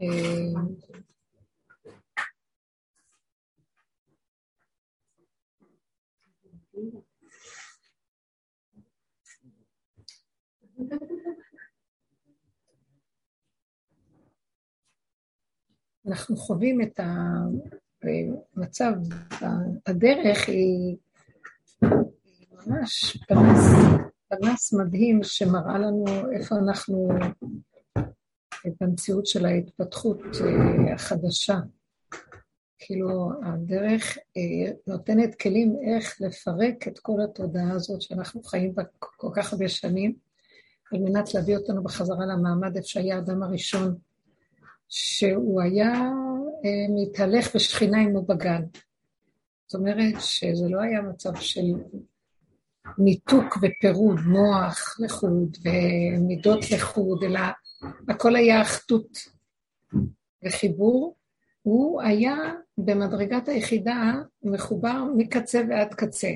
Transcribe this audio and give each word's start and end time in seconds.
אה, 0.00 0.08
אנחנו 16.06 16.36
חווים 16.36 16.80
את 16.82 17.00
המצב, 18.56 18.92
הדרך 19.86 20.48
היא 20.48 20.96
ממש 22.52 23.16
פרס, 23.28 23.66
פרס 24.28 24.72
מדהים 24.72 25.20
שמראה 25.22 25.78
לנו 25.78 26.04
איפה 26.32 26.54
אנחנו, 26.56 27.08
את 28.68 28.82
המציאות 28.82 29.26
של 29.26 29.46
ההתפתחות 29.46 30.20
אה, 30.40 30.94
החדשה. 30.94 31.58
כאילו, 32.78 33.30
הדרך 33.42 34.18
אה, 34.36 34.72
נותנת 34.86 35.34
כלים 35.34 35.76
איך 35.86 36.20
לפרק 36.20 36.88
את 36.88 36.98
כל 36.98 37.20
התודעה 37.24 37.72
הזאת 37.72 38.02
שאנחנו 38.02 38.42
חיים 38.42 38.74
בה 38.74 38.82
כל 38.98 39.30
כך 39.34 39.52
הרבה 39.52 39.68
שנים, 39.68 40.14
על 40.92 41.00
מנת 41.00 41.34
להביא 41.34 41.56
אותנו 41.56 41.82
בחזרה 41.82 42.26
למעמד 42.26 42.76
איפה 42.76 42.88
שהיה 42.88 43.16
האדם 43.16 43.42
הראשון, 43.42 43.94
שהוא 44.88 45.62
היה 45.62 45.92
אה, 46.64 46.86
מתהלך 46.94 47.56
בשכינה 47.56 48.00
עמו 48.00 48.22
בגן. 48.22 48.62
זאת 49.66 49.80
אומרת 49.80 50.14
שזה 50.20 50.68
לא 50.68 50.80
היה 50.80 51.02
מצב 51.02 51.34
של 51.34 51.66
ניתוק 52.98 53.58
ופירוד, 53.62 54.20
מוח 54.20 54.96
לחוד 55.00 55.56
ומידות 55.64 56.70
לחוד, 56.70 57.24
אלא 57.24 57.40
הכל 58.08 58.36
היה 58.36 58.62
אחדות 58.62 59.18
וחיבור. 60.44 61.16
הוא 61.62 62.02
היה 62.02 62.36
במדרגת 62.78 63.48
היחידה 63.48 64.12
מחובר 64.42 65.04
מקצה 65.16 65.62
ועד 65.68 65.94
קצה, 65.94 66.30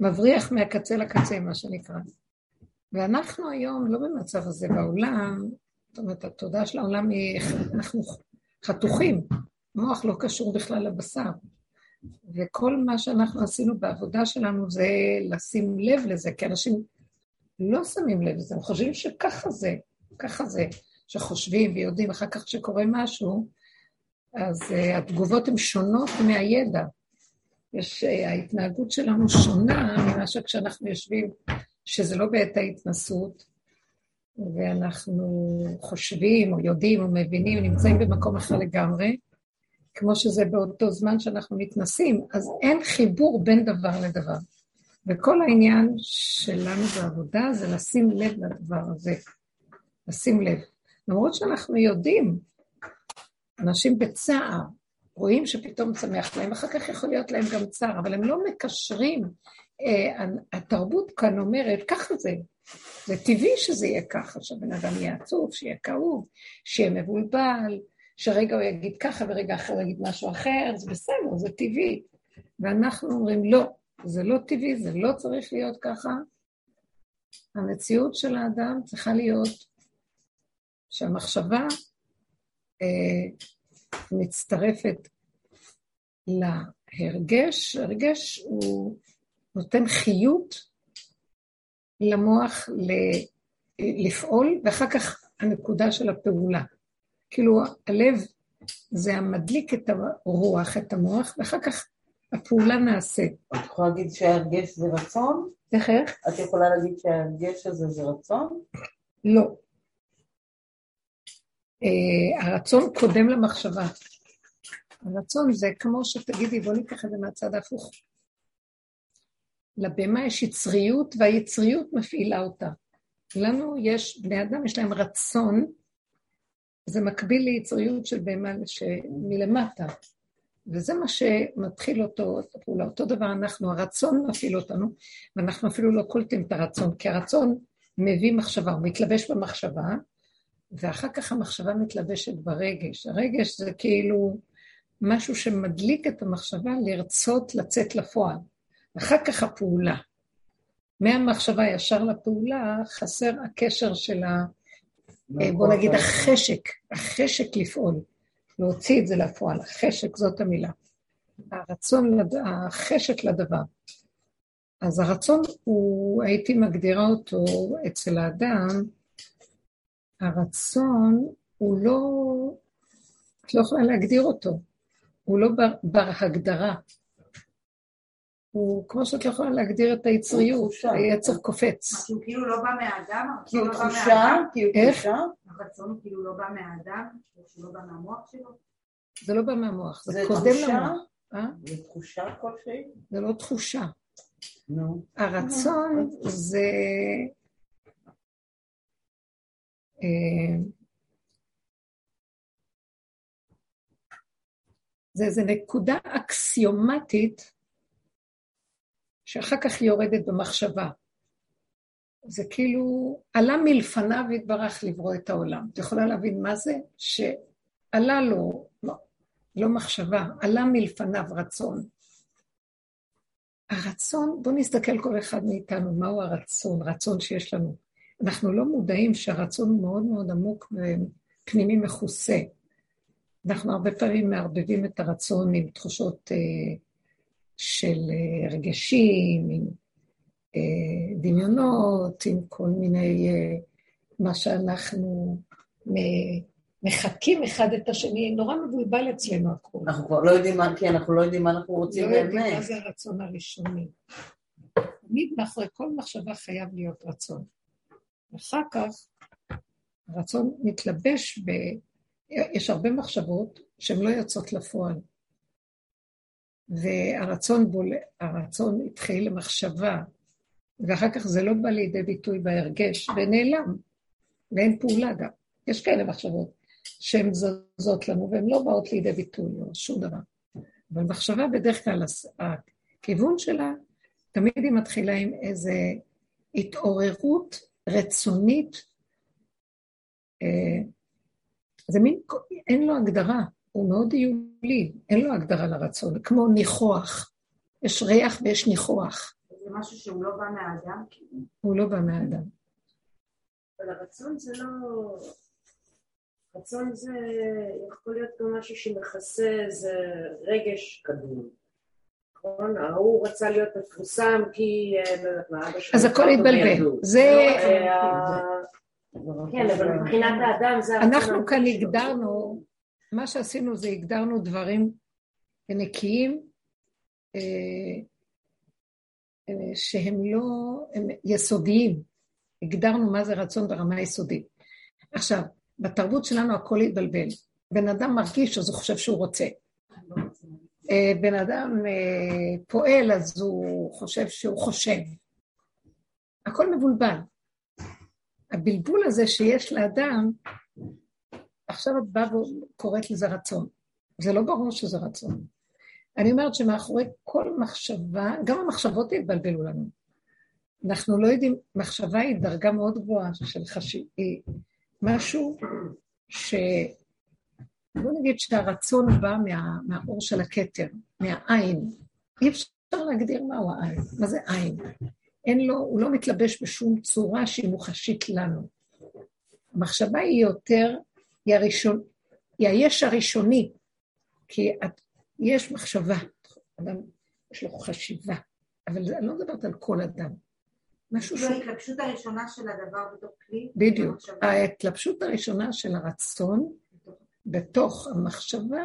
מבריח 0.00 0.52
מהקצה 0.52 0.96
לקצה, 0.96 1.40
מה 1.40 1.54
שנקרא. 1.54 1.96
ואנחנו 2.92 3.50
היום 3.50 3.92
לא 3.92 3.98
במצב 3.98 4.46
הזה 4.46 4.68
בעולם, 4.68 5.48
זאת 5.88 5.98
אומרת, 5.98 6.24
התודעה 6.24 6.66
של 6.66 6.78
העולם 6.78 7.10
היא, 7.10 7.40
אנחנו 7.74 8.00
חתוכים, 8.64 9.26
מוח 9.74 10.04
לא 10.04 10.16
קשור 10.20 10.52
בכלל 10.52 10.86
לבשר. 10.86 11.30
וכל 12.34 12.76
מה 12.76 12.98
שאנחנו 12.98 13.42
עשינו 13.42 13.78
בעבודה 13.78 14.26
שלנו 14.26 14.70
זה 14.70 14.88
לשים 15.30 15.78
לב 15.78 16.06
לזה, 16.06 16.32
כי 16.32 16.46
אנשים 16.46 16.82
לא 17.60 17.84
שמים 17.84 18.22
לב 18.22 18.36
לזה, 18.36 18.54
הם 18.54 18.60
חושבים 18.60 18.94
שככה 18.94 19.50
זה, 19.50 19.76
ככה 20.18 20.44
זה, 20.44 20.64
שחושבים 21.06 21.74
ויודעים 21.74 22.10
אחר 22.10 22.26
כך 22.26 22.48
שקורה 22.48 22.84
משהו, 22.86 23.48
אז 24.34 24.62
uh, 24.62 24.96
התגובות 24.96 25.48
הן 25.48 25.56
שונות 25.56 26.10
מהידע. 26.26 26.84
יש, 27.72 28.04
uh, 28.04 28.26
ההתנהגות 28.26 28.90
שלנו 28.90 29.28
שונה 29.28 29.96
ממה 29.98 30.26
שכשאנחנו 30.26 30.88
יושבים, 30.88 31.30
שזה 31.84 32.16
לא 32.16 32.26
בעת 32.26 32.56
ההתנסות, 32.56 33.44
ואנחנו 34.54 35.58
חושבים 35.80 36.52
או 36.52 36.60
יודעים 36.60 37.02
או 37.02 37.08
מבינים, 37.12 37.62
נמצאים 37.62 37.98
במקום 37.98 38.36
אחר 38.36 38.56
לגמרי, 38.56 39.16
כמו 39.94 40.16
שזה 40.16 40.44
באותו 40.44 40.90
זמן 40.90 41.20
שאנחנו 41.20 41.56
מתנסים, 41.58 42.24
אז 42.32 42.50
אין 42.62 42.84
חיבור 42.84 43.44
בין 43.44 43.64
דבר 43.64 44.00
לדבר. 44.02 44.36
וכל 45.06 45.42
העניין 45.42 45.94
שלנו 45.98 46.82
בעבודה 46.82 47.52
זה 47.52 47.74
לשים 47.74 48.10
לב 48.10 48.32
לדבר 48.32 48.90
הזה, 48.94 49.14
לשים 50.08 50.40
לב. 50.40 50.58
למרות 51.08 51.34
שאנחנו 51.34 51.76
יודעים, 51.76 52.38
אנשים 53.60 53.98
בצער, 53.98 54.60
רואים 55.16 55.46
שפתאום 55.46 55.92
צמח 55.92 56.36
להם, 56.36 56.52
אחר 56.52 56.68
כך 56.68 56.88
יכול 56.88 57.08
להיות 57.08 57.30
להם 57.30 57.44
גם 57.54 57.66
צער, 57.66 57.98
אבל 57.98 58.14
הם 58.14 58.24
לא 58.24 58.44
מקשרים. 58.44 59.22
אה, 59.80 60.24
התרבות 60.52 61.12
כאן 61.16 61.38
אומרת, 61.38 61.82
ככה 61.88 62.14
זה, 62.16 62.30
זה 63.06 63.16
טבעי 63.24 63.56
שזה 63.56 63.86
יהיה 63.86 64.02
ככה, 64.02 64.38
שהבן 64.42 64.72
אדם 64.72 64.92
יהיה 65.00 65.14
עצוב, 65.14 65.52
שיהיה 65.52 65.76
כאוב, 65.82 66.26
שיהיה 66.64 66.90
מבולבל, 66.90 67.80
שרגע 68.16 68.54
הוא 68.54 68.62
יגיד 68.62 68.96
ככה 69.00 69.24
ורגע 69.28 69.54
אחר 69.54 69.72
הוא 69.72 69.82
יגיד 69.82 69.96
משהו 70.00 70.30
אחר, 70.30 70.72
זה 70.76 70.90
בסדר, 70.90 71.36
זה 71.36 71.48
טבעי. 71.48 72.02
ואנחנו 72.60 73.10
אומרים, 73.10 73.44
לא, 73.44 73.64
זה 74.04 74.22
לא 74.22 74.38
טבעי, 74.46 74.76
זה 74.76 74.92
לא 74.94 75.12
צריך 75.12 75.52
להיות 75.52 75.76
ככה. 75.80 76.10
המציאות 77.54 78.14
של 78.14 78.36
האדם 78.36 78.80
צריכה 78.84 79.14
להיות 79.14 79.48
שהמחשבה 80.96 81.66
אה, 82.82 83.26
מצטרפת 84.12 85.08
להרגש, 86.26 87.76
הרגש 87.76 88.42
הוא 88.44 88.96
נותן 89.54 89.86
חיות 89.86 90.54
למוח 92.00 92.68
לפעול, 93.78 94.60
ואחר 94.64 94.90
כך 94.90 95.24
הנקודה 95.40 95.92
של 95.92 96.08
הפעולה. 96.08 96.62
כאילו 97.30 97.60
הלב 97.86 98.14
זה 98.90 99.14
המדליק 99.14 99.74
את 99.74 99.90
הרוח, 99.90 100.76
את 100.76 100.92
המוח, 100.92 101.34
ואחר 101.38 101.60
כך 101.60 101.88
הפעולה 102.32 102.76
נעשית. 102.76 103.34
את 103.54 103.64
יכולה 103.64 103.88
להגיד 103.88 104.10
שההרגש 104.10 104.70
זה 104.70 104.86
רצון? 104.92 105.50
איך 105.72 105.90
איך? 105.90 106.18
את 106.28 106.38
יכולה 106.38 106.68
להגיד 106.68 106.98
שההרגש 106.98 107.66
הזה 107.66 107.88
זה 107.88 108.02
רצון? 108.02 108.60
לא. 109.24 109.65
Uh, 111.84 112.44
הרצון 112.44 112.92
קודם 112.94 113.28
למחשבה. 113.28 113.86
הרצון 115.02 115.52
זה 115.52 115.70
כמו 115.78 116.04
שתגידי, 116.04 116.60
בוא 116.60 116.72
ניקח 116.72 117.04
את 117.04 117.10
זה 117.10 117.16
מהצד 117.20 117.54
ההפוך. 117.54 117.90
לבהמה 119.76 120.26
יש 120.26 120.42
יצריות, 120.42 121.14
והיצריות 121.18 121.86
מפעילה 121.92 122.40
אותה. 122.40 122.68
לנו 123.36 123.74
יש, 123.78 124.20
בני 124.20 124.42
אדם 124.42 124.66
יש 124.66 124.78
להם 124.78 124.92
רצון 124.92 125.66
זה 126.86 127.00
מקביל 127.00 127.42
ליצריות 127.42 128.06
של 128.06 128.20
בהמה 128.20 128.50
מלמטה, 129.10 129.86
וזה 130.66 130.94
מה 130.94 131.08
שמתחיל 131.08 132.02
אותו, 132.02 132.40
הפעולה. 132.54 132.84
אותו 132.84 133.04
דבר 133.04 133.32
אנחנו, 133.32 133.70
הרצון 133.70 134.26
מפעיל 134.26 134.56
אותנו, 134.56 134.86
ואנחנו 135.36 135.68
אפילו 135.68 135.92
לא 135.92 136.02
קולטים 136.02 136.44
את 136.46 136.52
הרצון, 136.52 136.94
כי 136.94 137.08
הרצון 137.08 137.58
מביא 137.98 138.32
מחשבה, 138.32 138.72
הוא 138.72 138.80
מתלבש 138.82 139.30
במחשבה, 139.30 139.82
ואחר 140.76 141.08
כך 141.08 141.32
המחשבה 141.32 141.74
מתלבשת 141.74 142.34
ברגש. 142.34 143.06
הרגש 143.06 143.60
זה 143.60 143.72
כאילו 143.72 144.38
משהו 145.00 145.36
שמדליק 145.36 146.06
את 146.06 146.22
המחשבה 146.22 146.70
לרצות 146.84 147.54
לצאת 147.54 147.94
לפועל. 147.94 148.36
אחר 148.98 149.16
כך 149.24 149.42
הפעולה. 149.42 149.96
מהמחשבה 151.00 151.66
ישר 151.66 152.04
לפעולה 152.04 152.78
חסר 152.86 153.32
הקשר 153.44 153.94
של 153.94 154.24
ה... 154.24 154.44
אה, 155.40 155.52
בוא 155.52 155.68
נגיד 155.68 155.94
החשק, 155.94 156.60
החשק 156.92 157.56
לפעול, 157.56 157.94
להוציא 158.58 159.00
את 159.00 159.06
זה 159.06 159.16
לפועל, 159.16 159.60
החשק 159.60 160.16
זאת 160.16 160.40
המילה. 160.40 160.70
הרצון, 161.52 162.18
החשק 162.44 163.24
לדבר. 163.24 163.62
אז 164.80 164.98
הרצון 164.98 165.42
הוא, 165.64 166.22
הייתי 166.22 166.54
מגדירה 166.54 167.06
אותו 167.06 167.44
אצל 167.86 168.18
האדם, 168.18 168.68
הרצון 170.20 171.26
הוא 171.58 171.78
לא, 171.78 172.00
את 173.46 173.54
לא 173.54 173.60
יכולה 173.60 173.82
להגדיר 173.82 174.22
אותו, 174.22 174.60
הוא 175.24 175.38
לא 175.38 175.48
בר, 175.48 175.72
בר 175.82 176.10
הגדרה. 176.20 176.74
הוא, 178.50 178.88
כמו 178.88 179.06
שאת 179.06 179.24
לא 179.24 179.30
יכולה 179.30 179.50
להגדיר 179.50 179.94
את 179.94 180.06
היצריות, 180.06 180.72
היצר 180.82 181.38
קופץ. 181.38 182.04
כי 182.06 182.12
הוא 182.12 182.22
כאילו 182.22 182.46
לא 182.48 182.62
בא 182.62 182.70
מהאדם? 182.80 183.36
כי 183.46 183.56
הוא 183.56 183.68
תחושה? 183.68 184.36
כי 184.52 184.62
הוא 184.62 184.72
תחושה? 184.72 185.16
הרצון 185.46 185.90
הוא 185.90 186.00
כאילו 186.02 186.24
לא 186.24 186.32
בא 186.32 186.44
מהאדם? 186.54 187.08
שהוא 187.46 187.64
לא 187.64 187.70
בא 187.72 187.80
מהמוח 187.86 188.30
שלו? 188.30 188.50
זה 189.24 189.34
לא 189.34 189.42
בא 189.42 189.54
מהמוח, 189.54 190.02
זה 190.04 190.22
קודם 190.28 190.52
למוח. 190.68 190.98
אה? 191.34 191.46
זה 191.64 191.82
תחושה 191.82 192.24
כלשהי? 192.40 192.84
זה 193.10 193.20
לא 193.20 193.32
תחושה. 193.32 193.82
הרצון 195.16 196.10
זה... 196.22 196.60
אה, 200.02 200.58
זה 205.12 205.24
איזו 205.24 205.42
נקודה 205.46 205.96
אקסיומטית 206.04 207.52
שאחר 209.24 209.56
כך 209.60 209.80
היא 209.80 209.88
יורדת 209.88 210.26
במחשבה. 210.26 210.88
זה 212.24 212.42
כאילו, 212.50 213.16
עלה 213.32 213.56
מלפניו 213.64 214.24
יתברך 214.30 214.84
לברוא 214.84 215.14
את 215.14 215.30
העולם. 215.30 215.68
את 215.72 215.78
יכולה 215.78 216.06
להבין 216.06 216.42
מה 216.42 216.56
זה? 216.56 216.72
שעלה 216.96 218.20
לו, 218.20 218.68
לא, 218.82 218.94
לא 219.56 219.68
מחשבה, 219.68 220.26
עלה 220.40 220.64
מלפניו 220.64 221.24
רצון. 221.30 221.88
הרצון, 223.70 224.38
בואו 224.42 224.54
נסתכל 224.54 225.02
כל 225.02 225.18
אחד 225.18 225.44
מאיתנו, 225.44 225.94
מהו 225.94 226.22
הרצון, 226.22 226.82
רצון 226.82 227.20
שיש 227.20 227.54
לנו. 227.54 227.85
אנחנו 228.22 228.52
לא 228.52 228.64
מודעים 228.64 229.14
שהרצון 229.14 229.68
הוא 229.68 229.82
מאוד 229.82 230.02
מאוד 230.02 230.30
עמוק 230.30 230.72
ופנימי 230.72 231.76
מכוסה. 231.76 232.40
אנחנו 233.46 233.72
הרבה 233.72 233.92
פעמים 233.92 234.30
מערבבים 234.30 234.84
את 234.84 235.00
הרצון 235.00 235.54
עם 235.54 235.70
תחושות 235.70 236.32
אה, 236.32 236.76
של 237.56 237.98
אה, 238.10 238.48
רגשים, 238.50 239.50
עם 239.50 239.66
אה, 240.56 241.14
דמיונות, 241.20 242.26
עם 242.26 242.40
כל 242.48 242.68
מיני, 242.68 243.28
אה, 243.28 243.56
מה 244.20 244.34
שאנחנו 244.34 245.38
מחקים 246.82 247.42
אחד 247.42 247.68
את 247.72 247.88
השני, 247.88 248.34
נורא 248.34 248.56
מבולבל 248.56 249.10
אצלנו 249.10 249.52
הכול. 249.52 249.82
אנחנו 249.86 250.06
כבר 250.06 250.20
לא 250.20 250.30
יודעים 250.30 250.56
מה, 250.56 250.76
כי 250.76 250.88
אנחנו 250.88 251.14
לא 251.14 251.22
יודעים 251.22 251.42
מה 251.42 251.50
אנחנו 251.50 251.74
רוצים 251.74 252.04
באמת. 252.04 252.16
לא 252.16 252.38
יודעים 252.40 252.54
מה 252.54 252.62
זה 252.62 252.76
הרצון 252.76 253.20
הראשוני. 253.20 253.88
תמיד 255.08 255.32
מאחורי 255.36 255.66
כל 255.72 255.92
מחשבה 255.96 256.34
חייב 256.34 256.68
להיות 256.72 257.02
רצון. 257.04 257.55
אחר 258.36 258.62
כך 258.70 258.90
הרצון 260.08 260.54
מתלבש 260.62 261.38
ב... 261.38 261.50
יש 262.30 262.70
הרבה 262.70 262.90
מחשבות 262.90 263.60
שהן 263.78 264.00
לא 264.00 264.08
יוצאות 264.08 264.52
לפועל. 264.52 265.00
והרצון 266.68 267.70
בול... 267.70 267.92
הרצון 268.20 268.86
התחיל 268.86 269.26
למחשבה, 269.26 270.02
ואחר 270.80 271.10
כך 271.10 271.26
זה 271.26 271.42
לא 271.42 271.52
בא 271.62 271.68
לידי 271.68 272.02
ביטוי 272.02 272.38
בהרגש, 272.38 273.08
ונעלם, 273.08 273.76
ואין 274.52 274.78
פעולה 274.78 275.12
גם. 275.12 275.28
יש 275.66 275.84
כאלה 275.84 276.04
מחשבות 276.04 276.50
שהן 276.84 277.34
זזות 277.34 278.08
לנו, 278.08 278.30
והן 278.30 278.46
לא 278.48 278.62
באות 278.62 278.92
לידי 278.92 279.12
ביטוי 279.12 279.50
או 279.60 279.74
שום 279.74 280.00
דבר. 280.00 280.18
אבל 280.94 281.02
מחשבה 281.02 281.46
בדרך 281.52 281.84
כלל, 281.84 282.02
הכיוון 282.38 283.38
שלה, 283.38 283.72
תמיד 284.32 284.52
היא 284.56 284.72
מתחילה 284.72 285.12
עם 285.12 285.32
איזו 285.42 285.70
התעוררות 286.54 287.60
רצונית. 287.88 288.76
אה, 290.42 290.82
זה 291.88 292.00
מין, 292.00 292.20
אין 292.68 292.86
לו 292.86 292.96
הגדרה, 292.96 293.44
הוא 293.72 293.88
מאוד 293.88 294.12
איולי, 294.12 294.92
אין 295.10 295.20
לו 295.20 295.32
הגדרה 295.32 295.66
לרצון, 295.66 296.22
כמו 296.22 296.48
ניחוח. 296.48 297.32
יש 297.82 298.02
ריח 298.02 298.40
ויש 298.44 298.68
ניחוח. 298.68 299.34
זה 299.48 299.70
משהו 299.70 299.96
שהוא 299.96 300.24
לא 300.24 300.30
בא 300.36 300.44
מהאדם? 300.50 301.04
כאילו? 301.10 301.42
הוא 301.60 301.76
לא 301.76 301.86
בא 301.86 302.00
מהאדם. 302.00 302.42
אבל 303.78 303.90
הרצון 303.90 304.38
זה 304.38 304.52
לא... 304.56 304.68
רצון 306.56 306.94
זה 306.94 307.12
יכול 307.88 308.14
להיות 308.14 308.30
גם 308.40 308.58
משהו 308.58 308.76
שמכסה 308.76 309.50
איזה 309.66 309.92
רגש 310.42 311.02
קדום. 311.04 311.48
נכון? 312.46 312.76
ההוא 312.76 313.28
רצה 313.28 313.50
להיות 313.50 313.68
מפורסם 313.76 314.42
כי... 314.52 314.94
אה, 314.98 315.70
אז 315.94 316.04
הכל 316.04 316.28
התבלבל. 316.28 316.90
זה... 317.02 317.20
אה, 317.20 318.40
כן, 319.52 319.70
אבל 319.70 319.88
מבחינת 319.88 320.34
האדם 320.46 320.80
זה... 320.82 320.96
אנחנו 320.96 321.46
כאן 321.46 321.66
הגדרנו, 321.66 322.62
מה 323.12 323.26
שעשינו 323.26 323.76
זה 323.76 323.88
הגדרנו 323.88 324.38
דברים 324.38 324.90
נקיים 325.68 326.40
אה, 327.36 327.40
שהם 329.74 330.24
לא, 330.24 330.40
הם 330.94 331.06
יסודיים. 331.24 332.02
הגדרנו 332.62 333.10
מה 333.10 333.24
זה 333.24 333.34
רצון 333.34 333.68
ברמה 333.68 334.00
יסודית. 334.00 334.46
עכשיו, 335.12 335.42
בתרבות 335.78 336.24
שלנו 336.24 336.54
הכל 336.54 336.80
התבלבל. 336.80 337.28
בן 337.70 337.88
אדם 337.88 338.14
מרגיש 338.14 338.58
אז 338.58 338.68
הוא 338.68 338.76
חושב 338.76 338.96
שהוא 338.96 339.16
רוצה. 339.16 339.46
אה, 340.90 341.12
בן 341.20 341.34
אדם 341.34 341.82
אה, 341.86 342.64
פועל 342.68 343.12
אז 343.12 343.40
הוא 343.40 343.94
חושב 343.94 344.28
שהוא 344.28 344.58
חושב. 344.58 344.98
הכל 346.46 346.76
מבולבל. 346.76 347.16
הבלבול 348.52 349.00
הזה 349.06 349.26
שיש 349.26 349.72
לאדם, 349.72 350.30
עכשיו 351.68 351.92
את 351.98 352.08
באה 352.08 352.26
וקוראת 352.36 353.10
לזה 353.10 353.28
רצון. 353.28 353.66
זה 354.20 354.32
לא 354.32 354.42
ברור 354.42 354.70
שזה 354.70 354.98
רצון. 354.98 355.44
אני 356.18 356.32
אומרת 356.32 356.54
שמאחורי 356.54 357.04
כל 357.24 357.58
מחשבה, 357.58 358.36
גם 358.44 358.60
המחשבות 358.60 359.12
יתבלבלו 359.12 359.62
לנו. 359.62 359.88
אנחנו 360.86 361.20
לא 361.20 361.28
יודעים, 361.28 361.56
מחשבה 361.74 362.18
היא 362.18 362.36
דרגה 362.36 362.72
מאוד 362.72 362.98
גבוהה 362.98 363.30
של 363.34 363.64
חשיב, 363.64 364.06
היא 364.16 364.42
משהו 365.02 365.56
ש... 366.28 366.54
בוא 368.02 368.12
נגיד 368.20 368.38
שהרצון 368.38 369.20
בא 369.20 369.36
מה, 369.44 369.78
מהאור 369.86 370.20
של 370.20 370.40
הכתר, 370.40 370.86
מהעין. 371.20 371.90
אי 372.42 372.48
אפשר 372.48 373.04
להגדיר 373.10 373.42
מהו 373.42 373.70
העין, 373.72 374.00
מה 374.18 374.26
זה 374.26 374.38
עין. 374.46 374.76
אין 375.44 375.66
לו, 375.66 375.76
הוא 375.78 376.00
לא 376.00 376.12
מתלבש 376.12 376.62
בשום 376.62 377.00
צורה 377.00 377.46
שהיא 377.46 377.70
מוחשית 377.70 378.28
לנו. 378.28 378.68
המחשבה 379.74 380.20
היא 380.20 380.42
יותר, 380.42 380.98
היא 381.46 381.54
הראשון, 381.54 382.02
היא 382.58 382.68
היש 382.68 383.02
הראשוני, 383.02 383.72
כי 384.48 384.72
את, 384.84 385.00
יש 385.38 385.72
מחשבה, 385.72 386.16
אדם 386.80 386.96
יש 387.52 387.62
לו 387.62 387.70
חשיבה, 387.78 388.34
אבל 388.88 389.14
אני 389.14 389.26
לא 389.26 389.38
מדברת 389.38 389.64
על 389.64 389.72
כל 389.72 390.00
אדם. 390.00 390.30
משהו 391.12 391.38
ש... 391.38 391.42
ההתלבשות 391.42 392.00
הראשונה 392.00 392.48
של 392.48 392.62
הדבר 392.68 393.04
בתוך 393.14 393.30
כלי? 393.46 393.70
בדיוק. 393.76 394.18
ההתלבשות 394.42 395.22
הראשונה 395.22 395.72
של 395.72 395.94
הרצון 395.94 396.72
בתוך 397.46 398.06
המחשבה 398.06 398.84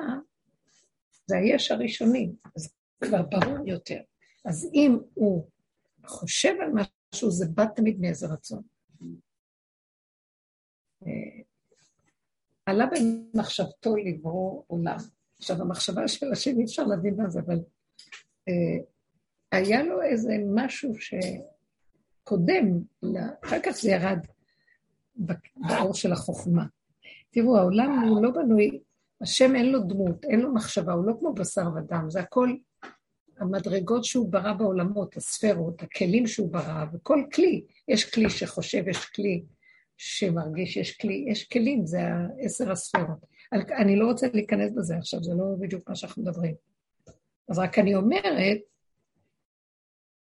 זה 1.25 1.37
היש 1.37 1.71
הראשוני, 1.71 2.31
אז 2.55 2.73
כבר 3.03 3.21
ברור 3.21 3.67
יותר. 3.67 3.99
אז 4.45 4.69
אם 4.73 4.97
הוא 5.13 5.47
חושב 6.05 6.53
על 6.61 6.71
משהו, 6.73 7.31
זה 7.31 7.45
בא 7.45 7.65
תמיד 7.75 7.99
מאיזה 7.99 8.27
רצון. 8.27 8.61
אה, 11.05 11.41
עלה 12.65 12.85
במחשבתו 12.85 13.95
לברוא 13.95 14.63
עולם. 14.67 14.97
עכשיו, 15.37 15.61
המחשבה 15.61 16.07
של 16.07 16.31
השם, 16.31 16.59
אי 16.59 16.63
אפשר 16.63 16.83
להבין 16.83 17.15
מה 17.15 17.29
זה, 17.29 17.39
אבל 17.39 17.59
אה, 18.47 18.85
היה 19.51 19.83
לו 19.83 20.01
איזה 20.01 20.33
משהו 20.55 20.93
שקודם, 20.99 22.65
אחר 23.45 23.59
כך 23.65 23.71
זה 23.71 23.89
ירד 23.89 24.19
באור 25.55 25.93
של 25.93 26.11
החוכמה. 26.11 26.65
תראו, 27.31 27.57
העולם 27.57 27.99
הוא 27.99 28.23
לא 28.23 28.31
בנוי, 28.31 28.79
השם 29.21 29.55
אין 29.55 29.71
לו 29.71 29.79
דמות, 29.79 30.25
אין 30.25 30.39
לו 30.39 30.53
מחשבה, 30.53 30.93
הוא 30.93 31.05
לא 31.05 31.13
כמו 31.19 31.33
בשר 31.33 31.67
ודם, 31.75 32.05
זה 32.09 32.19
הכל 32.19 32.55
המדרגות 33.37 34.03
שהוא 34.03 34.31
ברא 34.31 34.53
בעולמות, 34.53 35.17
הספרות, 35.17 35.83
הכלים 35.83 36.27
שהוא 36.27 36.51
ברא, 36.51 36.85
וכל 36.93 37.23
כלי, 37.33 37.63
יש 37.87 38.13
כלי 38.13 38.29
שחושב, 38.29 38.87
יש 38.87 39.05
כלי 39.05 39.43
שמרגיש, 39.97 40.77
יש 40.77 40.97
כלי, 40.97 41.25
יש 41.27 41.47
כלים, 41.47 41.85
זה 41.85 42.01
עשר 42.39 42.71
הספרות. 42.71 43.25
אני 43.53 43.95
לא 43.95 44.05
רוצה 44.05 44.27
להיכנס 44.33 44.71
בזה 44.75 44.97
עכשיו, 44.97 45.23
זה 45.23 45.33
לא 45.33 45.45
בדיוק 45.59 45.89
מה 45.89 45.95
שאנחנו 45.95 46.21
מדברים. 46.21 46.55
אז 47.49 47.59
רק 47.59 47.79
אני 47.79 47.95
אומרת 47.95 48.57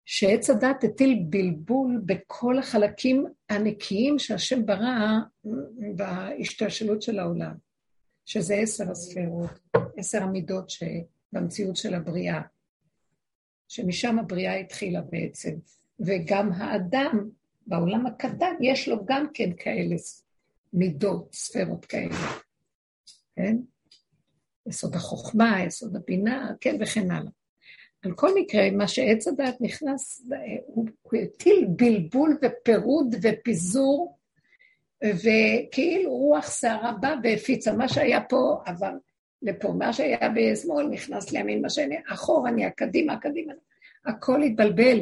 שעץ 0.06 0.50
הדת 0.50 0.84
הטיל 0.84 1.24
בלבול 1.30 2.02
בכל 2.06 2.60
החלקים 2.60 3.26
הנקיים 3.50 4.20
שהשם 4.20 4.66
ברא 4.66 5.20
בהשתלשלות 5.96 7.02
של 7.02 7.20
העולם, 7.20 7.56
שזה 8.26 8.56
עשר 8.56 8.92
הספרות, 8.92 9.60
עשר 9.98 10.24
המידות 10.24 10.70
שבמציאות 10.70 11.76
של 11.76 11.94
הבריאה, 11.94 12.42
שמשם 13.68 14.20
הבריאה 14.20 14.56
התחילה 14.56 15.02
בעצם, 15.02 15.56
וגם 16.00 16.52
האדם 16.52 17.30
בעולם 17.68 18.06
הקטן 18.06 18.56
יש 18.62 18.88
לו 18.88 19.06
גם 19.06 19.26
כן 19.34 19.50
כאלה 19.58 19.96
מידות, 20.74 21.34
ספרות 21.34 21.86
כאלה, 21.86 22.16
כן? 23.36 23.58
יסוד 24.68 24.96
החוכמה, 24.96 25.64
יסוד 25.68 25.96
הבינה, 25.96 26.52
כן, 26.62 26.78
וכן 26.82 27.12
הלאה. 27.12 27.32
על 28.04 28.12
כל 28.12 28.30
מקרה, 28.36 28.72
מה 28.72 28.88
שעץ 28.88 29.28
הדעת 29.28 29.62
נכנס, 29.62 30.26
הוא 30.66 30.88
הטיל 31.14 31.68
בלבול 31.70 32.38
ופירוד 32.42 33.16
ופיזור, 33.22 34.18
וכאילו 35.04 36.12
רוח 36.12 36.60
שערה 36.60 36.92
באה 36.92 37.16
והפיצה. 37.24 37.74
מה 37.74 37.88
שהיה 37.88 38.22
פה 38.22 38.62
עבר 38.66 38.92
לפה, 39.42 39.74
מה 39.78 39.94
שהיה 39.94 40.30
בשמאל 40.36 40.88
נכנס 40.88 41.32
לימין, 41.32 41.62
מה 41.62 41.70
שהיה 41.70 42.02
אחורה 42.08 42.52
נהיה 42.52 42.70
קדימה, 42.70 43.18
קדימה. 43.18 43.54
הכל 44.06 44.44
התבלבל, 44.44 45.00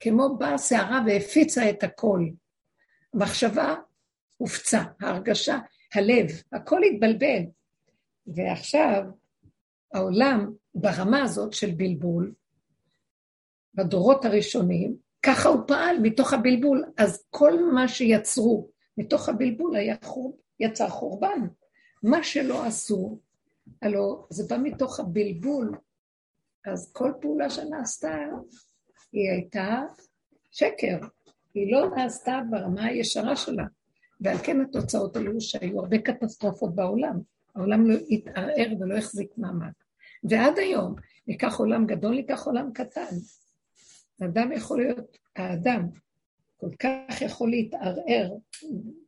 כמו 0.00 0.36
באה 0.38 0.58
שערה 0.58 1.00
והפיצה 1.06 1.70
את 1.70 1.82
הכל. 1.82 2.26
המחשבה 3.14 3.74
הופצה, 4.36 4.82
ההרגשה, 5.00 5.58
הלב, 5.94 6.26
הכל 6.52 6.80
התבלבל. 6.84 7.42
ועכשיו 8.26 9.04
העולם 9.94 10.52
ברמה 10.74 11.22
הזאת 11.22 11.52
של 11.52 11.70
בלבול, 11.70 12.32
בדורות 13.74 14.24
הראשונים, 14.24 14.96
ככה 15.22 15.48
הוא 15.48 15.60
פעל 15.66 15.96
מתוך 16.02 16.32
הבלבול. 16.32 16.84
אז 16.96 17.24
כל 17.30 17.64
מה 17.72 17.88
שיצרו 17.88 18.70
מתוך 18.98 19.28
הבלבול 19.28 19.76
היה 19.76 19.96
חור, 20.04 20.38
יצר 20.60 20.88
חורבן. 20.88 21.46
מה 22.02 22.22
שלא 22.22 22.64
עשו, 22.64 23.20
הלוא 23.82 24.26
זה 24.30 24.44
בא 24.48 24.62
מתוך 24.62 25.00
הבלבול, 25.00 25.76
אז 26.66 26.92
כל 26.92 27.12
פעולה 27.20 27.50
שנעשתה 27.50 28.18
היא 29.12 29.30
הייתה 29.30 29.82
שקר. 30.50 30.98
היא 31.54 31.72
לא 31.72 31.90
נעשתה 31.96 32.40
ברמה 32.50 32.84
הישרה 32.84 33.36
שלה. 33.36 33.64
ועל 34.20 34.38
כן 34.38 34.60
התוצאות 34.60 35.16
היו 35.16 35.40
שהיו 35.40 35.80
הרבה 35.80 35.98
קטסטרופות 35.98 36.74
בעולם. 36.74 37.20
העולם 37.56 37.86
לא 37.86 37.94
התערער 38.10 38.68
ולא 38.80 38.96
החזיק 38.96 39.30
מעמד. 39.36 39.72
ועד 40.24 40.58
היום, 40.58 40.94
ניקח 41.26 41.58
עולם 41.58 41.86
גדול, 41.86 42.14
ניקח 42.14 42.46
עולם 42.46 42.72
קטן. 42.72 43.16
האדם 44.20 44.52
יכול 44.52 44.82
להיות, 44.82 45.18
האדם 45.36 45.88
כל 46.56 46.70
כך 46.78 47.22
יכול 47.22 47.50
להתערער 47.50 48.32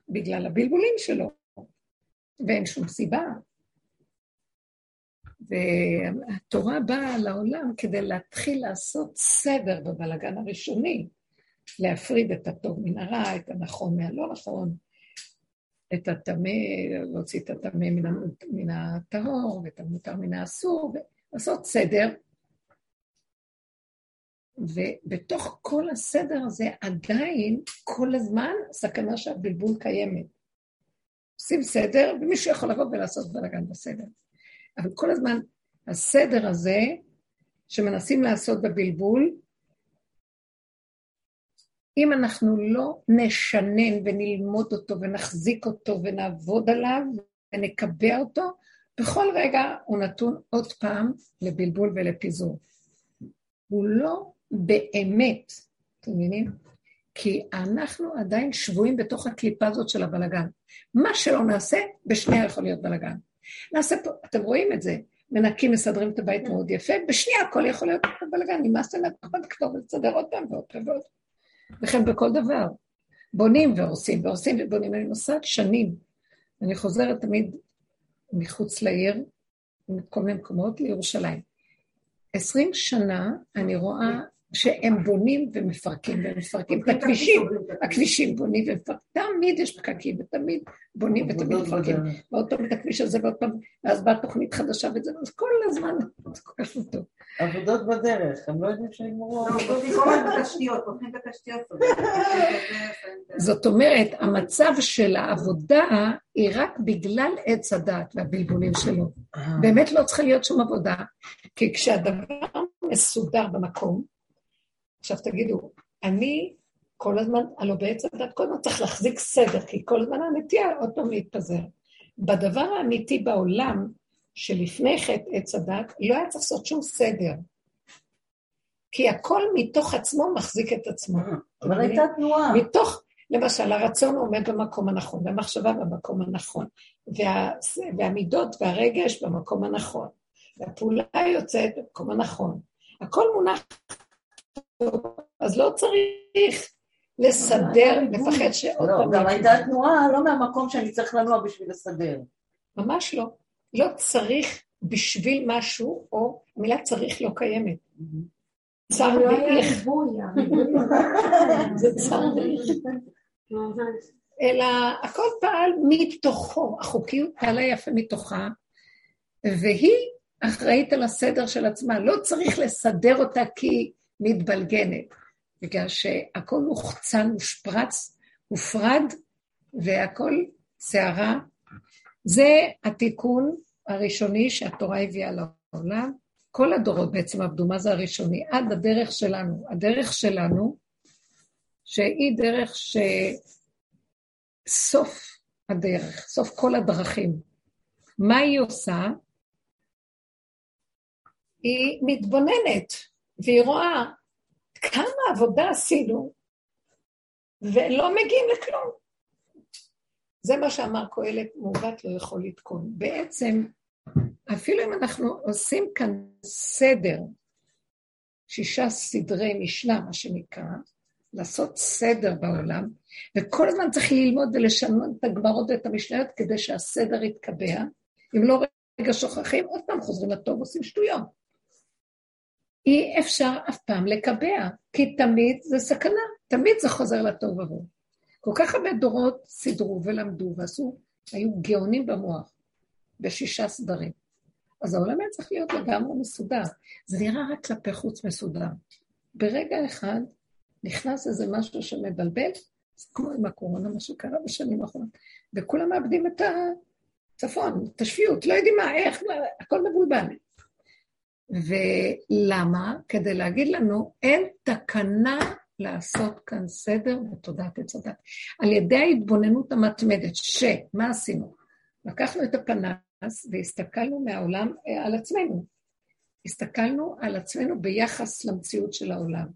בגלל 0.08 0.46
הבלבולים 0.46 0.94
שלו, 0.98 1.30
ואין 2.46 2.66
שום 2.66 2.88
סיבה. 2.88 3.22
והתורה 5.40 6.80
באה 6.80 7.18
לעולם 7.18 7.72
כדי 7.76 8.02
להתחיל 8.02 8.66
לעשות 8.68 9.16
סדר 9.16 9.80
בבלגן 9.84 10.38
הראשוני, 10.38 11.08
להפריד 11.78 12.32
את 12.32 12.46
הטוב 12.46 12.80
מן 12.84 12.98
הרע, 12.98 13.36
את 13.36 13.48
הנכון 13.48 13.96
מהלא 13.96 14.28
נכון, 14.32 14.76
את 15.94 16.08
הטמא, 16.08 16.48
להוציא 17.12 17.40
את 17.40 17.50
הטמא 17.50 17.90
מן, 17.90 18.02
מן 18.52 18.70
הטהור, 18.70 19.60
ואת 19.64 19.80
המותר 19.80 20.16
מן 20.16 20.32
האסור, 20.32 20.94
ולעשות 21.32 21.66
סדר. 21.66 22.14
ובתוך 24.58 25.58
כל 25.62 25.90
הסדר 25.90 26.42
הזה 26.46 26.64
עדיין 26.80 27.60
כל 27.84 28.14
הזמן 28.14 28.52
סכנה 28.72 29.16
שהבלבול 29.16 29.78
קיימת. 29.80 30.26
עושים 31.34 31.62
סדר, 31.62 32.14
ומישהו 32.20 32.50
יכול 32.50 32.70
לבוא 32.70 32.84
ולעשות 32.84 33.32
בלאגן 33.32 33.68
בסדר. 33.68 34.04
אבל 34.78 34.90
כל 34.94 35.10
הזמן 35.10 35.38
הסדר 35.86 36.48
הזה 36.48 36.80
שמנסים 37.68 38.22
לעשות 38.22 38.62
בבלבול, 38.62 39.36
אם 41.96 42.12
אנחנו 42.12 42.56
לא 42.56 43.00
נשנן 43.08 44.00
ונלמוד 44.04 44.72
אותו 44.72 45.00
ונחזיק 45.00 45.66
אותו 45.66 46.00
ונעבוד 46.04 46.70
עליו 46.70 47.02
ונקבע 47.54 48.18
אותו, 48.18 48.42
בכל 49.00 49.26
רגע 49.34 49.74
הוא 49.84 49.98
נתון 49.98 50.40
עוד 50.50 50.72
פעם 50.72 51.12
לבלבול 51.42 51.92
ולפיזור. 51.94 52.58
הוא 53.68 53.84
לא 53.84 54.32
באמת, 54.50 55.52
אתם 56.00 56.12
מבינים? 56.12 56.50
כי 57.14 57.42
אנחנו 57.52 58.14
עדיין 58.18 58.52
שבויים 58.52 58.96
בתוך 58.96 59.26
הקליפה 59.26 59.66
הזאת 59.66 59.88
של 59.88 60.02
הבלגן. 60.02 60.46
מה 60.94 61.14
שלא 61.14 61.44
נעשה, 61.44 61.78
בשנייה 62.06 62.44
יכול 62.44 62.64
להיות 62.64 62.82
בלגן. 62.82 63.14
נעשה 63.72 63.96
פה, 64.04 64.10
אתם 64.24 64.42
רואים 64.42 64.72
את 64.72 64.82
זה, 64.82 64.96
מנקים, 65.30 65.70
מסדרים 65.70 66.10
את 66.10 66.18
הבית 66.18 66.48
מאוד 66.48 66.70
יפה, 66.70 66.92
בשנייה 67.08 67.40
הכל 67.40 67.66
יכול 67.66 67.88
להיות 67.88 68.02
בלגן, 68.30 68.60
נמאסתם 68.62 68.98
לקחת 69.04 69.46
כתובת, 69.50 69.84
לסדר 69.84 70.12
עוד 70.14 70.26
פעם 70.30 70.44
ועוד 70.50 70.64
פעם 70.64 70.88
ועוד. 70.88 71.02
וכן 71.82 72.04
בכל 72.04 72.32
דבר. 72.32 72.66
בונים 73.34 73.74
והורסים, 73.76 74.24
והורסים 74.24 74.56
ובונים. 74.60 74.94
אני 74.94 75.04
נוסעת 75.04 75.44
שנים. 75.44 75.94
אני 76.62 76.74
חוזרת 76.74 77.20
תמיד 77.20 77.56
מחוץ 78.32 78.82
לעיר, 78.82 79.24
מכל 79.88 80.22
מיני 80.22 80.38
מקומות, 80.38 80.80
לירושלים. 80.80 81.40
עשרים 82.32 82.74
שנה 82.74 83.30
אני 83.56 83.76
רואה 83.76 84.20
שהם 84.52 85.04
בונים 85.04 85.50
ומפרקים 85.54 86.22
ומפרקים 86.24 86.82
את 86.82 86.88
הכבישים, 86.88 87.42
הכבישים 87.82 88.36
בונים 88.36 88.64
ומפרקים, 88.68 89.00
תמיד 89.12 89.58
יש 89.58 89.78
פקקים 89.78 90.16
ותמיד 90.20 90.62
בונים 90.94 91.26
ותמיד 91.30 91.58
מפרקים, 91.58 91.96
ועוד 92.32 92.50
פעם 92.50 92.66
את 92.66 92.72
הכביש 92.72 93.00
הזה 93.00 93.18
ועוד 93.22 93.34
פעם, 93.34 93.50
ואז 93.84 94.04
באה 94.04 94.16
תוכנית 94.22 94.54
חדשה 94.54 94.88
וזה, 94.94 95.10
אז 95.22 95.30
כל 95.30 95.48
הזמן 95.68 95.94
זה 96.34 96.40
כל 96.44 96.64
כך 96.64 96.76
לא 96.76 96.82
טוב. 96.92 97.04
עבודות 97.38 97.86
בדרך, 97.86 98.38
הם 98.48 98.62
לא 98.62 98.68
יודעים 98.68 98.92
שנגמרו. 98.92 99.46
זאת 103.36 103.66
אומרת, 103.66 104.08
המצב 104.18 104.72
של 104.80 105.16
העבודה 105.16 105.84
היא 106.34 106.50
רק 106.54 106.78
בגלל 106.78 107.32
עץ 107.44 107.72
הדת 107.72 108.12
והבלבולים 108.14 108.72
שלו. 108.74 109.10
אה. 109.36 109.56
באמת 109.60 109.92
לא 109.92 110.02
צריכה 110.02 110.22
להיות 110.22 110.44
שום 110.44 110.60
עבודה, 110.60 110.94
כי 111.56 111.74
כשהדבר 111.74 112.46
מסודר 112.82 113.46
במקום, 113.46 114.15
עכשיו 115.06 115.32
תגידו, 115.32 115.70
אני 116.04 116.54
כל 116.96 117.18
הזמן, 117.18 117.44
הלוא 117.58 117.74
בעצם 117.74 118.08
הדת 118.12 118.32
כל 118.32 118.42
הזמן 118.42 118.60
צריך 118.60 118.80
להחזיק 118.80 119.18
סדר, 119.18 119.60
כי 119.60 119.82
כל 119.84 120.02
הזמן 120.02 120.22
הנטייה 120.22 120.76
עוד 120.80 120.90
פעם 120.94 121.10
להתפזר. 121.10 121.60
בדבר 122.18 122.60
האמיתי 122.60 123.18
בעולם, 123.18 123.88
שלפני 124.34 125.02
חטא 125.02 125.30
עץ 125.32 125.54
הדת, 125.54 125.94
לא 126.00 126.14
היה 126.14 126.28
צריך 126.28 126.42
לעשות 126.42 126.66
שום 126.66 126.82
סדר. 126.82 127.32
כי 128.92 129.08
הכל 129.08 129.42
מתוך 129.54 129.94
עצמו 129.94 130.34
מחזיק 130.34 130.72
את 130.72 130.86
עצמו. 130.86 131.18
אבל 131.62 131.80
הייתה 131.80 132.02
תנועה. 132.16 132.54
מתוך, 132.54 133.02
למשל, 133.30 133.72
הרצון 133.72 134.16
עומד 134.16 134.50
במקום 134.50 134.88
הנכון, 134.88 135.22
והמחשבה 135.24 135.72
במקום 135.72 136.22
הנכון, 136.22 136.66
וה, 137.06 137.50
והמידות 137.98 138.56
והרגש 138.60 139.22
במקום 139.22 139.64
הנכון, 139.64 140.08
והפעולה 140.56 141.04
יוצאת 141.34 141.70
במקום 141.76 142.10
הנכון. 142.10 142.60
הכל 143.00 143.24
מונח 143.34 143.64
אז 145.40 145.58
לא 145.58 145.72
צריך 145.76 146.70
לסדר, 147.18 148.00
לפחד 148.12 148.52
שעוד 148.52 148.88
לא, 148.88 148.96
פעם... 148.96 149.10
גם 149.10 149.26
הייתה 149.26 149.50
תנועה 149.64 150.12
לא 150.12 150.24
מהמקום 150.24 150.68
שאני 150.68 150.92
צריך 150.92 151.14
לנוע 151.14 151.40
בשביל 151.40 151.70
לסדר. 151.70 152.20
ממש 152.76 153.14
לא. 153.14 153.30
לא 153.74 153.86
צריך 153.96 154.62
בשביל 154.82 155.44
משהו, 155.46 156.08
או 156.12 156.42
המילה 156.56 156.82
צריך 156.82 157.22
לא 157.22 157.30
קיימת. 157.36 157.76
צר 158.92 159.18
לא 159.18 159.26
ואיך. 159.26 159.86
זה 161.80 161.94
צר 161.94 162.22
ואיך. 162.36 162.60
אלא 164.42 164.64
הכל 165.02 165.22
פעל 165.40 165.70
מתוכו, 165.88 166.76
החוקיות 166.80 167.30
פעלה 167.40 167.62
יפה 167.62 167.90
מתוכה, 167.94 168.48
והיא 169.44 169.96
אחראית 170.40 170.92
על 170.92 171.02
הסדר 171.02 171.46
של 171.46 171.66
עצמה. 171.66 171.98
לא 171.98 172.14
צריך 172.22 172.58
לסדר 172.58 173.16
אותה 173.16 173.42
כי 173.56 173.92
מתבלגנת, 174.20 175.04
בגלל 175.62 175.88
שהכל 175.88 176.60
מוחצן, 176.60 177.30
מושפרץ, 177.30 178.18
מופרד, 178.50 179.02
והכל 179.82 180.44
סערה. 180.78 181.38
זה 182.24 182.48
התיקון 182.84 183.56
הראשוני 183.88 184.50
שהתורה 184.50 185.00
הביאה 185.00 185.30
לעולם. 185.30 186.12
כל 186.50 186.72
הדורות 186.72 187.12
בעצם 187.12 187.42
עבדו, 187.42 187.66
מה 187.66 187.78
זה 187.78 187.90
הראשוני? 187.92 188.44
עד 188.50 188.72
הדרך 188.72 189.12
שלנו. 189.12 189.64
הדרך 189.70 190.12
שלנו, 190.12 190.76
שהיא 191.84 192.36
דרך 192.36 192.74
שסוף 194.66 195.36
הדרך, 195.68 196.26
סוף 196.28 196.50
כל 196.56 196.74
הדרכים. 196.74 197.40
מה 198.18 198.36
היא 198.36 198.60
עושה? 198.60 199.06
היא 201.62 202.00
מתבוננת. 202.02 202.92
והיא 203.38 203.62
רואה 203.62 204.04
כמה 204.74 205.34
עבודה 205.34 205.70
עשינו 205.70 206.32
ולא 207.62 208.14
מגיעים 208.14 208.44
לכלום. 208.52 208.90
זה 210.42 210.56
מה 210.56 210.70
שאמר 210.70 211.04
קהלת, 211.10 211.48
מעוות 211.56 212.04
לא 212.04 212.16
יכול 212.16 212.44
לתקון. 212.44 212.84
בעצם, 212.88 213.66
אפילו 214.52 214.82
אם 214.84 214.92
אנחנו 214.92 215.28
עושים 215.42 215.88
כאן 215.94 216.26
סדר, 216.44 217.18
שישה 218.46 218.88
סדרי 218.90 219.54
משנה, 219.54 220.00
מה 220.00 220.12
שנקרא, 220.12 220.62
לעשות 221.32 221.76
סדר 221.76 222.34
בעולם, 222.40 222.88
וכל 223.36 223.68
הזמן 223.68 223.90
צריך 223.90 224.12
ללמוד 224.12 224.48
ולשנות 224.54 225.10
את 225.18 225.24
הגמרות 225.24 225.70
ואת 225.70 225.86
המשניות 225.86 226.26
כדי 226.36 226.58
שהסדר 226.58 227.22
יתקבע. 227.22 227.82
אם 228.36 228.44
לא 228.44 228.60
רגע 229.00 229.12
שוכחים, 229.12 229.66
עוד 229.66 229.80
פעם 229.86 230.00
חוזרים 230.00 230.30
לטוב, 230.30 230.58
עושים 230.60 230.82
שטויות. 230.82 231.45
אי 232.86 233.18
אפשר 233.18 233.52
אף 233.68 233.78
פעם 233.78 234.06
לקבע, 234.06 234.68
כי 234.92 235.16
תמיד 235.16 235.62
זה 235.62 235.78
סכנה, 235.78 236.20
תמיד 236.48 236.76
זה 236.80 236.88
חוזר 236.88 237.22
לטוב 237.22 237.60
עבור. 237.60 237.84
כל 238.40 238.52
כך 238.54 238.74
הרבה 238.74 238.92
דורות 239.00 239.42
סידרו 239.46 240.00
ולמדו 240.04 240.54
ועשו, 240.56 240.98
היו 241.32 241.50
גאונים 241.60 242.06
במוח, 242.06 242.52
בשישה 243.20 243.68
סדרים. 243.68 244.12
אז 244.82 244.94
העולם 244.94 245.20
היה 245.20 245.28
צריך 245.30 245.52
להיות 245.52 245.72
לגמרי 245.72 246.18
מסודר. 246.20 246.62
זה 247.06 247.18
נראה 247.20 247.42
רק 247.52 247.66
כלפי 247.66 247.92
חוץ 247.92 248.24
מסודר. 248.24 248.66
ברגע 249.34 249.84
אחד 249.86 250.20
נכנס 250.84 251.26
איזה 251.26 251.46
משהו 251.50 251.82
שמבלבל, 251.82 252.50
זה 252.96 253.06
כמו 253.14 253.30
עם 253.30 253.46
הקורונה, 253.46 253.88
מה 253.88 254.00
שקרה 254.00 254.38
בשנים 254.44 254.82
האחרונות, 254.82 255.18
וכולם 255.54 255.88
מאבדים 255.88 256.26
את 256.26 256.42
הצפון, 257.34 257.88
את 257.96 258.00
השפיות, 258.00 258.46
לא 258.46 258.54
יודעים 258.54 258.74
מה, 258.76 258.94
איך, 258.94 259.22
הכל 259.60 259.88
מבולבל. 259.90 260.26
ולמה? 261.50 262.96
כדי 263.08 263.34
להגיד 263.34 263.68
לנו, 263.68 264.14
אין 264.22 264.48
תקנה 264.62 265.38
לעשות 265.78 266.40
כאן 266.46 266.68
סדר 266.68 267.18
בתודעת 267.32 267.78
עץ 267.78 267.96
הדת. 267.96 268.16
על 268.58 268.72
ידי 268.72 268.96
ההתבוננות 268.96 269.72
המתמדת, 269.72 270.34
שמה 270.34 271.10
עשינו? 271.10 271.54
לקחנו 272.04 272.44
את 272.44 272.54
הפנס 272.54 273.46
והסתכלנו 273.52 274.20
מהעולם 274.20 274.72
אה, 274.88 275.06
על 275.06 275.14
עצמנו. 275.14 275.66
הסתכלנו 276.46 277.16
על 277.20 277.36
עצמנו 277.36 277.80
ביחס 277.80 278.44
למציאות 278.44 278.92
של 278.92 279.12
העולם. 279.12 279.46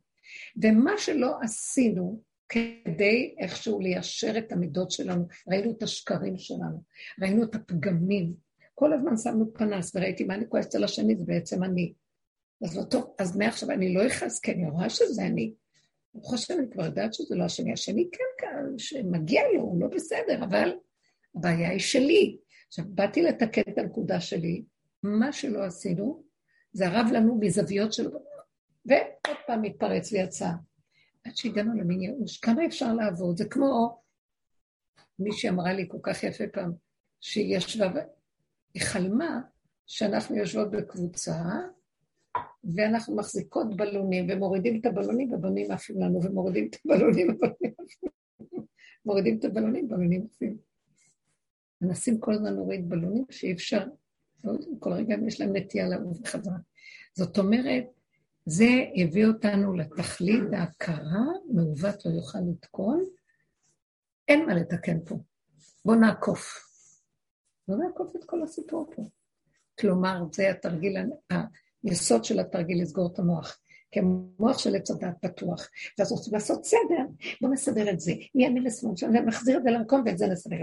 ומה 0.62 0.92
שלא 0.98 1.36
עשינו, 1.42 2.22
כדי 2.48 3.34
איכשהו 3.38 3.80
ליישר 3.80 4.38
את 4.38 4.52
המידות 4.52 4.90
שלנו. 4.90 5.28
ראינו 5.48 5.70
את 5.70 5.82
השקרים 5.82 6.38
שלנו, 6.38 6.82
ראינו 7.22 7.44
את 7.44 7.54
הפגמים. 7.54 8.34
כל 8.80 8.92
הזמן 8.92 9.16
שמנו 9.16 9.54
פנס 9.54 9.96
וראיתי 9.96 10.24
מה 10.24 10.34
אני 10.34 10.48
כועסת 10.48 10.74
על 10.74 10.84
השני, 10.84 11.16
זה 11.16 11.24
בעצם 11.24 11.64
אני. 11.64 11.94
אז 12.64 12.76
לא 12.76 12.82
טוב, 12.82 13.14
אז 13.18 13.36
מעכשיו 13.36 13.70
אני 13.70 13.94
לא 13.94 14.06
אכעס, 14.06 14.40
כי 14.40 14.52
אני 14.52 14.70
רואה 14.70 14.90
שזה 14.90 15.22
אני. 15.22 15.54
ברוך 16.14 16.34
השם, 16.34 16.54
אני 16.58 16.70
כבר 16.70 16.84
יודעת 16.84 17.14
שזה 17.14 17.34
לא 17.36 17.44
השני. 17.44 17.72
השני 17.72 18.08
כן 18.12 18.24
כאן, 18.38 18.78
שמגיע 18.78 19.42
לו, 19.54 19.60
הוא 19.60 19.80
לא 19.80 19.86
בסדר, 19.88 20.44
אבל 20.44 20.72
הבעיה 21.34 21.70
היא 21.70 21.78
שלי. 21.78 22.38
עכשיו, 22.68 22.84
באתי 22.88 23.22
לתקן 23.22 23.62
את 23.68 23.78
הנקודה 23.78 24.20
שלי, 24.20 24.64
מה 25.02 25.32
שלא 25.32 25.64
עשינו, 25.64 26.24
זה 26.72 26.86
הרב 26.86 27.06
לנו 27.12 27.38
מזוויות 27.40 27.92
שלו, 27.92 28.10
ועוד 28.86 29.36
פעם 29.46 29.62
מתפרץ 29.62 30.12
ויצא. 30.12 30.48
עד 31.24 31.36
שהגענו 31.36 31.80
למין 31.80 32.02
ייאוש, 32.02 32.38
כמה 32.38 32.66
אפשר 32.66 32.94
לעבוד? 32.94 33.36
זה 33.36 33.44
כמו 33.44 34.02
מישהי 35.18 35.48
אמרה 35.48 35.72
לי 35.72 35.88
כל 35.88 35.98
כך 36.02 36.22
יפה 36.22 36.44
פעם, 36.52 36.72
שהיא 37.20 37.56
ישבה, 37.56 38.02
היא 38.74 38.82
חלמה 38.82 39.40
שאנחנו 39.86 40.36
יושבות 40.36 40.70
בקבוצה, 40.70 41.42
ואנחנו 42.74 43.16
מחזיקות 43.16 43.76
בלונים, 43.76 44.26
ומורידים 44.30 44.80
את 44.80 44.86
הבלונים, 44.86 45.32
ובלונים 45.32 45.70
עפים 45.70 46.00
לנו, 46.00 46.22
ומורידים 46.22 46.68
את 46.68 46.76
הבלונים, 46.84 47.30
הבלונים 47.30 47.74
עפים. 47.84 48.10
מורידים 49.04 49.38
את 49.38 49.44
הבלונים, 49.44 49.88
בלונים 49.88 50.26
עפים. 50.30 50.58
מנסים 51.80 52.20
כל 52.20 52.34
הזמן 52.34 52.54
להוריד 52.54 52.88
בלונים 52.88 53.24
שאי 53.30 53.52
אפשר, 53.52 53.84
כל 54.78 54.92
רגע 54.92 55.16
יש 55.26 55.40
להם 55.40 55.56
נטייה 55.56 55.88
לעוף 55.88 56.18
בחזרה. 56.18 56.56
זאת 57.14 57.38
אומרת, 57.38 57.84
זה 58.46 58.68
הביא 58.96 59.26
אותנו 59.26 59.74
לתכלית 59.74 60.44
ההכרה, 60.52 61.24
מעוות 61.52 62.06
לא 62.06 62.10
יוכל 62.10 62.38
לתקון, 62.50 63.04
אין 64.28 64.46
מה 64.46 64.54
לתקן 64.54 64.98
פה. 65.04 65.18
בואו 65.84 66.00
נעקוף. 66.00 66.69
בואו 67.68 67.78
נעקוף 67.78 68.16
את 68.16 68.24
כל 68.24 68.42
הסיפור 68.42 68.90
פה. 68.96 69.02
כלומר, 69.80 70.24
זה 70.32 70.50
התרגיל, 70.50 70.96
היסוד 71.84 72.24
של 72.24 72.40
התרגיל 72.40 72.82
לסגור 72.82 73.10
את 73.12 73.18
המוח. 73.18 73.58
כי 73.90 74.00
המוח 74.00 74.58
של 74.58 74.76
עץ 74.76 74.90
הדת 74.90 75.16
פתוח, 75.20 75.68
ואז 75.98 76.12
רוצים 76.12 76.34
לעשות 76.34 76.64
סדר, 76.64 77.04
בואו 77.40 77.52
נסדר 77.52 77.90
את 77.90 78.00
זה, 78.00 78.12
מימין 78.34 78.62
לשמאל, 78.62 79.20
נחזיר 79.26 79.58
את 79.58 79.62
זה 79.62 79.70
למקום 79.70 80.02
ואת 80.06 80.18
זה 80.18 80.26
נסדר. 80.26 80.56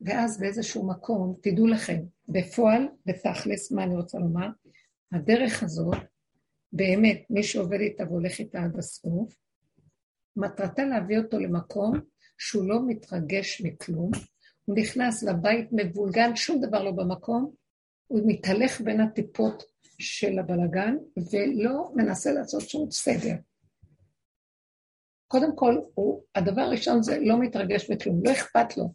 ואז 0.00 0.40
באיזשהו 0.40 0.88
מקום, 0.88 1.34
תדעו 1.42 1.66
לכם, 1.66 2.02
בפועל, 2.28 2.88
בתכלס, 3.06 3.72
מה 3.72 3.84
אני 3.84 3.96
רוצה 3.96 4.18
לומר? 4.18 4.48
הדרך 5.12 5.62
הזאת, 5.62 5.96
באמת, 6.72 7.22
מי 7.30 7.42
שעובד 7.42 7.80
איתה 7.80 8.04
והולך 8.04 8.38
איתה 8.38 8.62
עד 8.62 8.78
הסוף, 8.78 9.34
מטרתה 10.36 10.84
להביא 10.84 11.18
אותו 11.18 11.38
למקום 11.38 12.00
שהוא 12.38 12.68
לא 12.68 12.80
מתרגש 12.86 13.62
מכלום, 13.64 14.10
הוא 14.72 14.78
נכנס 14.78 15.22
לבית 15.22 15.68
מבולגן, 15.72 16.36
שום 16.36 16.60
דבר 16.60 16.82
לא 16.82 16.90
במקום, 16.90 17.50
הוא 18.06 18.20
מתהלך 18.26 18.80
בין 18.80 19.00
הטיפות 19.00 19.62
של 19.98 20.38
הבלגן 20.38 20.96
ולא 21.32 21.90
מנסה 21.94 22.32
לעשות 22.32 22.68
שום 22.68 22.90
סדר. 22.90 23.34
קודם 25.28 25.56
כל, 25.56 25.80
הוא, 25.94 26.22
הדבר 26.34 26.60
הראשון 26.60 27.02
זה 27.02 27.18
לא 27.20 27.38
מתרגש 27.38 27.90
מכלום, 27.90 28.20
לא 28.24 28.32
אכפת 28.32 28.76
לו. 28.76 28.92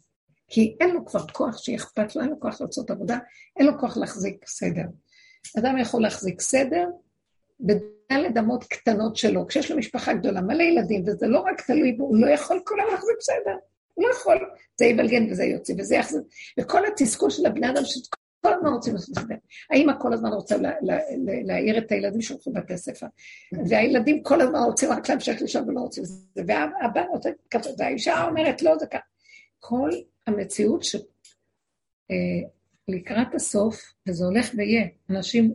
כי 0.48 0.76
אין 0.80 0.90
לו 0.90 1.06
כבר 1.06 1.26
כוח 1.26 1.58
שאכפת 1.58 2.16
לו, 2.16 2.22
אין 2.22 2.30
לו 2.30 2.40
כוח 2.40 2.60
לעשות 2.60 2.90
עבודה, 2.90 3.18
אין 3.56 3.66
לו 3.66 3.78
כוח 3.78 3.96
להחזיק 3.96 4.48
סדר. 4.48 4.84
אדם 5.58 5.78
יכול 5.78 6.02
להחזיק 6.02 6.40
סדר 6.40 6.86
בדלת 7.60 8.36
אמות 8.38 8.64
קטנות 8.64 9.16
שלו, 9.16 9.46
כשיש 9.46 9.70
לו 9.70 9.76
משפחה 9.76 10.14
גדולה, 10.14 10.40
מלא 10.40 10.62
ילדים, 10.62 11.02
וזה 11.06 11.26
לא 11.26 11.40
רק 11.40 11.60
תלוי 11.66 11.92
בו, 11.92 12.04
הוא 12.04 12.16
לא 12.16 12.30
יכול 12.30 12.60
כולם 12.66 12.84
להחזיק 12.90 13.20
סדר. 13.20 13.56
הוא 13.98 14.08
לא 14.08 14.14
יכול, 14.14 14.50
זה 14.76 14.86
יבלגן 14.86 15.30
וזה 15.30 15.44
יוצא 15.44 15.72
וזה 15.78 15.96
יחזיק. 15.96 16.22
וכל 16.60 16.86
התסכול 16.86 17.30
של 17.30 17.46
הבני 17.46 17.70
אדם 17.70 17.84
שכל 17.84 18.54
הזמן 18.54 18.72
רוצים 18.72 18.94
לעשות 18.94 19.14
סדר. 19.14 19.34
האמא 19.70 19.92
כל 20.00 20.12
הזמן 20.12 20.32
רוצה 20.32 20.56
להעיר 21.44 21.78
את 21.78 21.92
הילדים 21.92 22.20
שהולכים 22.20 22.56
לבתי 22.56 22.76
ספר. 22.76 23.06
והילדים 23.68 24.22
כל 24.22 24.40
הזמן 24.40 24.58
רוצים 24.58 24.90
רק 24.90 25.08
להמשיך 25.08 25.42
לשם 25.42 25.68
ולא 25.68 25.80
רוצים 25.80 26.04
זה. 26.04 26.14
והבן 26.36 27.04
רוצה 27.10 27.30
כזה, 27.50 27.70
והאישה 27.78 28.24
אומרת 28.24 28.62
לא, 28.62 28.78
זה 28.78 28.86
ככה. 28.86 29.00
כל 29.60 29.90
המציאות 30.26 30.84
שלקראת 30.84 31.08
אה, 33.30 33.36
הסוף, 33.36 33.94
וזה 34.08 34.24
הולך 34.24 34.50
ויהיה, 34.56 34.86
אנשים 35.10 35.54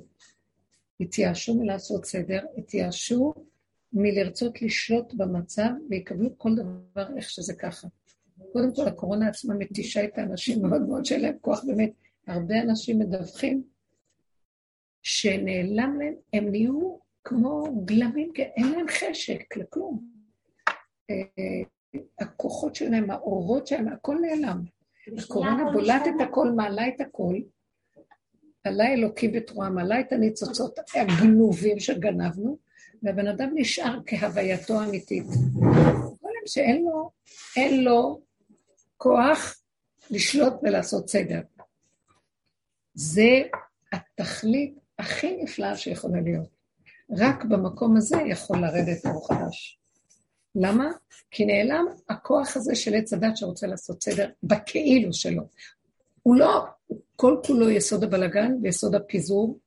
התייאשו 0.99 1.55
מלעשות 1.55 2.05
סדר, 2.05 2.39
התייאשו 2.57 3.33
מלרצות 3.93 4.61
לשלוט 4.61 5.13
במצב 5.13 5.69
ויקבלו 5.89 6.37
כל 6.37 6.55
דבר 6.55 7.17
איך 7.17 7.29
שזה 7.29 7.53
ככה. 7.53 7.87
קודם 8.53 8.75
כל, 8.75 8.87
הקורונה 8.87 9.27
עצמה 9.27 9.53
מתישה 9.53 10.03
את 10.03 10.17
האנשים 10.17 10.61
מאוד 10.61 10.81
מאוד 10.81 11.05
שאין 11.05 11.21
להם 11.21 11.35
כוח 11.41 11.63
באמת. 11.63 11.91
הרבה 12.27 12.61
אנשים 12.61 12.99
מדווחים 12.99 13.63
שנעלם 15.03 15.99
להם, 15.99 16.15
הם 16.33 16.49
נהיו 16.51 16.97
כמו 17.23 17.81
גלמים, 17.85 18.31
אין 18.37 18.71
להם 18.71 18.85
חשק 18.87 19.57
לכלום. 19.57 20.03
אה, 21.09 21.61
הכוחות 22.19 22.75
שלהם, 22.75 23.11
האורות 23.11 23.67
שלהם, 23.67 23.87
הכל 23.87 24.17
נעלם. 24.21 24.61
הקורונה 25.17 25.71
בולעת 25.71 26.07
את 26.07 26.21
הכל, 26.21 26.51
מעלה 26.51 26.87
את 26.87 27.01
הכל, 27.01 27.35
עלה 28.63 28.93
אלוקים 28.93 29.31
בתרועה, 29.31 29.69
מעלה 29.69 29.99
את 29.99 30.11
הניצוצות 30.11 30.79
הגנובים 30.95 31.79
שגנבנו, 31.79 32.57
והבן 33.03 33.27
אדם 33.27 33.49
נשאר 33.55 33.99
כהווייתו 34.05 34.81
האמיתית. 34.81 35.25
שאין 36.45 36.83
לו, 36.83 37.11
אין 37.57 37.83
לו 37.83 38.21
כוח 39.03 39.61
לשלוט 40.09 40.53
ולעשות 40.63 41.09
סדר. 41.09 41.41
זה 42.93 43.41
התכלית 43.93 44.75
הכי 44.99 45.37
נפלאה 45.43 45.77
שיכולה 45.77 46.21
להיות. 46.21 46.49
רק 47.17 47.45
במקום 47.45 47.97
הזה 47.97 48.17
יכול 48.27 48.57
לרדת 48.59 49.05
אור 49.05 49.27
חדש. 49.27 49.79
למה? 50.55 50.91
כי 51.31 51.45
נעלם 51.45 51.85
הכוח 52.09 52.57
הזה 52.57 52.75
של 52.75 52.95
עץ 52.95 53.13
הדת 53.13 53.37
שרוצה 53.37 53.67
לעשות 53.67 54.03
סדר 54.03 54.29
בכאילו 54.43 55.13
שלו. 55.13 55.43
הוא 56.23 56.35
לא, 56.35 56.65
כל 57.15 57.37
כולו 57.47 57.69
יסוד 57.69 58.03
הבלגן 58.03 58.51
ויסוד 58.61 58.95
הפיזור 58.95 59.59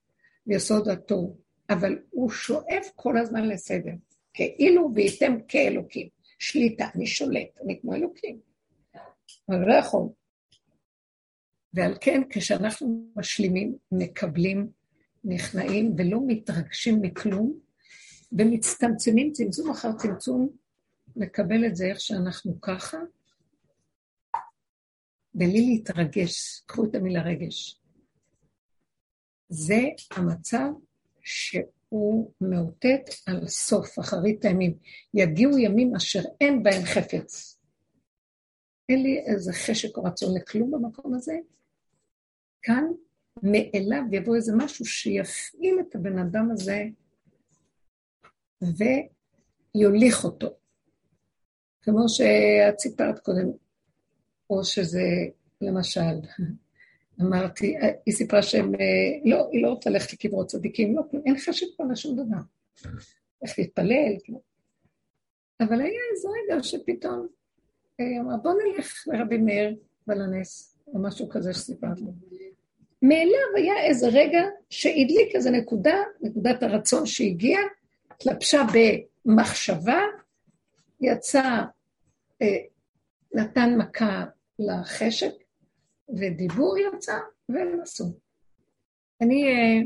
ויסוד 0.47 0.89
התוהו, 0.89 1.37
אבל 1.71 1.99
הוא 2.11 2.31
שואף 2.31 2.91
כל 2.95 3.19
הזמן 3.19 3.49
לסדר. 3.49 3.93
כאילו 4.35 4.91
וייתם 4.95 5.37
כאלוקים. 5.49 6.09
שליטה, 6.39 6.89
אני 6.95 7.07
שולט, 7.07 7.61
אני 7.65 7.81
כמו 7.81 7.95
אלוקים. 7.95 8.56
אבל 9.49 9.69
לא 9.69 9.75
יכול. 9.75 10.09
ועל 11.75 11.95
כן, 12.01 12.23
כשאנחנו 12.31 13.11
משלימים, 13.17 13.77
מקבלים, 13.93 14.71
נכנעים 15.25 15.95
ולא 15.99 16.21
מתרגשים 16.27 16.99
מכלום, 17.03 17.59
ומצטמצמים 18.33 19.33
צמצום 19.33 19.71
אחר 19.71 19.93
צמצום, 19.93 20.49
לקבל 21.17 21.67
את 21.67 21.77
זה 21.77 21.87
איך 21.87 22.01
שאנחנו 22.01 22.61
ככה, 22.61 22.99
בלי 25.35 25.67
להתרגש, 25.67 26.63
קחו 26.67 26.85
את 26.85 26.95
המילה 26.95 27.23
רגש. 27.23 27.81
זה 29.49 29.81
המצב 30.11 30.69
שהוא 31.23 32.33
מאותת 32.41 33.11
על 33.27 33.49
סוף, 33.49 33.99
אחרית 33.99 34.45
הימים. 34.45 34.79
יגיעו 35.15 35.59
ימים 35.59 35.97
אשר 35.97 36.23
אין 36.41 36.63
בהם 36.63 36.85
חפץ. 36.85 37.56
אין 38.89 39.03
לי 39.03 39.19
איזה 39.19 39.53
חשק 39.53 39.97
או 39.97 40.03
רצון 40.03 40.37
לכלום 40.37 40.71
במקום 40.71 41.15
הזה. 41.15 41.39
כאן 42.63 42.85
מאליו 43.43 44.03
יבוא 44.13 44.37
איזה 44.37 44.53
משהו 44.57 44.85
שיפעיל 44.85 45.81
את 45.81 45.95
הבן 45.95 46.19
אדם 46.19 46.51
הזה 46.51 46.85
ויוליך 49.75 50.25
אותו. 50.25 50.49
כמו 51.83 52.09
שאת 52.09 52.79
סיפרת 52.79 53.19
קודם, 53.19 53.51
או 54.51 54.65
שזה, 54.65 55.03
למשל, 55.61 56.01
אמרתי, 57.23 57.77
היא 58.07 58.15
סיפרה 58.15 58.43
שהם, 58.43 58.73
לא, 59.25 59.49
היא 59.53 59.63
לא 59.63 59.69
רוצה 59.69 59.91
ללכת 59.91 60.13
לקברות 60.13 60.47
צדיקים, 60.47 60.97
לא, 60.97 61.03
אין 61.27 61.39
חשק 61.39 61.67
פה 61.77 61.85
לשום 61.93 62.17
דבר. 62.17 62.43
איך 63.43 63.59
להתפלל, 63.59 64.17
כאילו. 64.25 64.41
אבל 65.61 65.81
היה 65.81 66.01
איזה 66.15 66.29
רגע 66.29 66.63
שפתאום 66.63 67.29
היא 67.99 68.21
אמרה, 68.21 68.37
בוא 68.37 68.53
נלך 68.53 69.05
לרבי 69.07 69.39
מאיר 69.39 69.77
בלנס, 70.07 70.77
או 70.87 71.03
משהו 71.03 71.29
כזה 71.29 71.55
שסיפרת. 71.55 71.99
מאליו 73.03 73.57
היה 73.57 73.83
איזה 73.85 74.09
רגע 74.09 74.43
שהדליק 74.71 75.35
איזה 75.35 75.51
נקודה, 75.51 76.03
נקודת 76.21 76.63
הרצון 76.63 77.07
שהגיעה, 77.07 77.63
התלבשה 78.11 78.63
במחשבה, 79.25 80.01
יצא 81.01 81.63
אה, 82.43 82.57
נתן 83.35 83.77
מכה 83.79 84.25
לחשק, 84.59 85.33
ודיבור 86.09 86.77
יצא, 86.79 87.19
עשו. 87.83 88.05
אני, 89.21 89.45
אה, 89.45 89.81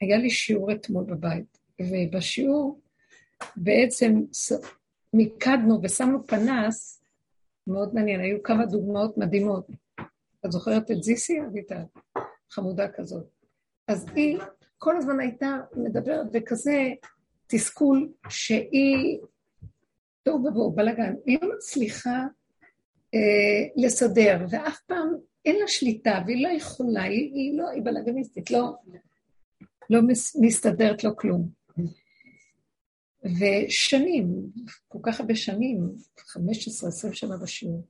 היה 0.00 0.18
לי 0.18 0.30
שיעור 0.30 0.72
אתמול 0.72 1.04
בבית, 1.04 1.58
ובשיעור 1.80 2.80
בעצם 3.56 4.22
מיקדנו 5.14 5.80
ושמנו 5.82 6.26
פנס, 6.26 7.02
מאוד 7.66 7.94
מעניין, 7.94 8.20
היו 8.20 8.42
כמה 8.42 8.66
דוגמאות 8.66 9.18
מדהימות. 9.18 9.66
את 10.46 10.52
זוכרת 10.52 10.90
את 10.90 11.02
זיסי, 11.02 11.40
אביטל? 11.40 11.82
חמודה 12.50 12.88
כזאת. 12.88 13.26
אז 13.88 14.06
היא 14.14 14.38
כל 14.78 14.96
הזמן 14.96 15.20
הייתה 15.20 15.56
מדברת 15.76 16.32
בכזה 16.32 16.92
תסכול 17.46 18.12
שהיא, 18.28 19.18
טוב 20.22 20.44
ובואו, 20.44 20.72
בלאגן, 20.72 21.14
היא 21.26 21.38
לא 21.42 21.54
מצליחה 21.56 22.24
אה, 23.14 23.84
לסדר, 23.84 24.46
ואף 24.50 24.80
פעם 24.86 25.14
אין 25.44 25.56
לה 25.60 25.68
שליטה, 25.68 26.22
והיא 26.26 26.46
לא 26.46 26.48
יכולה, 26.48 27.02
היא, 27.02 27.34
היא 27.34 27.58
לא, 27.58 27.68
היא 27.68 27.82
בלאגניסטית, 27.82 28.50
לא, 28.50 28.74
לא 29.90 30.00
מסתדרת 30.40 31.04
לו 31.04 31.16
כלום. 31.16 31.48
ושנים, 33.24 34.50
כל 34.88 34.98
כך 35.02 35.20
הרבה 35.20 35.34
שנים, 35.34 35.94
15-20 36.18 37.12
שנה 37.12 37.36
בשיעור. 37.36 37.86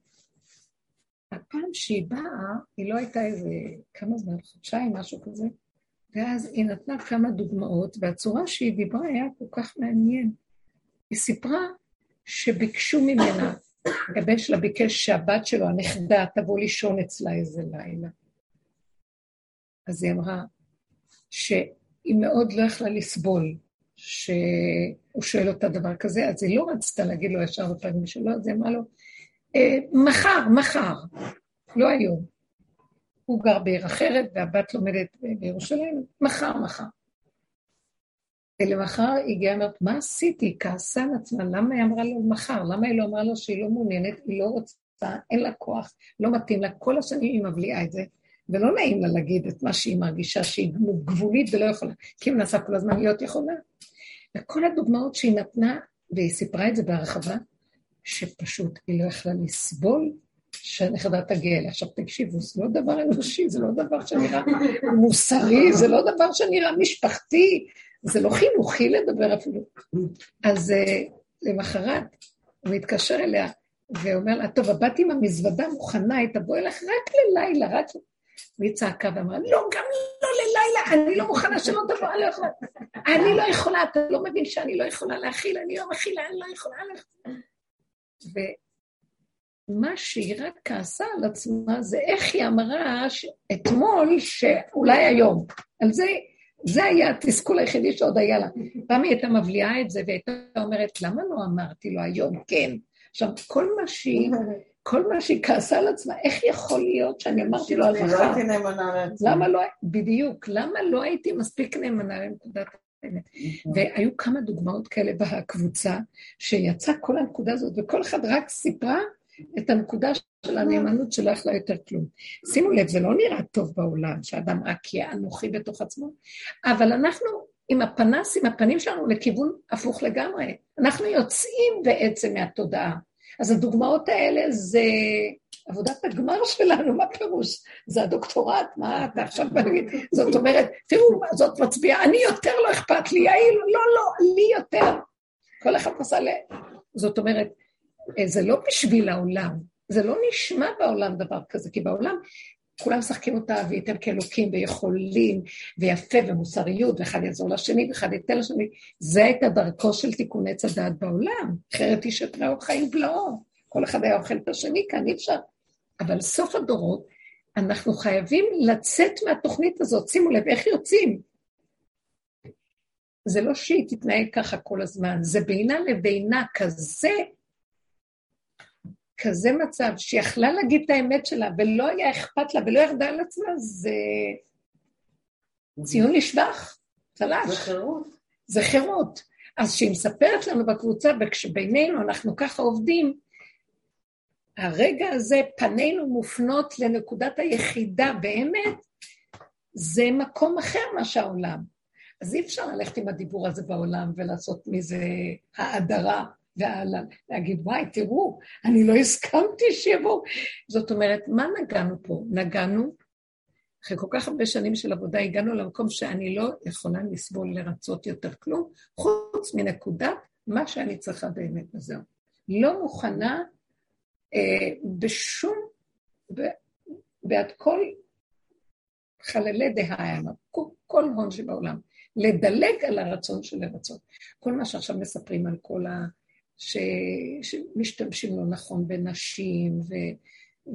הפעם 1.32 1.68
שהיא 1.72 2.06
באה, 2.08 2.54
היא 2.76 2.92
לא 2.92 2.98
הייתה 2.98 3.26
איזה, 3.26 3.50
כמה 3.94 4.18
זמן, 4.18 4.36
חודשיים, 4.42 4.92
משהו 4.96 5.22
כזה, 5.22 5.46
ואז 6.14 6.50
היא 6.52 6.64
נתנה 6.64 6.98
כמה 6.98 7.30
דוגמאות, 7.30 7.96
והצורה 8.00 8.46
שהיא 8.46 8.76
דיברה 8.76 9.06
היה 9.06 9.24
כל 9.38 9.44
כך 9.52 9.74
מעניין. 9.78 10.32
היא 11.10 11.18
סיפרה 11.18 11.60
שביקשו 12.24 13.00
ממנה, 13.00 13.54
הבן 14.16 14.38
שלה 14.38 14.56
ביקש 14.56 15.04
שהבת 15.04 15.46
שלו, 15.46 15.66
הנכדה, 15.66 16.24
תבוא 16.34 16.58
לישון 16.58 16.98
אצלה 16.98 17.34
איזה 17.34 17.62
לילה. 17.70 18.08
אז 19.86 20.02
היא 20.02 20.12
אמרה 20.12 20.44
שהיא 21.30 22.14
מאוד 22.20 22.52
לא 22.52 22.62
יכלה 22.62 22.88
לסבול 22.88 23.56
שהוא 23.96 25.22
שואל 25.22 25.48
אותה 25.48 25.68
דבר 25.68 25.96
כזה, 25.96 26.28
אז 26.28 26.42
היא 26.42 26.58
לא 26.58 26.66
רצתה 26.70 27.04
להגיד 27.04 27.30
לו 27.30 27.42
ישר 27.42 27.72
בפנים 27.72 28.06
שלו, 28.06 28.32
אז 28.32 28.46
היא 28.46 28.54
אמרה 28.54 28.70
לו, 28.70 28.80
אה, 29.56 29.78
מחר, 29.92 30.48
מחר, 30.54 30.94
לא 31.76 31.88
היום. 31.88 32.24
הוא 33.24 33.42
גר 33.42 33.58
בעיר 33.58 33.86
אחרת 33.86 34.30
והבת 34.34 34.74
לומדת 34.74 35.06
בירושלים, 35.38 36.04
מחר, 36.20 36.58
מחר. 36.58 36.84
ולמחר 38.62 39.12
היא 39.12 39.36
הגיעה 39.36 39.54
ואומרת, 39.54 39.82
מה 39.82 39.96
עשיתי? 39.96 40.56
כעסה 40.60 41.02
על 41.02 41.10
עצמה, 41.14 41.44
למה 41.44 41.74
היא 41.74 41.84
אמרה 41.84 42.04
לו 42.04 42.22
מחר? 42.28 42.62
למה 42.62 42.86
היא 42.86 42.98
לא 42.98 43.04
אמרה 43.04 43.22
לו 43.22 43.36
שהיא 43.36 43.62
לא 43.62 43.70
מעוניינת, 43.70 44.20
היא 44.26 44.40
לא 44.40 44.46
רוצה, 44.46 45.16
אין 45.30 45.40
לה 45.40 45.52
כוח, 45.52 45.92
לא 46.20 46.30
מתאים 46.30 46.62
לה, 46.62 46.70
כל 46.70 46.98
השנים 46.98 47.32
היא 47.32 47.44
מבליעה 47.44 47.84
את 47.84 47.92
זה, 47.92 48.04
ולא 48.48 48.74
נעים 48.74 49.02
לה 49.02 49.08
להגיד 49.08 49.46
את 49.46 49.62
מה 49.62 49.72
שהיא 49.72 49.98
מרגישה 49.98 50.44
שהיא 50.44 50.72
גבולית 51.04 51.54
ולא 51.54 51.64
יכולה, 51.64 51.92
כי 52.20 52.30
היא 52.30 52.36
מנסה 52.36 52.58
כל 52.58 52.74
הזמן 52.74 53.00
להיות 53.00 53.22
יכולה. 53.22 53.54
וכל 54.36 54.64
הדוגמאות 54.64 55.14
שהיא 55.14 55.36
נתנה, 55.36 55.78
והיא 56.10 56.30
סיפרה 56.30 56.68
את 56.68 56.76
זה 56.76 56.82
בהרחבה, 56.82 57.36
שפשוט 58.04 58.78
היא 58.86 59.02
לא 59.02 59.08
יכלה 59.08 59.32
לסבול 59.44 60.12
שהנכדה 60.52 61.22
תגיע 61.22 61.58
אליה. 61.58 61.70
עכשיו 61.70 61.88
תקשיבו, 61.88 62.40
זה 62.40 62.62
לא 62.62 62.68
דבר 62.68 63.02
אנושי, 63.02 63.48
זה 63.48 63.60
לא 63.60 63.68
דבר 63.70 64.06
שנראה 64.06 64.42
מוסרי, 64.96 65.72
זה 65.72 65.88
לא 65.88 66.02
דבר 66.14 66.32
שנראה 66.32 66.76
משפחתי, 66.76 67.66
זה 68.02 68.20
לא 68.20 68.30
חינוכי 68.30 68.88
לדבר 68.88 69.34
אפילו. 69.34 69.60
אז 70.44 70.70
uh, 70.70 71.12
למחרת 71.42 72.04
הוא 72.60 72.74
מתקשר 72.74 73.14
אליה 73.14 73.48
ואומר 73.90 74.38
לה, 74.38 74.48
טוב, 74.48 74.70
הבת 74.70 74.98
עם 74.98 75.10
המזוודה 75.10 75.68
מוכנה, 75.68 76.16
היא 76.16 76.28
תבוא 76.34 76.56
אליך 76.56 76.82
רק 76.82 77.14
ללילה, 77.36 77.78
רק... 77.78 77.86
והיא 78.58 78.74
צעקה 78.74 79.10
ואמרה, 79.14 79.38
לא, 79.38 79.68
גם 79.74 79.84
לא 80.22 80.28
ללילה, 80.40 81.04
אני 81.04 81.16
לא 81.16 81.26
מוכנה 81.26 81.58
שלא 81.58 81.80
תבוא, 81.88 82.08
אני 82.08 82.20
לא 82.20 82.26
יכולה. 82.26 82.48
אני 83.06 83.36
לא 83.36 83.42
יכולה, 83.42 83.82
אתה 83.82 84.00
לא 84.10 84.22
מבין 84.22 84.44
שאני 84.44 84.76
לא 84.76 84.84
יכולה 84.84 85.18
להכיל, 85.18 85.58
אני 85.58 85.76
לא 85.76 85.88
מכילה, 85.90 86.22
אני 86.28 86.38
לא 86.38 86.46
יכולה 86.52 86.76
להכיל. 86.84 87.42
ומה 89.68 89.96
שהיא 89.96 90.42
רק 90.44 90.54
כעסה 90.64 91.04
על 91.18 91.24
עצמה 91.24 91.82
זה 91.82 91.98
איך 91.98 92.34
היא 92.34 92.46
אמרה 92.46 93.06
אתמול 93.52 94.18
שאולי 94.18 95.04
היום. 95.04 95.46
על 95.82 95.92
זה, 95.92 96.06
זה 96.66 96.84
היה 96.84 97.10
התסכול 97.10 97.58
היחידי 97.58 97.92
שעוד 97.92 98.18
היה 98.18 98.38
לה. 98.38 98.46
פעם 98.88 99.02
היא 99.02 99.12
הייתה 99.12 99.28
מבליעה 99.28 99.80
את 99.80 99.90
זה 99.90 100.02
והייתה 100.06 100.32
אומרת, 100.56 101.02
למה 101.02 101.22
לא 101.30 101.36
אמרתי 101.44 101.90
לו 101.90 102.02
היום 102.02 102.42
כן? 102.46 102.76
עכשיו, 103.10 103.28
כל 103.46 103.68
מה 103.76 103.86
שהיא... 103.86 104.30
כל 104.86 105.08
מה 105.08 105.20
שהיא 105.20 105.42
כעסה 105.42 105.78
על 105.78 105.88
עצמה, 105.88 106.14
איך 106.24 106.44
יכול 106.44 106.80
להיות 106.80 107.20
שאני 107.20 107.42
אמרתי 107.42 107.76
לו 107.76 107.84
על 107.86 108.04
מחר? 108.04 108.06
לא 108.06 108.22
הייתי 108.22 108.42
נאמנה 108.42 108.94
לעצמי. 108.94 109.30
למה 109.30 109.48
לא, 109.48 109.60
בדיוק, 109.82 110.48
למה 110.48 110.82
לא 110.90 111.02
הייתי 111.02 111.32
מספיק 111.32 111.76
נאמנה 111.76 112.20
לנקודת 112.20 112.66
האמת? 113.02 113.22
נכון. 113.34 113.72
והיו 113.74 114.16
כמה 114.16 114.40
דוגמאות 114.40 114.88
כאלה 114.88 115.12
בקבוצה, 115.12 115.98
שיצאה 116.38 116.94
כל 117.00 117.18
הנקודה 117.18 117.52
הזאת, 117.52 117.72
וכל 117.76 118.02
אחד 118.02 118.24
רק 118.24 118.48
סיפרה 118.48 119.00
את 119.58 119.70
הנקודה 119.70 120.12
של 120.46 120.58
הנאמנות 120.58 121.12
שלא 121.12 121.30
יכלה 121.30 121.54
יותר 121.54 121.74
כלום. 121.88 122.04
שימו 122.52 122.70
לב, 122.70 122.88
זה 122.88 123.00
לא 123.00 123.14
נראה 123.14 123.42
טוב 123.42 123.72
בעולם, 123.76 124.22
שאדם 124.22 124.62
רק 124.64 124.94
יהיה 124.94 125.12
אנוכי 125.12 125.48
בתוך 125.48 125.82
עצמו, 125.82 126.10
אבל 126.64 126.92
אנחנו 126.92 127.26
עם 127.68 127.82
הפנס, 127.82 128.36
עם 128.36 128.46
הפנים 128.46 128.80
שלנו 128.80 129.06
לכיוון 129.06 129.52
הפוך 129.70 130.02
לגמרי. 130.02 130.56
אנחנו 130.78 131.06
יוצאים 131.06 131.72
בעצם 131.84 132.34
מהתודעה. 132.34 132.94
אז 133.40 133.50
הדוגמאות 133.50 134.08
האלה 134.08 134.50
זה 134.50 134.82
עבודת 135.68 136.04
הגמר 136.04 136.44
שלנו, 136.44 136.94
מה 136.94 137.06
פירוש? 137.06 137.62
זה 137.86 138.02
הדוקטורט, 138.02 138.66
מה 138.76 139.04
אתה 139.04 139.22
עכשיו 139.22 139.46
להגיד? 139.54 139.90
זאת 140.12 140.34
אומרת, 140.34 140.70
תראו, 140.88 141.20
זאת 141.32 141.60
מצביעה, 141.60 142.04
אני 142.04 142.18
יותר 142.22 142.52
לא 142.62 142.72
אכפת 142.72 143.12
לי, 143.12 143.20
יעיל, 143.20 143.54
לא, 143.54 143.80
לא, 143.94 144.34
לי 144.34 144.48
יותר. 144.58 144.98
כל 145.62 145.76
אחד 145.76 145.90
עושה 145.98 146.20
ל... 146.20 146.28
זאת 146.94 147.18
אומרת, 147.18 147.48
זה 148.24 148.42
לא 148.42 148.56
בשביל 148.66 149.08
העולם, 149.08 149.50
זה 149.88 150.02
לא 150.02 150.16
נשמע 150.28 150.70
בעולם 150.78 151.16
דבר 151.16 151.40
כזה, 151.50 151.70
כי 151.70 151.80
בעולם 151.80 152.16
כולם 152.82 152.98
משחקים 152.98 153.34
אותה 153.34 153.56
וייתם 153.68 153.98
כאלוקים 153.98 154.48
ויכולים 154.52 155.42
ויפה 155.78 156.18
ומוסריות 156.28 157.00
ואחד 157.00 157.24
יעזור 157.24 157.50
לשני 157.50 157.88
ואחד 157.88 158.12
ייתן 158.12 158.38
לשני. 158.38 158.68
זה 158.98 159.24
הייתה 159.24 159.48
דרכו 159.48 159.92
של 159.92 160.08
עץ 160.46 160.64
הדעת 160.64 160.98
בעולם, 160.98 161.56
אחרת 161.74 162.04
איש 162.04 162.22
את 162.22 162.38
רעהו 162.38 162.60
חיים 162.60 162.90
בלעו. 162.90 163.44
כל 163.68 163.84
אחד 163.84 164.04
היה 164.04 164.16
אוכל 164.16 164.36
את 164.36 164.48
השני 164.48 164.86
כאן, 164.90 165.06
אי 165.06 165.12
אפשר. 165.12 165.36
אבל 166.00 166.20
סוף 166.20 166.54
הדורות, 166.54 167.06
אנחנו 167.56 167.92
חייבים 167.92 168.44
לצאת 168.60 169.12
מהתוכנית 169.26 169.80
הזאת. 169.80 170.08
שימו 170.08 170.30
לב, 170.30 170.48
איך 170.48 170.66
יוצאים? 170.66 171.20
זה 173.28 173.40
לא 173.40 173.54
שהיא 173.54 173.88
תתנהג 173.88 174.26
ככה 174.32 174.56
כל 174.56 174.82
הזמן, 174.82 175.18
זה 175.22 175.40
בינה 175.40 175.80
לבינה 175.80 176.44
כזה 176.54 177.10
כזה 179.18 179.52
מצב 179.52 179.92
שיכלה 179.96 180.52
להגיד 180.52 180.82
את 180.84 180.90
האמת 180.90 181.26
שלה 181.26 181.50
ולא 181.58 181.88
היה 181.88 182.10
אכפת 182.10 182.54
לה 182.54 182.60
ולא 182.66 182.80
ירדה 182.80 183.08
על 183.08 183.20
עצמה, 183.20 183.56
זה 183.56 183.90
ציון 185.82 186.12
לשבח, 186.12 186.78
צל"ש. 187.14 187.48
זה 187.48 187.56
חירות. 187.56 188.08
זה 188.46 188.62
חירות. 188.62 189.22
אז 189.56 189.74
כשהיא 189.74 189.90
מספרת 189.90 190.46
לנו 190.46 190.66
בקבוצה, 190.66 191.12
וכשבינינו 191.20 192.02
אנחנו 192.02 192.36
ככה 192.36 192.62
עובדים, 192.62 193.14
הרגע 194.58 195.08
הזה, 195.08 195.42
פנינו 195.56 196.06
מופנות 196.06 196.78
לנקודת 196.78 197.38
היחידה 197.38 198.12
באמת, 198.20 198.78
זה 199.74 200.10
מקום 200.10 200.58
אחר 200.58 200.78
מה 200.94 201.04
שהעולם. 201.04 201.62
אז 202.20 202.34
אי 202.34 202.40
אפשר 202.40 202.66
ללכת 202.66 202.96
עם 202.96 203.08
הדיבור 203.08 203.48
הזה 203.48 203.62
בעולם 203.62 204.12
ולעשות 204.16 204.62
מזה 204.66 205.04
האדרה. 205.56 206.24
ולהגיד, 206.56 207.60
וואי, 207.62 207.84
תראו, 207.92 208.38
אני 208.64 208.86
לא 208.86 208.94
הסכמתי 208.94 209.72
שיבואו. 209.72 210.22
זאת 210.68 210.90
אומרת, 210.90 211.20
מה 211.28 211.46
נגענו 211.60 211.96
פה? 212.02 212.24
נגענו, 212.30 212.94
אחרי 213.84 213.96
כל 213.98 214.06
כך 214.10 214.28
הרבה 214.28 214.46
שנים 214.46 214.74
של 214.74 214.92
עבודה, 214.92 215.18
הגענו 215.18 215.54
למקום 215.54 215.90
שאני 215.90 216.34
לא 216.34 216.50
יכולה 216.66 216.98
לסבול 217.12 217.54
לרצות 217.54 218.06
יותר 218.06 218.34
כלום, 218.34 218.70
חוץ 219.00 219.54
מנקודת 219.54 220.18
מה 220.46 220.66
שאני 220.66 220.98
צריכה 220.98 221.28
באמת, 221.28 221.74
וזהו. 221.74 222.00
לא 222.48 222.82
מוכנה 222.82 223.44
אה, 224.34 224.68
בשום, 224.98 225.56
ב, 226.34 226.42
בעד 227.22 227.52
כל 227.56 227.80
חללי 229.22 229.72
דהה, 229.72 230.20
כל, 230.50 230.64
כל 230.86 231.04
הון 231.04 231.30
שבעולם, 231.30 231.80
לדלג 232.16 232.84
על 232.88 232.98
הרצון 232.98 233.42
של 233.42 233.56
לרצות. 233.56 234.00
כל 234.40 234.52
מה 234.52 234.64
שעכשיו 234.64 234.98
מספרים 234.98 235.46
על 235.46 235.56
כל 235.62 235.86
ה... 235.86 236.06
ש, 236.56 236.76
שמשתמשים 237.42 238.36
לא 238.36 238.46
נכון 238.46 238.88
בנשים 238.88 239.80
ו, 239.80 239.94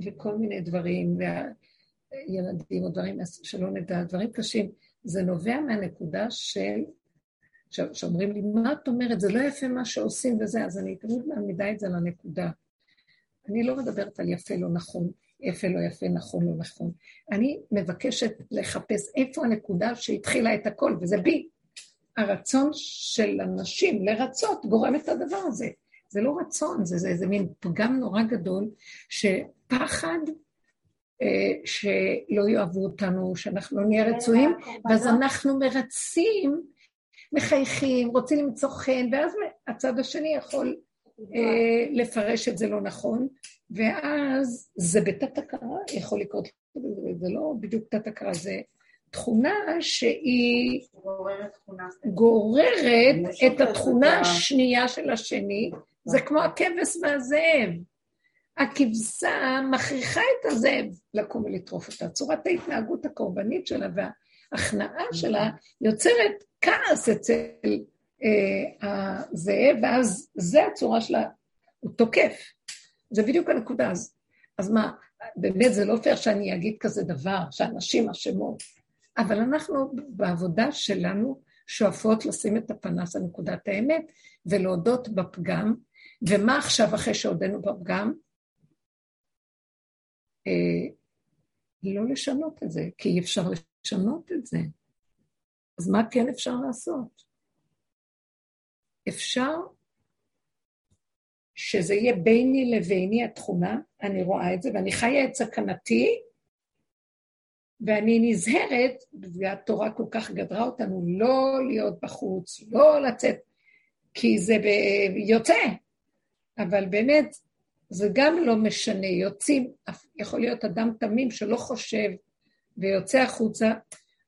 וכל 0.03 0.37
מיני 0.37 0.61
דברים, 0.61 1.17
וילדים 1.17 2.83
או 2.83 2.89
דברים 2.89 3.19
שלא 3.43 3.71
נדע, 3.71 4.03
דברים 4.03 4.31
קשים, 4.31 4.71
זה 5.03 5.21
נובע 5.21 5.59
מהנקודה 5.59 6.27
של, 6.29 6.79
שאומרים 7.69 8.31
לי, 8.31 8.41
מה 8.41 8.73
את 8.73 8.87
אומרת? 8.87 9.19
זה 9.19 9.31
לא 9.31 9.39
יפה 9.39 9.67
מה 9.67 9.85
שעושים 9.85 10.37
וזה, 10.41 10.65
אז 10.65 10.77
אני 10.77 10.95
תמיד 10.95 11.25
מעמידה 11.27 11.71
את 11.71 11.79
זה 11.79 11.87
לנקודה. 11.87 12.49
אני 13.49 13.63
לא 13.63 13.75
מדברת 13.75 14.19
על 14.19 14.29
יפה 14.29 14.55
לא 14.55 14.69
נכון, 14.69 15.11
יפה 15.39 15.67
לא 15.67 15.79
יפה, 15.79 16.07
נכון 16.07 16.45
לא 16.45 16.51
נכון. 16.57 16.91
אני 17.31 17.59
מבקשת 17.71 18.31
לחפש 18.51 19.11
איפה 19.15 19.45
הנקודה 19.45 19.95
שהתחילה 19.95 20.55
את 20.55 20.67
הכל, 20.67 20.97
וזה 21.01 21.17
בי. 21.17 21.48
הרצון 22.19 22.69
של 22.73 23.41
אנשים 23.41 24.05
לרצות 24.05 24.65
גורם 24.65 24.95
את 24.95 25.09
הדבר 25.09 25.41
הזה. 25.47 25.67
זה 26.09 26.21
לא 26.21 26.37
רצון, 26.39 26.85
זה 26.85 27.09
איזה 27.09 27.27
מין 27.27 27.47
פגם 27.59 27.99
נורא 27.99 28.23
גדול, 28.23 28.69
שפחד 29.09 30.19
אה, 31.21 31.51
שלא 31.65 32.49
יאהבו 32.49 32.83
אותנו, 32.83 33.35
שאנחנו 33.35 33.81
לא 33.81 33.87
נהיה 33.87 34.05
רצויים, 34.05 34.55
ואז 34.89 35.07
אנחנו 35.07 35.59
מרצים, 35.59 36.61
מחייכים, 37.31 38.07
רוצים 38.07 38.39
למצוא 38.39 38.69
חן, 38.69 39.09
ואז 39.11 39.33
הצד 39.67 39.99
השני 39.99 40.35
יכול 40.35 40.77
אה, 41.35 41.85
לפרש 41.91 42.47
את 42.47 42.57
זה 42.57 42.67
לא 42.67 42.81
נכון, 42.81 43.27
ואז 43.71 44.69
זה 44.75 45.01
בתת 45.01 45.37
הכרה 45.37 45.77
יכול 45.93 46.21
לקרות, 46.21 46.47
זה 47.19 47.29
לא 47.29 47.53
בדיוק 47.59 47.83
תת 47.89 48.07
הכרה, 48.07 48.33
זה 48.33 48.61
תכונה 49.11 49.55
שהיא 49.79 50.81
גוררת, 51.03 51.57
גוררת 52.05 53.15
את 53.47 53.61
התכונה 53.61 54.19
השנייה 54.19 54.87
של 54.87 55.09
השני, 55.09 55.71
זה 56.05 56.21
כמו 56.21 56.41
הכבש 56.41 56.95
והזאב. 57.01 57.69
הכבשה 58.57 59.61
מכריחה 59.71 60.21
את 60.21 60.45
הזאב 60.45 60.85
לקום 61.13 61.45
ולטרוף 61.45 61.89
אותה. 61.89 62.09
צורת 62.09 62.47
ההתנהגות 62.47 63.05
הקורבנית 63.05 63.67
שלה 63.67 63.87
וההכנעה 63.95 65.03
שלה 65.11 65.49
יוצרת 65.81 66.43
כעס 66.61 67.09
אצל 67.09 67.43
אה, 68.23 68.81
הזאב, 68.81 69.77
ואז 69.81 70.29
זה 70.35 70.65
הצורה 70.65 71.01
שלה, 71.01 71.29
הוא 71.79 71.91
תוקף. 71.95 72.51
זה 73.09 73.23
בדיוק 73.23 73.49
הנקודה. 73.49 73.91
אז, 73.91 74.13
אז 74.57 74.71
מה, 74.71 74.91
באמת 75.35 75.73
זה 75.73 75.85
לא 75.85 75.97
פייר 76.03 76.15
שאני 76.15 76.55
אגיד 76.55 76.77
כזה 76.79 77.03
דבר, 77.03 77.39
שאנשים 77.51 78.09
אשמות, 78.09 78.63
אבל 79.17 79.39
אנחנו 79.39 79.91
בעבודה 80.09 80.71
שלנו 80.71 81.41
שואפות 81.67 82.25
לשים 82.25 82.57
את 82.57 82.71
הפנס 82.71 83.15
על 83.15 83.21
נקודת 83.21 83.67
האמת 83.67 84.11
ולהודות 84.45 85.09
בפגם, 85.09 85.75
ומה 86.29 86.57
עכשיו 86.57 86.95
אחרי 86.95 87.13
שעודנו 87.13 87.61
בפגם? 87.61 88.13
אה, 90.47 90.93
לא 91.83 92.09
לשנות 92.09 92.63
את 92.63 92.71
זה, 92.71 92.89
כי 92.97 93.09
אי 93.09 93.19
אפשר 93.19 93.41
לשנות 93.49 94.31
את 94.31 94.45
זה. 94.45 94.57
אז 95.79 95.89
מה 95.89 96.09
כן 96.11 96.29
אפשר 96.29 96.55
לעשות? 96.55 97.23
אפשר 99.09 99.55
שזה 101.55 101.93
יהיה 101.93 102.15
ביני 102.15 102.71
לביני 102.71 103.23
התכונה, 103.23 103.77
אני 104.01 104.23
רואה 104.23 104.53
את 104.53 104.61
זה, 104.61 104.69
ואני 104.73 104.91
חיה 104.91 105.25
את 105.25 105.35
סכנתי, 105.35 106.21
ואני 107.81 108.31
נזהרת, 108.31 109.03
והתורה 109.39 109.91
כל 109.91 110.05
כך 110.11 110.31
גדרה 110.31 110.63
אותנו, 110.63 111.05
לא 111.07 111.67
להיות 111.67 111.99
בחוץ, 112.01 112.63
לא 112.71 113.01
לצאת, 113.01 113.37
כי 114.13 114.39
זה 114.39 114.57
ב... 114.59 114.65
יוצא. 115.17 115.53
אבל 116.57 116.85
באמת, 116.85 117.35
זה 117.89 118.09
גם 118.13 118.37
לא 118.45 118.55
משנה, 118.55 119.07
יוצאים, 119.07 119.71
יכול 120.15 120.39
להיות 120.39 120.65
אדם 120.65 120.91
תמים 120.99 121.31
שלא 121.31 121.57
חושב 121.57 122.09
ויוצא 122.77 123.19
החוצה, 123.19 123.73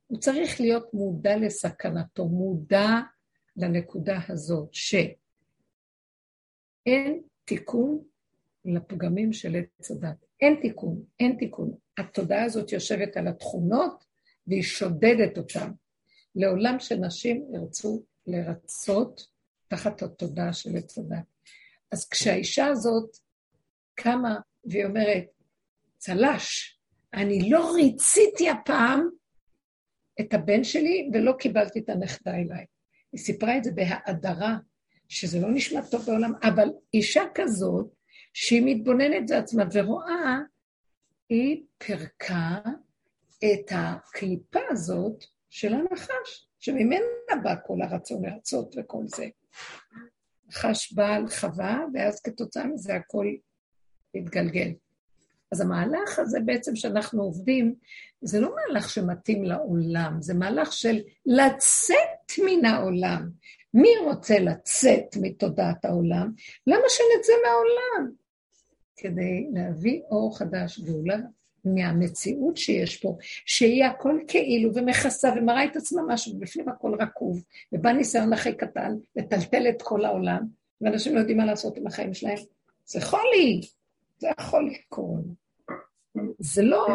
הוא 0.08 0.20
צריך 0.20 0.62
להיות 0.62 0.94
מודע 0.94 1.38
לסכנתו, 1.38 2.26
מודע 2.26 3.00
לנקודה 3.58 4.20
הזאת, 4.30 4.70
שאין 4.72 5.22
תיקון 7.46 8.04
לפגמים 8.66 9.34
של 9.34 9.56
עץ 9.56 9.92
הדת. 9.92 10.31
אין 10.42 10.58
תיקון, 10.62 11.04
אין 11.20 11.36
תיקון. 11.40 11.72
התודעה 11.98 12.44
הזאת 12.44 12.72
יושבת 12.72 13.18
על 13.18 13.28
התכונות 13.28 14.06
והיא 14.48 14.64
שודדת 14.64 15.38
אותן. 15.38 15.72
לעולם 16.36 16.80
שנשים 16.80 17.46
ירצו 17.54 18.04
לרצות 18.28 19.28
תחת 19.68 20.02
התודעה 20.02 20.54
של 20.54 20.78
עץ. 20.78 20.98
אז 21.92 22.10
כשהאישה 22.10 22.68
הזאת 22.68 23.18
קמה 23.96 24.40
והיא 24.66 24.86
אומרת, 24.86 25.26
צל"ש, 25.98 26.78
אני 27.14 27.50
לא 27.50 27.72
ריציתי 27.76 28.50
הפעם 28.50 29.10
את 30.22 30.34
הבן 30.34 30.64
שלי 30.64 31.10
ולא 31.14 31.32
קיבלתי 31.40 31.80
את 31.80 31.90
הנכדה 31.90 32.36
אליי. 32.36 32.66
היא 33.12 33.22
סיפרה 33.22 33.58
את 33.58 33.64
זה 33.64 33.72
בהאדרה, 33.72 34.58
שזה 35.08 35.40
לא 35.40 35.52
נשמע 35.52 35.82
טוב 35.92 36.06
בעולם, 36.06 36.34
אבל 36.44 36.70
אישה 36.94 37.24
כזאת, 37.36 37.94
שהיא 38.34 38.62
מתבוננת 38.66 39.30
בעצמה 39.30 39.64
ורואה, 39.74 40.40
היא 41.30 41.64
פירקה 41.78 42.60
את 43.38 43.72
הקליפה 43.72 44.60
הזאת 44.70 45.24
של 45.50 45.74
הנחש, 45.74 46.48
שממנה 46.60 47.42
בא 47.44 47.56
כל 47.66 47.82
הרצון 47.82 48.26
לרצות 48.26 48.76
וכל 48.78 49.04
זה. 49.06 49.28
נחש 50.48 50.94
בא 50.94 51.16
על 51.16 51.30
חווה, 51.30 51.80
ואז 51.94 52.22
כתוצאה 52.22 52.68
מזה 52.68 52.96
הכל 52.96 53.26
התגלגל. 54.16 54.72
אז 55.52 55.62
המהלך 55.62 56.20
הזה 56.20 56.40
בעצם 56.46 56.76
שאנחנו 56.76 57.24
עובדים, 57.24 57.76
זה 58.22 58.40
לא 58.40 58.56
מהלך 58.56 58.90
שמתאים 58.90 59.44
לעולם, 59.44 60.22
זה 60.22 60.34
מהלך 60.34 60.74
של 60.74 61.00
לצאת 61.26 62.32
מן 62.46 62.66
העולם. 62.66 63.30
מי 63.74 63.90
רוצה 64.04 64.40
לצאת 64.40 65.16
מתודעת 65.22 65.86
העולם? 65.86 66.32
למה 66.68 66.86
שנצא 66.90 67.34
מהעולם? 67.44 68.12
כדי 69.02 69.48
להביא 69.54 70.02
אור 70.12 70.38
חדש, 70.38 70.80
גאולה 70.80 71.18
מהמציאות 71.66 72.58
שיש 72.58 72.98
פה, 72.98 73.18
שהיא 73.46 73.86
הכל 73.86 74.20
כאילו 74.28 74.76
ומכסה 74.76 75.34
ומראה 75.38 75.66
את 75.66 75.76
עצמה 75.76 76.02
משהו, 76.08 76.36
ובפנים 76.36 76.70
הכל 76.70 76.96
רקוב, 77.00 77.44
ובא 77.72 77.92
ניסיון 77.92 78.34
הכי 78.34 78.54
קטן 78.54 78.96
לטלטל 79.16 79.70
את 79.70 79.82
כל 79.82 80.06
העולם, 80.06 80.46
ואנשים 80.82 81.16
לא 81.16 81.20
יודעים 81.20 81.38
מה 81.38 81.46
לעשות 81.46 81.78
עם 81.78 81.88
החיים 81.88 82.14
שלהם. 82.14 82.38
זה 82.86 83.02
חולי, 83.02 83.62
זה 84.18 84.28
יכול 84.40 84.70
לקרות. 84.72 85.24
זה 86.40 86.64
לא 86.64 86.88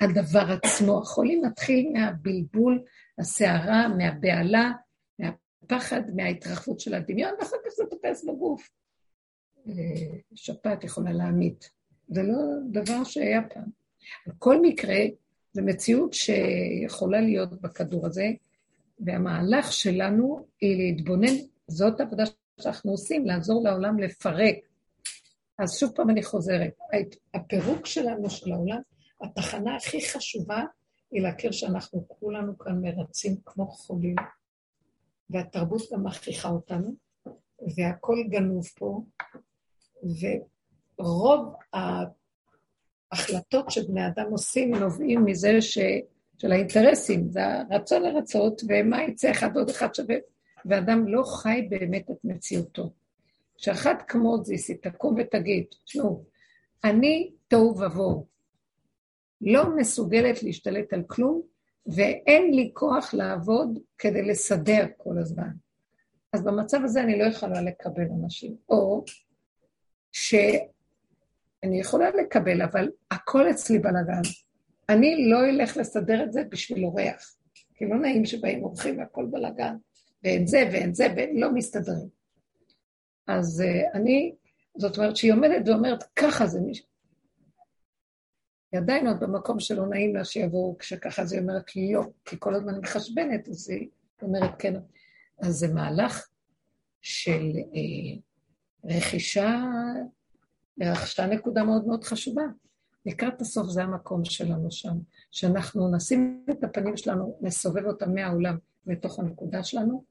הדבר 0.00 0.56
עצמו, 0.62 0.98
החולי 0.98 1.40
מתחיל 1.40 1.90
מהבלבול, 1.92 2.82
הסערה, 3.18 3.88
מהבהלה, 3.88 4.70
מהפחד, 5.18 6.02
מההתרחבות 6.16 6.80
של 6.80 6.94
הדמיון, 6.94 7.30
ואחר 7.38 7.56
כך 7.64 7.70
זה 7.76 7.84
תופס 7.90 8.24
בגוף. 8.24 8.70
אה, 9.68 10.18
שפעת 10.34 10.84
יכולה 10.84 11.12
להמית. 11.12 11.70
זה 12.08 12.22
לא 12.22 12.34
דבר 12.70 13.04
שהיה 13.04 13.40
פעם. 13.54 13.70
בכל 14.26 14.62
מקרה, 14.62 14.98
זו 15.52 15.62
מציאות 15.62 16.12
שיכולה 16.14 17.20
להיות 17.20 17.60
בכדור 17.62 18.06
הזה, 18.06 18.26
והמהלך 19.00 19.72
שלנו 19.72 20.46
היא 20.60 20.76
להתבונן, 20.76 21.34
זאת 21.68 22.00
עבודה 22.00 22.24
שאנחנו 22.60 22.90
עושים, 22.90 23.26
לעזור 23.26 23.64
לעולם 23.64 23.98
לפרק. 23.98 24.56
אז 25.58 25.78
שוב 25.78 25.92
פעם 25.94 26.10
אני 26.10 26.22
חוזרת, 26.22 26.76
הפירוק 27.34 27.86
שלנו, 27.86 28.30
של 28.30 28.52
העולם, 28.52 28.80
התחנה 29.20 29.76
הכי 29.76 30.08
חשובה 30.08 30.62
היא 31.10 31.22
להכיר 31.22 31.52
שאנחנו 31.52 32.04
כולנו 32.08 32.58
כאן 32.58 32.80
מרצים 32.82 33.36
כמו 33.44 33.66
חולים, 33.66 34.16
והתרבות 35.30 35.82
גם 35.92 36.04
מכריחה 36.04 36.48
אותנו, 36.48 36.94
והכל 37.76 38.16
גנוב 38.28 38.66
פה, 38.78 39.02
ורוב 40.98 41.54
ההחלטות 43.12 43.70
שבני 43.70 44.06
אדם 44.06 44.26
עושים 44.30 44.74
נובעים 44.74 45.24
מזה 45.24 45.60
ש... 45.60 45.78
של 46.42 46.52
האינטרסים, 46.52 47.28
זה 47.30 47.40
הרצון 47.44 48.02
לרצות, 48.02 48.62
ומה 48.68 49.02
יצא 49.02 49.30
אחד 49.30 49.56
עוד 49.56 49.70
אחד 49.70 49.94
שווה, 49.94 50.16
ואדם 50.64 51.08
לא 51.08 51.22
חי 51.22 51.66
באמת 51.70 52.10
את 52.10 52.16
מציאותו. 52.24 52.92
שאחת 53.56 54.02
כמות 54.08 54.44
זיסי 54.44 54.74
תקום 54.74 55.14
ותגיד, 55.18 55.64
תשמעו, 55.84 56.24
אני 56.84 57.30
תוהו 57.48 57.78
ובוהו, 57.78 58.26
לא 59.40 59.76
מסוגלת 59.76 60.42
להשתלט 60.42 60.92
על 60.92 61.02
כלום, 61.06 61.42
ואין 61.86 62.54
לי 62.54 62.70
כוח 62.74 63.14
לעבוד 63.14 63.78
כדי 63.98 64.22
לסדר 64.22 64.86
כל 64.96 65.18
הזמן. 65.18 65.50
אז 66.32 66.44
במצב 66.44 66.78
הזה 66.84 67.02
אני 67.02 67.18
לא 67.18 67.24
יכולה 67.24 67.62
לקבל 67.62 68.06
אנשים. 68.22 68.56
או 68.68 69.04
שאני 70.12 71.80
יכולה 71.80 72.10
לקבל, 72.10 72.62
אבל 72.62 72.90
הכל 73.10 73.50
אצלי 73.50 73.78
בלאגן. 73.78 74.22
אני 74.88 75.30
לא 75.30 75.44
אלך 75.44 75.76
לסדר 75.76 76.24
את 76.24 76.32
זה 76.32 76.42
בשביל 76.48 76.84
אורח. 76.84 77.36
כי 77.74 77.86
לא 77.86 77.98
נעים 77.98 78.24
שבאים 78.24 78.62
אורחים 78.62 78.98
והכל 78.98 79.26
בלאגן. 79.30 79.76
ואין 80.24 80.46
זה 80.46 80.68
ואין 80.72 80.94
זה, 80.94 81.06
והם 81.16 81.36
לא 81.36 81.52
מסתדרים. 81.54 82.08
אז 83.26 83.62
uh, 83.66 83.96
אני, 83.96 84.34
זאת 84.76 84.98
אומרת 84.98 85.16
שהיא 85.16 85.32
עומדת 85.32 85.68
ואומרת, 85.68 86.02
ככה 86.16 86.46
זה 86.46 86.60
מישהו. 86.60 86.86
היא 88.72 88.80
עדיין 88.80 89.06
עוד 89.06 89.20
במקום 89.20 89.60
שלא 89.60 89.86
נעים 89.86 90.16
לה 90.16 90.24
שיבואו 90.24 90.78
כשככה, 90.78 91.22
אז 91.22 91.32
היא 91.32 91.40
אומרת 91.40 91.76
לי 91.76 91.92
לא, 91.92 92.02
כי 92.24 92.36
כל 92.38 92.54
הזמן 92.54 92.74
היא 92.74 92.82
מחשבנת, 92.82 93.48
אז 93.48 93.70
היא 93.70 93.88
אומרת 94.22 94.50
כן. 94.58 94.74
אז 95.42 95.54
זה 95.54 95.74
מהלך 95.74 96.28
של 97.00 97.50
אה, 97.74 98.20
רכישה, 98.84 99.64
רכשה 100.80 101.26
נקודה 101.26 101.64
מאוד 101.64 101.86
מאוד 101.86 102.04
חשובה. 102.04 102.42
לקראת 103.06 103.40
הסוף 103.40 103.66
זה 103.66 103.82
המקום 103.82 104.24
שלנו 104.24 104.70
שם, 104.70 104.98
שאנחנו 105.30 105.96
נשים 105.96 106.44
את 106.50 106.64
הפנים 106.64 106.96
שלנו, 106.96 107.38
נסובב 107.40 107.84
אותם 107.84 108.14
מהעולם 108.14 108.58
לתוך 108.86 109.18
הנקודה 109.18 109.64
שלנו, 109.64 110.04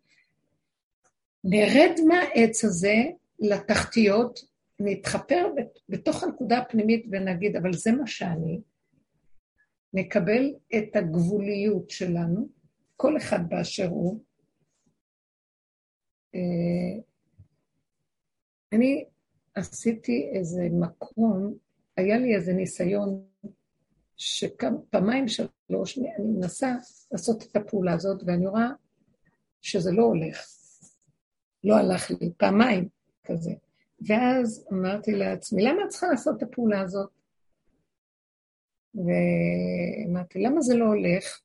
נרד 1.43 1.95
מהעץ 2.07 2.65
הזה 2.65 2.95
לתחתיות, 3.39 4.39
נתחפר 4.79 5.47
בתוך 5.89 6.23
הנקודה 6.23 6.57
הפנימית 6.57 7.05
ונגיד, 7.11 7.55
אבל 7.55 7.73
זה 7.73 7.91
מה 7.91 8.07
שאני, 8.07 8.61
נקבל 9.93 10.53
את 10.77 10.95
הגבוליות 10.95 11.89
שלנו, 11.89 12.47
כל 12.97 13.17
אחד 13.17 13.49
באשר 13.49 13.87
הוא. 13.87 14.23
אני 18.71 19.05
עשיתי 19.55 20.31
איזה 20.33 20.67
מקום, 20.71 21.53
היה 21.97 22.17
לי 22.17 22.35
איזה 22.35 22.53
ניסיון 22.53 23.23
שפעמיים 24.17 25.25
שלוש, 25.27 25.97
אני 25.97 26.09
מנסה 26.19 26.75
לעשות 27.11 27.43
את 27.43 27.55
הפעולה 27.55 27.93
הזאת, 27.93 28.23
ואני 28.25 28.47
רואה 28.47 28.69
שזה 29.61 29.91
לא 29.91 30.03
הולך. 30.03 30.45
לא 31.63 31.75
הלך 31.75 32.11
לי, 32.11 32.31
פעמיים 32.37 32.87
כזה. 33.23 33.51
ואז 34.07 34.67
אמרתי 34.71 35.11
לעצמי, 35.11 35.63
למה 35.63 35.83
את 35.83 35.89
צריכה 35.89 36.07
לעשות 36.07 36.37
את 36.37 36.43
הפעולה 36.43 36.81
הזאת? 36.81 37.09
ואמרתי, 38.95 40.39
למה 40.39 40.61
זה 40.61 40.75
לא 40.75 40.85
הולך? 40.85 41.41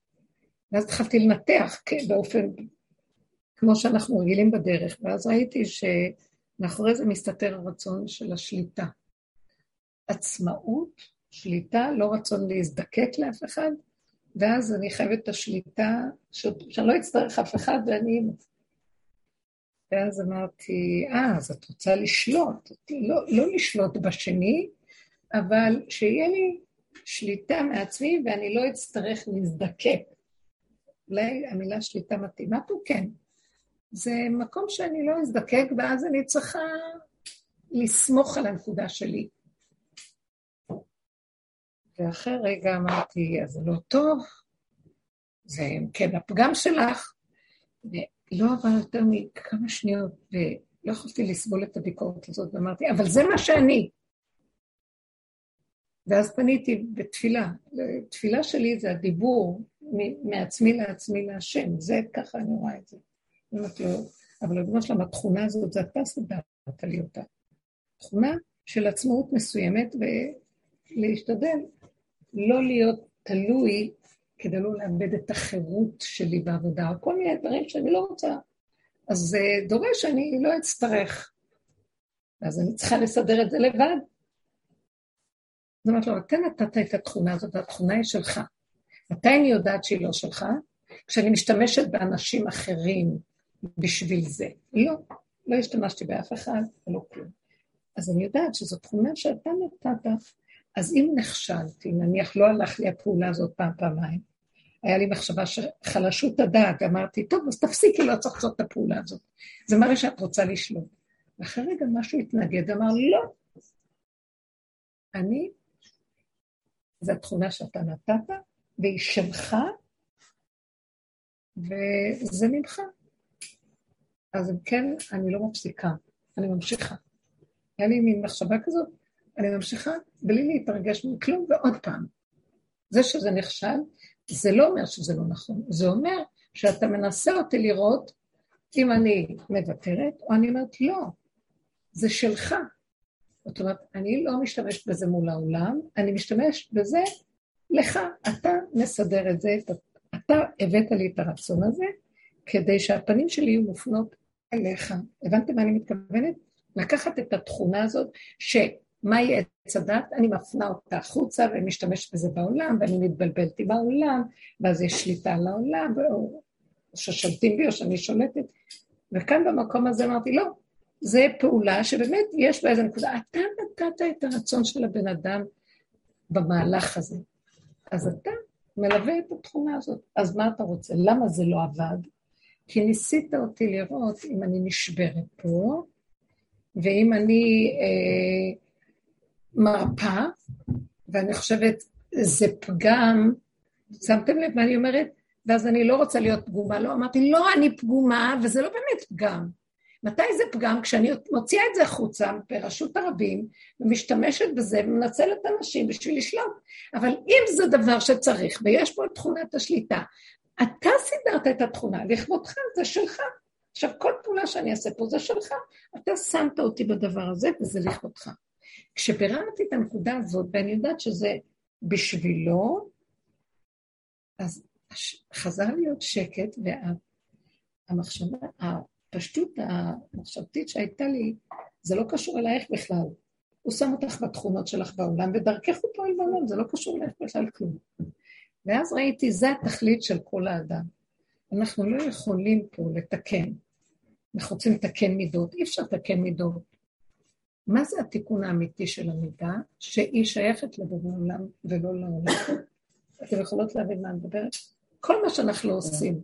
ואז 0.73 0.85
התחלתי 0.85 1.19
לנתח 1.19 1.83
כן, 1.85 1.97
באופן, 2.09 2.51
כמו 3.57 3.77
שאנחנו 3.77 4.19
רגילים 4.19 4.51
בדרך, 4.51 4.97
ואז 5.03 5.27
ראיתי 5.27 5.65
שמאחורי 6.59 6.95
זה 6.95 7.05
מסתתר 7.05 7.55
הרצון 7.55 8.09
של 8.09 8.33
השליטה. 8.33 8.87
עצמאות, 10.09 11.01
שליטה, 11.31 11.91
לא 11.93 12.13
רצון 12.13 12.49
להזדקק 12.49 13.11
לאף 13.19 13.45
אחד, 13.45 13.71
ואז 14.37 14.75
אני 14.75 14.91
חייבת 14.91 15.19
את 15.23 15.29
השליטה, 15.29 16.03
ש... 16.33 16.47
שאני 16.71 16.87
לא 16.87 16.97
אצטרך 16.97 17.39
אף 17.39 17.55
אחד 17.55 17.79
ואני... 17.87 18.23
ואז 19.93 20.21
אמרתי, 20.21 21.07
אה, 21.11 21.37
אז 21.37 21.51
את 21.51 21.69
רוצה 21.69 21.97
לשלוט. 21.97 22.71
לא, 22.91 23.17
לא 23.29 23.53
לשלוט 23.55 23.97
בשני, 23.97 24.69
אבל 25.35 25.83
שיהיה 25.89 26.29
לי 26.29 26.61
שליטה 27.05 27.63
מעצמי 27.63 28.23
ואני 28.25 28.55
לא 28.55 28.69
אצטרך 28.71 29.25
להזדקק. 29.27 30.01
אולי 31.09 31.47
המילה 31.47 31.81
שליטה 31.81 32.17
מתאימה 32.17 32.61
פה? 32.69 32.75
כן. 32.85 33.07
זה 33.97 34.13
מקום 34.31 34.65
שאני 34.69 35.07
לא 35.07 35.21
אזדקק, 35.23 35.67
ואז 35.79 36.05
אני 36.05 36.25
צריכה 36.25 36.69
לסמוך 37.71 38.39
על 38.39 38.47
הנקודה 38.47 38.89
שלי. 38.89 39.29
ואחרי 41.99 42.37
רגע 42.43 42.77
אמרתי, 42.77 43.43
אז 43.43 43.61
לא 43.67 43.75
טוב, 43.89 44.25
זה 45.45 45.63
כן 45.93 46.17
הפגם 46.17 46.51
שלך. 46.55 47.13
ולא 47.85 48.47
עבר 48.53 48.69
יותר 48.79 49.01
מכמה 49.11 49.69
שניות, 49.69 50.13
ולא 50.33 50.93
יכולתי 50.93 51.27
לסבול 51.27 51.65
את 51.65 51.77
הביקורת 51.77 52.29
הזאת, 52.29 52.55
ואמרתי, 52.55 52.91
אבל 52.91 53.09
זה 53.09 53.23
מה 53.31 53.39
שאני. 53.39 53.91
ואז 56.07 56.37
פניתי 56.37 56.87
בתפילה. 56.95 57.53
תפילה 58.11 58.43
שלי 58.43 58.79
זה 58.79 58.91
הדיבור 58.91 59.63
מעצמי 60.25 60.73
לעצמי 60.73 61.27
להשם, 61.27 61.81
זה 61.81 62.01
ככה 62.15 62.39
אני 62.39 62.51
רואה 62.51 62.79
את 62.79 62.89
זה. 62.89 62.97
אומרת 63.59 63.81
לו, 63.81 63.89
אבל 64.43 64.59
ריבונו 64.59 64.83
שלמה, 64.83 65.05
התכונה 65.05 65.45
הזאת, 65.45 65.73
זה 65.73 65.81
אתה 65.81 66.05
סידרת 66.05 66.43
לי 66.83 67.01
אותה. 67.01 67.23
תכונה 67.99 68.35
של 68.65 68.87
עצמאות 68.87 69.33
מסוימת, 69.33 69.95
ולהשתדל 70.97 71.59
לא 72.35 72.63
להיות 72.63 73.07
תלוי 73.23 73.93
כדי 74.39 74.61
לא 74.61 74.79
לאבד 74.79 75.15
את 75.15 75.31
החירות 75.31 76.01
שלי 76.01 76.41
בעבודה, 76.41 76.91
כל 77.01 77.17
מיני 77.19 77.37
דברים 77.37 77.69
שאני 77.69 77.91
לא 77.91 78.07
רוצה. 78.11 78.37
אז 79.09 79.19
זה 79.19 79.41
דורש 79.69 80.03
שאני 80.03 80.39
לא 80.43 80.57
אצטרך. 80.59 81.33
אז 82.43 82.61
אני 82.61 82.75
צריכה 82.75 82.99
לסדר 82.99 83.43
את 83.43 83.51
זה 83.51 83.59
לבד. 83.59 83.97
זאת 85.85 85.89
אומרת 85.89 86.07
לו, 86.07 86.19
אתה 86.19 86.37
נתת 86.37 86.79
את 86.79 86.95
התכונה 86.95 87.33
הזאת, 87.33 87.55
והתכונה 87.55 87.95
היא 87.95 88.05
שלך. 88.05 88.41
מתי 89.11 89.29
אני 89.29 89.49
יודעת 89.49 89.85
שהיא 89.85 90.01
לא 90.01 90.13
שלך? 90.13 90.45
כשאני 91.07 91.31
משתמשת 91.31 91.91
באנשים 91.91 92.49
אחרים 92.49 93.19
בשביל 93.79 94.21
זה. 94.21 94.49
לא, 94.73 94.95
לא 95.47 95.57
השתמשתי 95.57 96.05
באף 96.05 96.33
אחד 96.33 96.63
ולא 96.87 97.05
כלום. 97.13 97.29
אז 97.97 98.11
אני 98.11 98.25
יודעת 98.25 98.55
שזו 98.55 98.77
תכונה 98.79 99.11
שאתה 99.17 99.51
נתת. 99.65 100.11
אז 100.77 100.95
אם 100.95 101.13
נכשלתי, 101.15 101.93
נניח 101.93 102.37
לא 102.37 102.47
הלך 102.47 102.81
לי 102.81 102.89
הפעולה 102.89 103.29
הזאת 103.29 103.53
פעם, 103.57 103.71
פעמיים, 103.79 104.21
היה 104.83 104.99
לי 104.99 105.07
מחשבה 105.07 105.43
שחלשות 105.47 106.41
הדעת, 106.41 106.83
אמרתי, 106.83 107.29
טוב, 107.29 107.45
אז 107.49 107.61
תפסיקי, 107.61 108.03
לא 108.03 108.17
צריך 108.17 108.35
לעשות 108.35 108.55
את 108.55 108.61
הפעולה 108.61 109.01
הזאת. 109.05 109.21
זה 109.67 109.79
מראה 109.79 109.97
שאת 109.97 110.21
רוצה 110.21 110.45
לשלוט. 110.45 110.89
ואחרי 111.39 111.65
רגע 111.65 111.87
משהו 111.93 112.19
התנגד, 112.19 112.71
אמר, 112.71 112.89
לא. 113.11 113.33
אני, 115.15 115.51
זו 117.01 117.13
התכונה 117.13 117.51
שאתה 117.51 117.81
נתת, 117.83 118.35
והיא 118.79 118.99
שלך, 118.99 119.57
וזה 121.57 122.49
ממך. 122.49 122.81
אז 124.37 124.51
אם 124.51 124.57
כן, 124.65 124.85
אני 125.13 125.31
לא 125.31 125.41
מפסיקה, 125.41 125.91
אני 126.39 126.47
ממשיכה. 126.47 126.95
היה 127.79 127.89
לי 127.89 128.01
מין 128.01 128.21
מחשבה 128.21 128.57
כזאת, 128.65 128.89
אני 129.39 129.49
ממשיכה 129.49 129.91
בלי 130.23 130.47
להתרגש 130.47 131.05
מכלום, 131.05 131.47
ועוד 131.49 131.77
פעם. 131.83 132.07
זה 132.91 133.03
שזה 133.03 133.31
נכשל, 133.31 133.77
זה 134.31 134.53
לא 134.53 134.69
אומר 134.69 134.87
שזה 134.87 135.15
לא 135.15 135.23
נכון, 135.29 135.63
זה 135.69 135.89
אומר 135.89 136.23
שאתה 136.55 136.87
מנסה 136.87 137.33
אותי 137.33 137.59
לראות 137.59 138.13
אם 138.77 138.93
אני 138.93 139.37
מוותרת, 139.51 140.15
או 140.23 140.35
אני 140.35 140.49
אומרת, 140.49 140.81
לא, 140.81 141.03
זה 141.93 142.09
שלך. 142.09 142.55
זאת 143.47 143.61
אומרת, 143.61 143.77
אני 143.95 144.25
לא 144.25 144.41
משתמשת 144.41 144.89
בזה 144.89 145.07
מול 145.07 145.29
העולם, 145.29 145.81
אני 145.97 146.13
משתמשת 146.13 146.73
בזה 146.73 147.03
לך, 147.71 147.99
אתה 148.29 148.53
מסדר 148.75 149.31
את 149.31 149.41
זה, 149.41 149.57
אתה 150.15 150.35
הבאת 150.61 150.91
לי 150.91 151.13
את 151.15 151.19
הרצון 151.19 151.63
הזה, 151.63 151.85
כדי 152.47 152.79
שהפנים 152.79 153.29
שלי 153.29 153.51
יהיו 153.51 153.63
מופנות 153.63 154.17
אליך. 154.55 154.95
הבנתם 155.25 155.57
מה 155.57 155.63
אני 155.63 155.71
מתכוונת? 155.71 156.35
לקחת 156.77 157.19
את 157.19 157.33
התכונה 157.33 157.83
הזאת, 157.83 158.11
שמהי 158.39 159.39
עץ 159.39 159.77
הדת? 159.77 160.05
אני 160.13 160.29
מפנה 160.29 160.69
אותה 160.69 160.97
החוצה 160.97 161.47
ומשתמשת 161.55 162.15
בזה 162.15 162.29
בעולם, 162.29 162.77
ואני 162.81 162.99
מתבלבלת 162.99 163.59
עם 163.59 163.71
העולם, 163.71 164.23
ואז 164.61 164.83
יש 164.83 165.05
שליטה 165.05 165.35
על 165.35 165.47
העולם, 165.47 165.95
או 166.11 166.43
ששולטים 166.95 167.57
בי 167.57 167.67
או 167.67 167.73
שאני 167.73 167.97
שולטת. 167.97 168.45
וכאן 169.13 169.45
במקום 169.45 169.87
הזה 169.87 170.05
אמרתי, 170.05 170.33
לא, 170.33 170.45
זה 171.01 171.27
פעולה 171.41 171.85
שבאמת 171.85 172.27
יש 172.39 172.65
בה 172.65 172.71
איזה 172.71 172.83
נקודה. 172.83 173.13
אתה 173.17 173.39
נתת 173.39 174.03
את 174.11 174.25
הרצון 174.25 174.65
של 174.65 174.85
הבן 174.85 175.09
אדם 175.09 175.45
במהלך 176.31 176.97
הזה. 176.97 177.17
אז 177.93 178.07
אתה 178.07 178.31
מלווה 178.77 179.19
את 179.19 179.33
התכונה 179.39 179.77
הזאת. 179.77 180.01
אז 180.17 180.37
מה 180.37 180.49
אתה 180.49 180.63
רוצה? 180.63 180.95
למה 180.97 181.29
זה 181.29 181.45
לא 181.47 181.57
עבד? 181.63 181.99
כי 182.69 182.85
ניסית 182.85 183.35
אותי 183.35 183.67
לראות 183.67 184.25
אם 184.25 184.43
אני 184.43 184.59
נשברת 184.61 185.25
פה, 185.37 185.83
ואם 186.77 187.13
אני 187.13 187.73
אה, 187.81 188.59
מרפה, 189.55 190.25
ואני 191.09 191.35
חושבת, 191.35 191.83
זה 192.15 192.47
פגם, 192.61 193.33
שמתם 194.07 194.37
לב 194.37 194.53
מה 194.55 194.63
אני 194.63 194.77
אומרת? 194.77 195.09
ואז 195.47 195.67
אני 195.67 195.85
לא 195.85 195.97
רוצה 195.97 196.21
להיות 196.21 196.47
פגומה. 196.47 196.81
לא, 196.81 196.93
אמרתי, 196.93 197.31
לא, 197.31 197.53
אני 197.57 197.77
פגומה, 197.77 198.41
וזה 198.43 198.63
לא 198.63 198.69
באמת 198.69 199.05
פגם. 199.09 199.49
מתי 200.03 200.23
זה 200.37 200.43
פגם? 200.53 200.83
כשאני 200.83 201.11
מוציאה 201.33 201.63
את 201.71 201.75
זה 201.75 201.83
החוצה 201.83 202.33
ברשות 202.51 202.97
הרבים, 202.97 203.47
ומשתמשת 203.81 204.49
בזה 204.57 204.81
ומנצלת 204.85 205.39
אנשים 205.57 205.87
בשביל 205.87 206.19
לשלוט. 206.19 206.53
אבל 206.95 207.09
אם 207.09 207.57
זה 207.57 207.67
דבר 207.67 208.01
שצריך, 208.01 208.61
ויש 208.65 208.95
פה 208.95 209.05
את 209.05 209.11
תכונת 209.15 209.55
השליטה, 209.55 210.03
אתה 210.63 210.91
סידרת 210.99 211.47
את 211.47 211.63
התכונה, 211.63 212.05
לכבודך, 212.05 212.55
זה 212.77 212.85
שלך. 212.85 213.21
עכשיו, 213.73 213.91
כל 213.99 214.13
פעולה 214.25 214.47
שאני 214.47 214.71
אעשה 214.71 214.91
פה 214.95 215.07
זה 215.07 215.19
שלך. 215.19 215.49
אתה 215.97 216.17
שמת 216.17 216.59
אותי 216.59 216.85
בדבר 216.85 217.29
הזה, 217.33 217.49
וזה 217.61 217.81
לכבודך. 217.81 218.31
כשביררתי 218.95 219.63
את 219.69 219.73
הנקודה 219.73 220.17
הזאת, 220.17 220.47
ואני 220.53 220.73
יודעת 220.73 221.01
שזה 221.01 221.37
בשבילו, 221.83 222.91
אז 224.39 224.63
חזר 225.35 225.75
להיות 225.75 226.03
שקט, 226.03 226.57
והמחשבה, 227.89 228.39
הפשטות 228.59 229.51
המחשבתית 229.59 230.69
שהייתה 230.69 231.05
לי, 231.05 231.35
זה 231.83 231.95
לא 231.95 232.05
קשור 232.09 232.39
אלייך 232.39 232.71
בכלל. 232.71 233.07
הוא 233.63 233.73
שם 233.73 233.93
אותך 233.93 234.23
בתכונות 234.23 234.67
שלך 234.67 234.95
בעולם, 234.97 235.33
ודרכך 235.35 235.77
הוא 235.83 235.91
פועל 235.95 236.11
בעולם, 236.17 236.47
זה 236.47 236.57
לא 236.57 236.65
קשור 236.73 236.97
אלייך 236.97 237.13
בכלל 237.21 237.51
כלום. 237.51 237.79
ואז 238.67 238.93
ראיתי, 238.93 239.33
זה 239.33 239.51
התכלית 239.51 240.03
של 240.03 240.19
כל 240.19 240.47
האדם. 240.47 240.83
אנחנו 241.53 241.91
לא 241.91 242.03
יכולים 242.03 242.67
פה 242.71 242.91
לתקן. 242.95 243.53
אנחנו 244.35 244.57
רוצים 244.57 244.73
לתקן 244.73 245.15
מידות, 245.15 245.55
אי 245.55 245.63
אפשר 245.63 245.83
לתקן 245.83 246.21
מידות. 246.21 246.63
מה 247.67 247.85
זה 247.85 248.01
התיקון 248.01 248.45
האמיתי 248.45 248.87
של 248.87 249.11
המידה? 249.11 249.53
שהיא 249.79 250.25
שייכת 250.25 250.79
לבורא 250.79 251.17
עולם 251.17 251.47
ולא 251.65 251.95
לעולם. 251.95 252.35
אתם 253.23 253.41
יכולות 253.41 253.75
להבין 253.75 254.03
מה 254.03 254.11
אני 254.11 254.17
מדברת? 254.17 254.57
כל 255.01 255.23
מה 255.23 255.31
שאנחנו 255.31 255.73
עושים, 255.73 256.21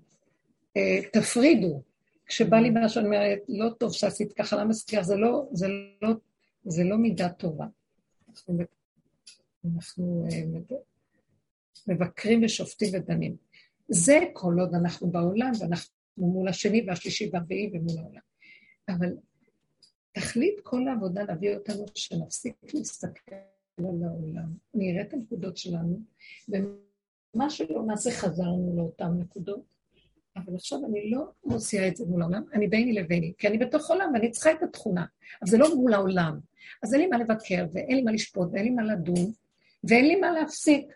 אה, 0.77 0.99
תפרידו. 1.13 1.83
כשבא 2.27 2.57
לי 2.57 2.71
משהו, 2.75 3.01
אני 3.01 3.07
אומרת, 3.07 3.39
לא 3.49 3.71
טוב 3.79 3.93
שעשית 3.93 4.33
ככה, 4.33 4.57
למה 4.57 4.73
ככה? 4.93 5.03
זה 5.03 5.17
לא, 5.17 5.49
זה 5.53 5.67
לא, 6.03 6.09
זה 6.65 6.85
לא 6.85 6.97
מידה 6.97 7.29
טובה. 7.29 7.67
אנחנו, 8.29 8.59
אנחנו 9.75 10.27
אה, 10.31 10.61
מבקרים 11.87 12.41
ושופטים 12.45 12.89
ודנים. 12.95 13.37
זה 13.89 14.19
כל 14.33 14.55
עוד 14.61 14.75
אנחנו 14.75 15.11
בעולם, 15.11 15.53
ואנחנו 15.61 15.93
מול 16.17 16.49
השני 16.49 16.85
והשלישי 16.87 17.31
והרביעי 17.33 17.71
ומול 17.73 17.99
העולם. 17.99 18.21
אבל 18.89 19.17
תכלית 20.13 20.61
כל 20.63 20.89
העבודה 20.89 21.23
להביא 21.23 21.55
אותנו 21.57 21.85
שנפסיק 21.95 22.55
להסתכל 22.75 23.35
על 23.79 23.85
העולם, 23.85 24.49
נראה 24.75 25.03
את 25.03 25.15
הנקודות 25.15 25.57
שלנו, 25.57 26.01
ומה 26.49 27.51
שלא 27.51 27.83
נעשה 27.87 28.11
חזרנו 28.11 28.75
לאותן 28.77 29.11
נקודות, 29.19 29.73
אבל 30.37 30.55
עכשיו 30.55 30.79
אני 30.89 31.11
לא 31.11 31.25
מוציאה 31.45 31.89
את 31.89 31.97
זה 31.97 32.05
מול 32.07 32.23
העולם, 32.23 32.43
אני 32.55 32.69
ביני 32.69 32.93
לביני, 32.93 33.33
כי 33.39 33.49
אני 33.49 33.59
בתוך 33.59 33.91
עולם 33.91 34.11
ואני 34.15 34.31
צריכה 34.31 34.53
את 34.53 34.63
התכונה, 34.63 35.05
אבל 35.43 35.51
זה 35.51 35.59
לא 35.59 35.77
מול 35.77 35.95
העולם. 35.95 36.39
אז 36.83 36.95
אין 36.95 37.03
לי 37.03 37.07
מה 37.07 37.19
לבקר, 37.19 37.67
ואין 37.73 37.97
לי 37.97 38.03
מה 38.03 38.13
לשפוט, 38.13 38.49
ואין 38.53 38.65
לי 38.65 38.71
מה 38.71 38.83
לדון, 38.83 39.33
ואין 39.85 40.07
לי 40.07 40.17
מה 40.17 40.31
להפסיק. 40.33 40.87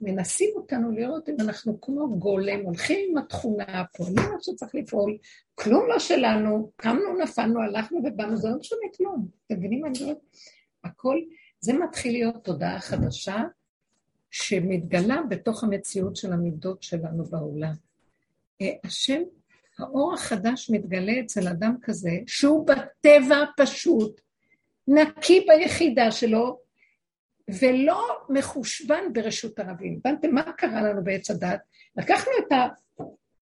מנסים 0.00 0.50
אותנו 0.54 0.90
לראות 0.90 1.28
אם 1.28 1.36
אנחנו 1.40 1.80
כמו 1.80 2.18
גולם, 2.18 2.60
הולכים 2.60 3.10
עם 3.10 3.18
התכונה, 3.18 3.84
פועלים 3.96 4.16
מה 4.16 4.36
שצריך 4.40 4.74
לפעול, 4.74 5.18
כלום 5.54 5.88
לא 5.88 5.98
שלנו, 5.98 6.70
קמנו, 6.76 7.18
נפלנו, 7.18 7.62
הלכנו 7.62 8.00
ובאנו, 8.04 8.36
זה 8.36 8.48
לא 8.48 8.58
משנה 8.58 8.78
כלום. 8.96 9.28
אתם 9.46 9.56
מבינים 9.56 9.80
מה 9.80 9.88
אני 9.88 10.02
אומרת? 10.02 10.18
הכל, 10.84 11.18
זה 11.60 11.72
מתחיל 11.72 12.12
להיות 12.12 12.44
תודעה 12.44 12.80
חדשה 12.80 13.42
שמתגלה 14.30 15.20
בתוך 15.28 15.64
המציאות 15.64 16.16
של 16.16 16.32
המידות 16.32 16.82
שלנו 16.82 17.24
בעולם. 17.24 17.72
אה, 18.60 18.72
השם, 18.84 19.22
האור 19.78 20.14
החדש 20.14 20.70
מתגלה 20.70 21.12
אצל 21.20 21.48
אדם 21.48 21.76
כזה, 21.82 22.18
שהוא 22.26 22.66
בטבע 22.66 23.44
פשוט, 23.56 24.20
נקי 24.88 25.46
ביחידה 25.48 26.10
שלו, 26.10 26.67
ולא 27.48 28.18
מחושבן 28.28 29.12
ברשות 29.12 29.58
הרבים. 29.58 30.00
הבנתם 30.04 30.34
מה 30.34 30.52
קרה 30.52 30.82
לנו 30.82 31.04
בעץ 31.04 31.30
הדת? 31.30 31.60
לקחנו 31.96 32.32
את 32.38 32.52
ה... 32.52 32.66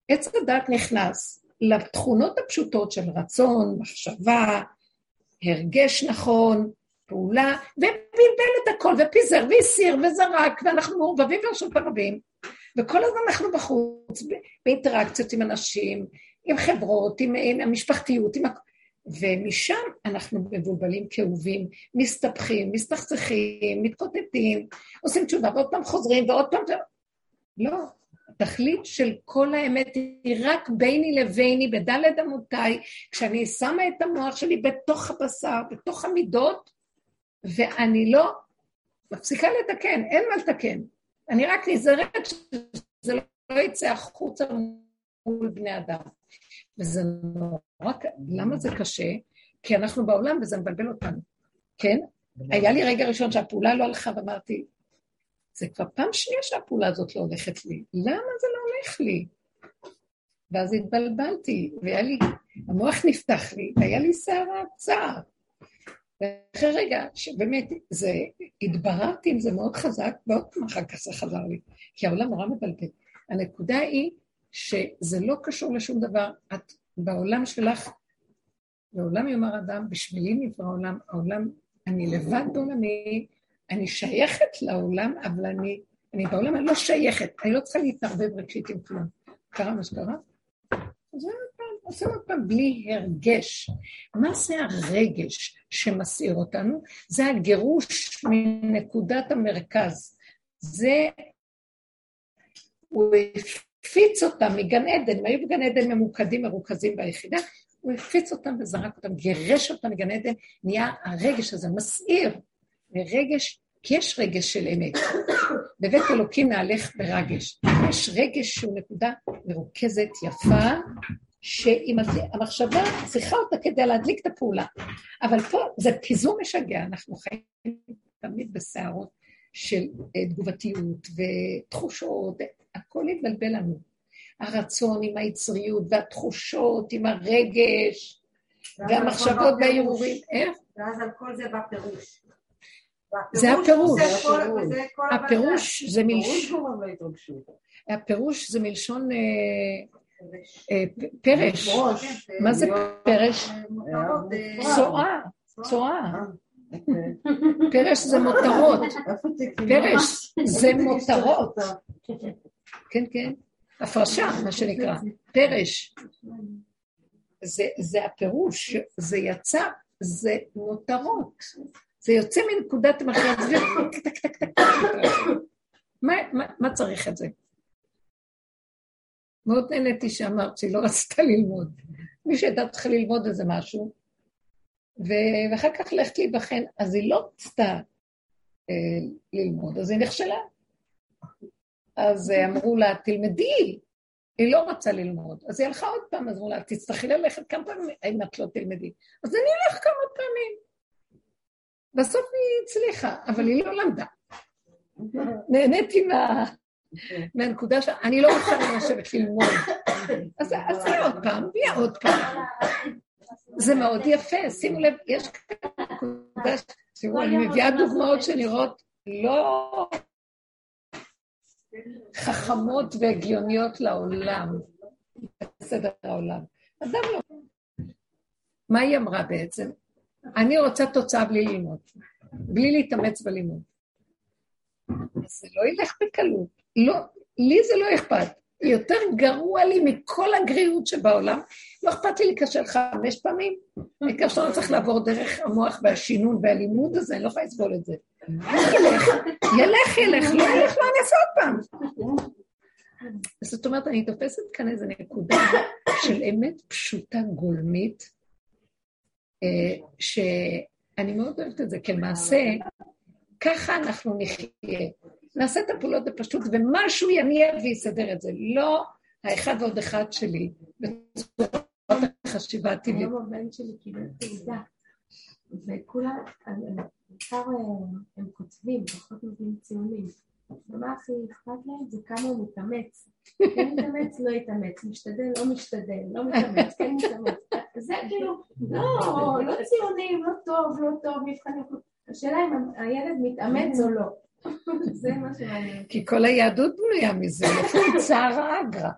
עץ 0.08 0.28
הדת 0.34 0.68
נכנס 0.68 1.44
לתכונות 1.60 2.38
הפשוטות 2.38 2.92
של 2.92 3.02
רצון, 3.16 3.76
מחשבה, 3.78 4.62
הרגש 5.42 6.04
נכון, 6.04 6.70
פעולה, 7.06 7.56
ובלבל 7.78 8.52
את 8.62 8.74
הכל, 8.76 8.94
ופיזר, 8.98 9.46
והסיר, 9.50 9.96
וזרק, 9.96 10.60
ואנחנו 10.64 10.98
מעורבבים 10.98 11.40
ברשות 11.44 11.76
הרבים, 11.76 12.20
וכל 12.78 13.04
הזמן 13.04 13.20
אנחנו 13.26 13.52
בחוץ, 13.52 14.22
באינטראקציות 14.66 15.32
עם 15.32 15.42
אנשים, 15.42 16.06
עם 16.44 16.56
חברות, 16.56 17.20
עם, 17.20 17.34
עם 17.36 17.60
המשפחתיות, 17.60 18.36
עם 18.36 18.46
הכ... 18.46 18.58
ומשם 19.06 19.74
אנחנו 20.04 20.48
מבולבלים 20.50 21.06
כאובים, 21.10 21.68
מסתבכים, 21.94 22.72
מסתכסכים, 22.72 23.82
מתקוטטים, 23.82 24.66
עושים 25.00 25.26
תשובה, 25.26 25.50
ועוד 25.54 25.70
פעם 25.70 25.84
חוזרים, 25.84 26.28
ועוד 26.28 26.46
פעם... 26.50 26.62
לא, 27.58 27.76
התכלית 28.28 28.84
של 28.84 29.16
כל 29.24 29.54
האמת 29.54 29.94
היא 29.94 30.36
רק 30.44 30.68
ביני 30.68 31.14
לביני, 31.14 31.68
בדלת 31.68 32.18
אמותיי, 32.18 32.80
כשאני 33.10 33.46
שמה 33.46 33.88
את 33.88 34.02
המוח 34.02 34.36
שלי 34.36 34.56
בתוך 34.56 35.10
הבשר, 35.10 35.60
בתוך 35.70 36.04
המידות, 36.04 36.70
ואני 37.44 38.10
לא 38.10 38.32
מפסיקה 39.12 39.48
לתקן, 39.60 40.04
אין 40.04 40.24
מה 40.30 40.36
לתקן. 40.36 40.80
אני 41.30 41.46
רק 41.46 41.68
נזהרת 41.68 42.26
שזה 42.26 43.14
לא 43.50 43.60
יצא 43.60 43.90
החוצה 43.90 44.44
מול 45.26 45.48
בני 45.48 45.78
אדם. 45.78 46.02
וזה 46.78 47.02
נורא, 47.34 47.92
למה 48.28 48.58
זה 48.58 48.68
קשה? 48.78 49.12
כי 49.62 49.76
אנחנו 49.76 50.06
בעולם 50.06 50.38
וזה 50.42 50.56
מבלבל 50.56 50.88
אותנו, 50.88 51.18
כן? 51.78 51.98
היה 52.50 52.72
לי 52.72 52.84
רגע 52.84 53.08
ראשון 53.08 53.32
שהפעולה 53.32 53.74
לא 53.74 53.84
הלכה 53.84 54.10
ואמרתי, 54.16 54.64
זה 55.54 55.68
כבר 55.68 55.84
פעם 55.94 56.08
שנייה 56.12 56.42
שהפעולה 56.42 56.86
הזאת 56.88 57.16
לא 57.16 57.20
הולכת 57.20 57.64
לי, 57.64 57.84
למה 57.94 58.32
זה 58.40 58.46
לא 58.54 58.58
הולך 58.66 59.00
לי? 59.00 59.26
ואז 60.50 60.72
התבלבלתי, 60.72 61.72
והיה 61.82 62.02
לי, 62.02 62.18
המוח 62.68 63.04
נפתח 63.04 63.52
לי, 63.56 63.72
והיה 63.76 63.98
לי 63.98 64.12
שערה 64.12 64.64
צער. 64.76 65.20
ואחרי 66.20 66.70
רגע, 66.74 67.06
שבאמת, 67.14 67.68
זה, 67.90 68.12
התבררתי 68.62 69.30
עם 69.30 69.40
זה 69.40 69.52
מאוד 69.52 69.76
חזק, 69.76 70.14
ועוד 70.26 70.44
פעם 70.52 70.64
אחר 70.64 70.84
כך 70.84 70.96
זה 70.96 71.12
חזר 71.12 71.42
לי, 71.48 71.60
כי 71.94 72.06
העולם 72.06 72.28
נורא 72.28 72.46
מבלבל. 72.46 72.86
הנקודה 73.28 73.78
היא 73.78 74.10
שזה 74.52 75.20
לא 75.20 75.36
קשור 75.42 75.74
לשום 75.74 76.00
דבר. 76.00 76.32
את 76.54 76.72
בעולם 76.96 77.46
שלך, 77.46 77.90
לעולם 78.92 79.28
יאמר 79.28 79.58
אדם, 79.58 79.86
בשבילי 79.90 80.34
נברא 80.34 80.66
העולם, 80.66 80.98
העולם, 81.08 81.48
אני 81.86 82.06
לבד 82.06 82.44
בעולמי, 82.52 83.26
אני 83.70 83.86
שייכת 83.86 84.62
לעולם, 84.62 85.14
אבל 85.24 85.46
אני, 85.46 85.82
אני 86.14 86.26
בעולם, 86.26 86.56
אני 86.56 86.64
לא 86.64 86.74
שייכת, 86.74 87.32
אני 87.44 87.52
לא 87.52 87.60
צריכה 87.60 87.78
להתערבב 87.78 88.38
רגשית 88.38 88.70
עם 88.70 88.80
כלום. 88.80 89.02
קרה 89.50 89.74
מה 89.74 89.84
שקרה? 89.84 90.14
אז 91.14 91.26
עושים 91.82 92.08
עוד 92.08 92.22
פעם 92.26 92.48
בלי 92.48 92.86
הרגש. 92.94 93.70
מה 94.16 94.34
זה 94.34 94.54
הרגש 94.60 95.56
שמסעיר 95.70 96.34
אותנו? 96.34 96.82
זה 97.08 97.26
הגירוש 97.26 98.24
מנקודת 98.24 99.30
המרכז. 99.30 100.16
זה, 100.58 101.08
הוא 102.88 103.14
הקפיץ 103.82 104.22
אותם 104.22 104.56
מגן 104.56 104.88
עדן, 104.88 105.18
הם 105.18 105.26
היו 105.26 105.38
בגן 105.46 105.62
עדן 105.62 105.92
ממוקדים, 105.92 106.42
מרוכזים 106.42 106.96
ביחידה, 106.96 107.36
הוא 107.80 107.92
הקפיץ 107.92 108.32
אותם 108.32 108.54
וזרק 108.60 108.96
אותם, 108.96 109.14
גירש 109.14 109.70
אותם 109.70 109.90
מגן 109.90 110.10
עדן, 110.10 110.32
נהיה 110.64 110.90
הרגש 111.04 111.54
הזה 111.54 111.68
מסעיר, 111.74 112.38
רגש, 112.96 113.60
כי 113.82 113.94
יש 113.94 114.18
רגש 114.18 114.52
של 114.52 114.68
אמת. 114.68 114.92
בבית 115.80 116.02
אלוקים 116.10 116.48
נהלך 116.48 116.96
ברגש. 116.96 117.60
יש 117.88 118.10
רגש 118.14 118.54
שהוא 118.54 118.78
נקודה 118.78 119.12
מרוכזת, 119.44 120.08
יפה, 120.26 120.68
שאם 121.40 121.96
המחשבה 122.32 122.82
צריכה 123.06 123.36
אותה 123.36 123.56
כדי 123.62 123.86
להדליק 123.86 124.20
את 124.20 124.26
הפעולה. 124.26 124.64
אבל 125.22 125.40
פה 125.40 125.58
זה 125.78 125.90
פיזור 126.02 126.38
משגע, 126.40 126.82
אנחנו 126.82 127.16
חיים 127.16 127.42
תמיד 128.20 128.52
בסערות 128.52 129.21
של 129.52 129.82
אה, 130.16 130.26
תגובתיות 130.28 131.06
ותחושות, 131.16 132.38
הכל 132.74 133.08
התבלבל 133.08 133.56
לנו. 133.56 133.80
הרצון 134.40 135.00
עם 135.02 135.16
היצריות 135.16 135.82
והתחושות, 135.88 136.92
עם 136.92 137.06
הרגש, 137.06 138.22
והמחשבות 138.78 139.54
והערעורים. 139.60 140.16
איך? 140.30 140.56
ואז 140.76 141.00
על 141.00 141.08
כל 141.18 141.36
זה 141.36 141.48
בא 141.48 141.60
פירוש. 141.70 142.22
זה 143.34 143.52
הפירוש. 143.52 144.00
הפירוש 145.12 145.82
זה 145.82 146.02
מלשון... 146.04 146.80
הפירוש 147.88 148.50
זה 148.50 148.60
מלשון 148.60 149.08
אה, 149.12 150.84
פרש. 151.22 151.68
מה 152.40 152.52
זה 152.52 152.66
פרש? 153.04 153.48
צואה. 154.76 155.20
צואה. 155.62 156.12
פרש 157.72 157.98
זה 157.98 158.18
מותרות. 158.18 158.80
פרש 159.56 160.34
זה 160.44 160.74
מותרות. 160.74 161.54
כן, 162.90 163.04
כן. 163.12 163.32
הפרשה, 163.80 164.28
מה 164.44 164.52
שנקרא. 164.52 164.96
פרש. 165.32 165.94
זה, 167.44 167.64
זה 167.80 168.04
הפירוש, 168.04 168.76
זה 168.96 169.18
יצא, 169.18 169.62
זה 170.00 170.36
מותרות. 170.56 171.42
זה 172.00 172.12
יוצא 172.12 172.40
מנקודת 172.52 173.02
המחיה, 173.02 173.34
טק, 174.04 174.18
טק. 174.18 174.48
מה 176.58 176.74
צריך 176.74 177.08
את 177.08 177.16
זה? 177.16 177.26
מאוד 179.46 179.72
נהניתי 179.72 180.10
שאמרת 180.10 180.58
שהיא 180.58 180.74
לא 180.74 180.78
רצתה 180.84 181.22
ללמוד. 181.22 181.72
מי 182.26 182.36
שהייתה 182.36 182.68
צריכה 182.68 182.88
ללמוד 182.88 183.26
איזה 183.26 183.44
משהו, 183.46 183.92
ואחר 184.98 185.68
כך 185.78 185.92
ללכת 185.92 186.18
להיבחן, 186.18 186.62
אז 186.78 186.94
היא 186.94 187.10
לא 187.10 187.28
רצתה 187.34 187.80
אה, 188.70 188.74
ללמוד, 189.32 189.78
אז 189.78 189.90
היא 189.90 189.98
נכשלה. 189.98 190.38
אז 191.96 192.30
אה, 192.30 192.46
אמרו 192.46 192.76
לה, 192.76 192.94
תלמדי. 193.04 193.78
היא 194.38 194.52
לא 194.52 194.70
רצה 194.70 194.92
ללמוד. 194.92 195.44
אז 195.48 195.60
היא 195.60 195.66
הלכה 195.68 195.86
עוד 195.86 196.02
פעם, 196.10 196.28
אז 196.28 196.36
אמרו 196.36 196.50
לה, 196.50 196.62
תצטרכי 196.62 197.08
ללכת 197.08 197.42
כמה 197.48 197.64
פעמים, 197.64 197.88
אם 198.04 198.22
את 198.22 198.38
לא 198.38 198.46
תלמדי. 198.54 198.92
אז 199.24 199.34
אני 199.34 199.44
אלך 199.44 199.84
כמה 199.84 199.94
פעמים. 200.16 200.58
בסוף 201.94 202.22
היא 202.32 202.64
הצליחה, 202.64 203.16
אבל 203.26 203.46
היא 203.46 203.64
לא 203.64 203.72
למדה. 203.74 204.04
נהניתי 205.48 206.06
מה... 206.06 206.44
מהנקודה 207.34 207.82
ש... 207.82 207.88
אני 207.88 208.20
לא 208.20 208.28
רוצה 208.38 208.76
לשבת 208.76 209.14
ללמוד. 209.14 209.44
אז 210.38 210.48
זה 210.82 210.98
עוד 211.02 211.14
פעם, 211.22 211.50
ויהיה 211.54 211.74
עוד 211.74 211.96
פעם. 211.96 212.44
זה 213.56 213.74
מאוד 213.74 214.00
יפה, 214.06 214.50
שימו 214.50 214.80
לב, 214.80 214.94
יש 215.06 215.28
כאן 215.28 215.56
נקודה, 215.82 216.54
תראו, 217.00 217.22
אני 217.22 217.36
מביאה 217.36 217.70
דוגמאות 217.70 218.22
שנראות 218.22 218.82
לא 219.06 219.88
חכמות 222.16 222.94
והגיוניות 223.00 223.80
לעולם. 223.80 224.48
בסדר 225.60 225.90
העולם. 226.02 226.40
אדם 226.82 227.00
לא... 227.12 227.20
מה 228.68 228.80
היא 228.80 228.96
אמרה 228.96 229.22
בעצם? 229.22 229.70
אני 230.36 230.58
רוצה 230.58 230.84
תוצאה 230.86 231.24
בלי 231.24 231.44
ללמוד, 231.44 231.78
בלי 232.32 232.70
להתאמץ 232.72 233.22
בלימוד. 233.22 233.62
זה 235.26 235.48
לא 235.54 235.68
ילך 235.68 235.98
בקלות. 236.02 236.62
לא, 236.76 236.94
לי 237.38 237.58
זה 237.64 237.76
לא 237.76 237.94
אכפת. 237.94 238.42
יותר 238.62 238.98
גרוע 239.16 239.64
לי 239.64 239.80
מכל 239.84 240.34
הגריעות 240.34 240.86
שבעולם. 240.86 241.40
לא 241.82 241.90
אכפת 241.90 242.20
לי 242.20 242.26
להיכשל 242.26 242.64
חמש 242.66 243.20
פעמים, 243.20 243.56
העיקר 244.02 244.28
שאתה 244.28 244.52
צריך 244.52 244.70
לעבור 244.70 245.04
דרך 245.04 245.40
המוח 245.44 245.80
והשינון 245.82 246.38
והלימוד 246.42 246.96
הזה, 246.96 247.14
אני 247.14 247.22
לא 247.22 247.28
יכולה 247.28 247.44
לסבול 247.44 247.74
את 247.74 247.84
זה. 247.84 247.94
ילך, 248.28 249.08
ילך, 249.58 249.98
ילך, 249.98 250.34
לא 250.34 250.42
ילך, 250.42 250.76
לא 250.78 250.82
אני 250.82 251.00
אעשה 251.02 251.16
עוד 251.16 251.34
פעם. 251.34 251.56
זאת 253.44 253.66
אומרת, 253.66 253.86
אני 253.86 254.04
תופסת 254.04 254.42
כאן 254.52 254.68
איזו 254.68 254.86
נקודה 254.86 255.36
של 256.02 256.22
אמת 256.22 256.60
פשוטה 256.68 257.18
גולמית, 257.34 258.10
אה, 259.42 259.86
שאני 259.98 261.12
מאוד 261.12 261.40
אוהבת 261.40 261.60
את 261.60 261.70
זה 261.70 261.78
כמעשה, 261.84 262.40
ככה 263.40 263.76
אנחנו 263.76 264.18
נחיה. 264.18 264.90
נעשה 265.36 265.60
את 265.60 265.70
הפעולות 265.70 266.04
בפשטות, 266.04 266.42
ומשהו 266.52 267.10
יניע 267.10 267.46
ויסדר 267.62 268.12
את 268.12 268.20
זה. 268.20 268.30
לא 268.54 268.84
האחד 269.24 269.56
ועוד 269.60 269.78
אחד 269.78 270.12
שלי, 270.12 270.52
בצורת 270.80 271.71
החשיבה 272.24 272.72
הטבעית. 272.72 272.96
היום 272.96 273.16
הבן 273.16 273.52
שלי 273.52 273.76
קיבל 273.78 274.06
תעודה, 274.18 274.60
וכולם, 275.50 276.16
בעיקר 277.08 277.36
אה, 277.36 277.86
הם 278.16 278.26
כותבים, 278.32 278.86
פחות 278.86 279.24
נותנים 279.24 279.56
ציונים. 279.62 280.06
ומה 280.68 280.92
הכי 280.92 281.12
אכפת 281.32 281.66
להם 281.66 281.88
זה 281.88 281.98
כמה 282.06 282.28
הוא 282.28 282.48
מתאמץ. 282.48 283.08
כן 283.54 283.72
מתאמץ, 283.72 284.20
לא 284.20 284.30
יתאמץ, 284.30 284.84
משתדל, 284.84 285.32
לא 285.38 285.52
משתדל, 285.52 286.02
לא 286.12 286.24
מתאמץ, 286.24 286.74
כן 286.78 286.94
מתאמץ. 286.96 287.34
זה 287.78 287.94
כאילו, 288.08 288.42
לא, 288.60 289.38
לא 289.46 289.54
ציונים, 289.64 290.24
לא 290.24 290.32
טוב, 290.46 290.80
לא 290.80 290.90
טוב, 291.02 291.16
מבחנים. 291.26 291.64
השאלה 292.08 292.38
אם 292.44 292.52
הילד 292.76 293.16
מתאמץ 293.22 293.80
או 293.80 293.90
לא. 293.90 294.04
זה 294.92 295.12
מה 295.12 295.34
שמעניין. 295.34 295.84
כי 295.88 296.06
כל 296.06 296.24
היהדות 296.24 296.72
בנויה 296.76 297.12
מזה, 297.12 297.46
לפי 297.64 297.78
צער 298.06 298.60
אגרא. 298.60 298.90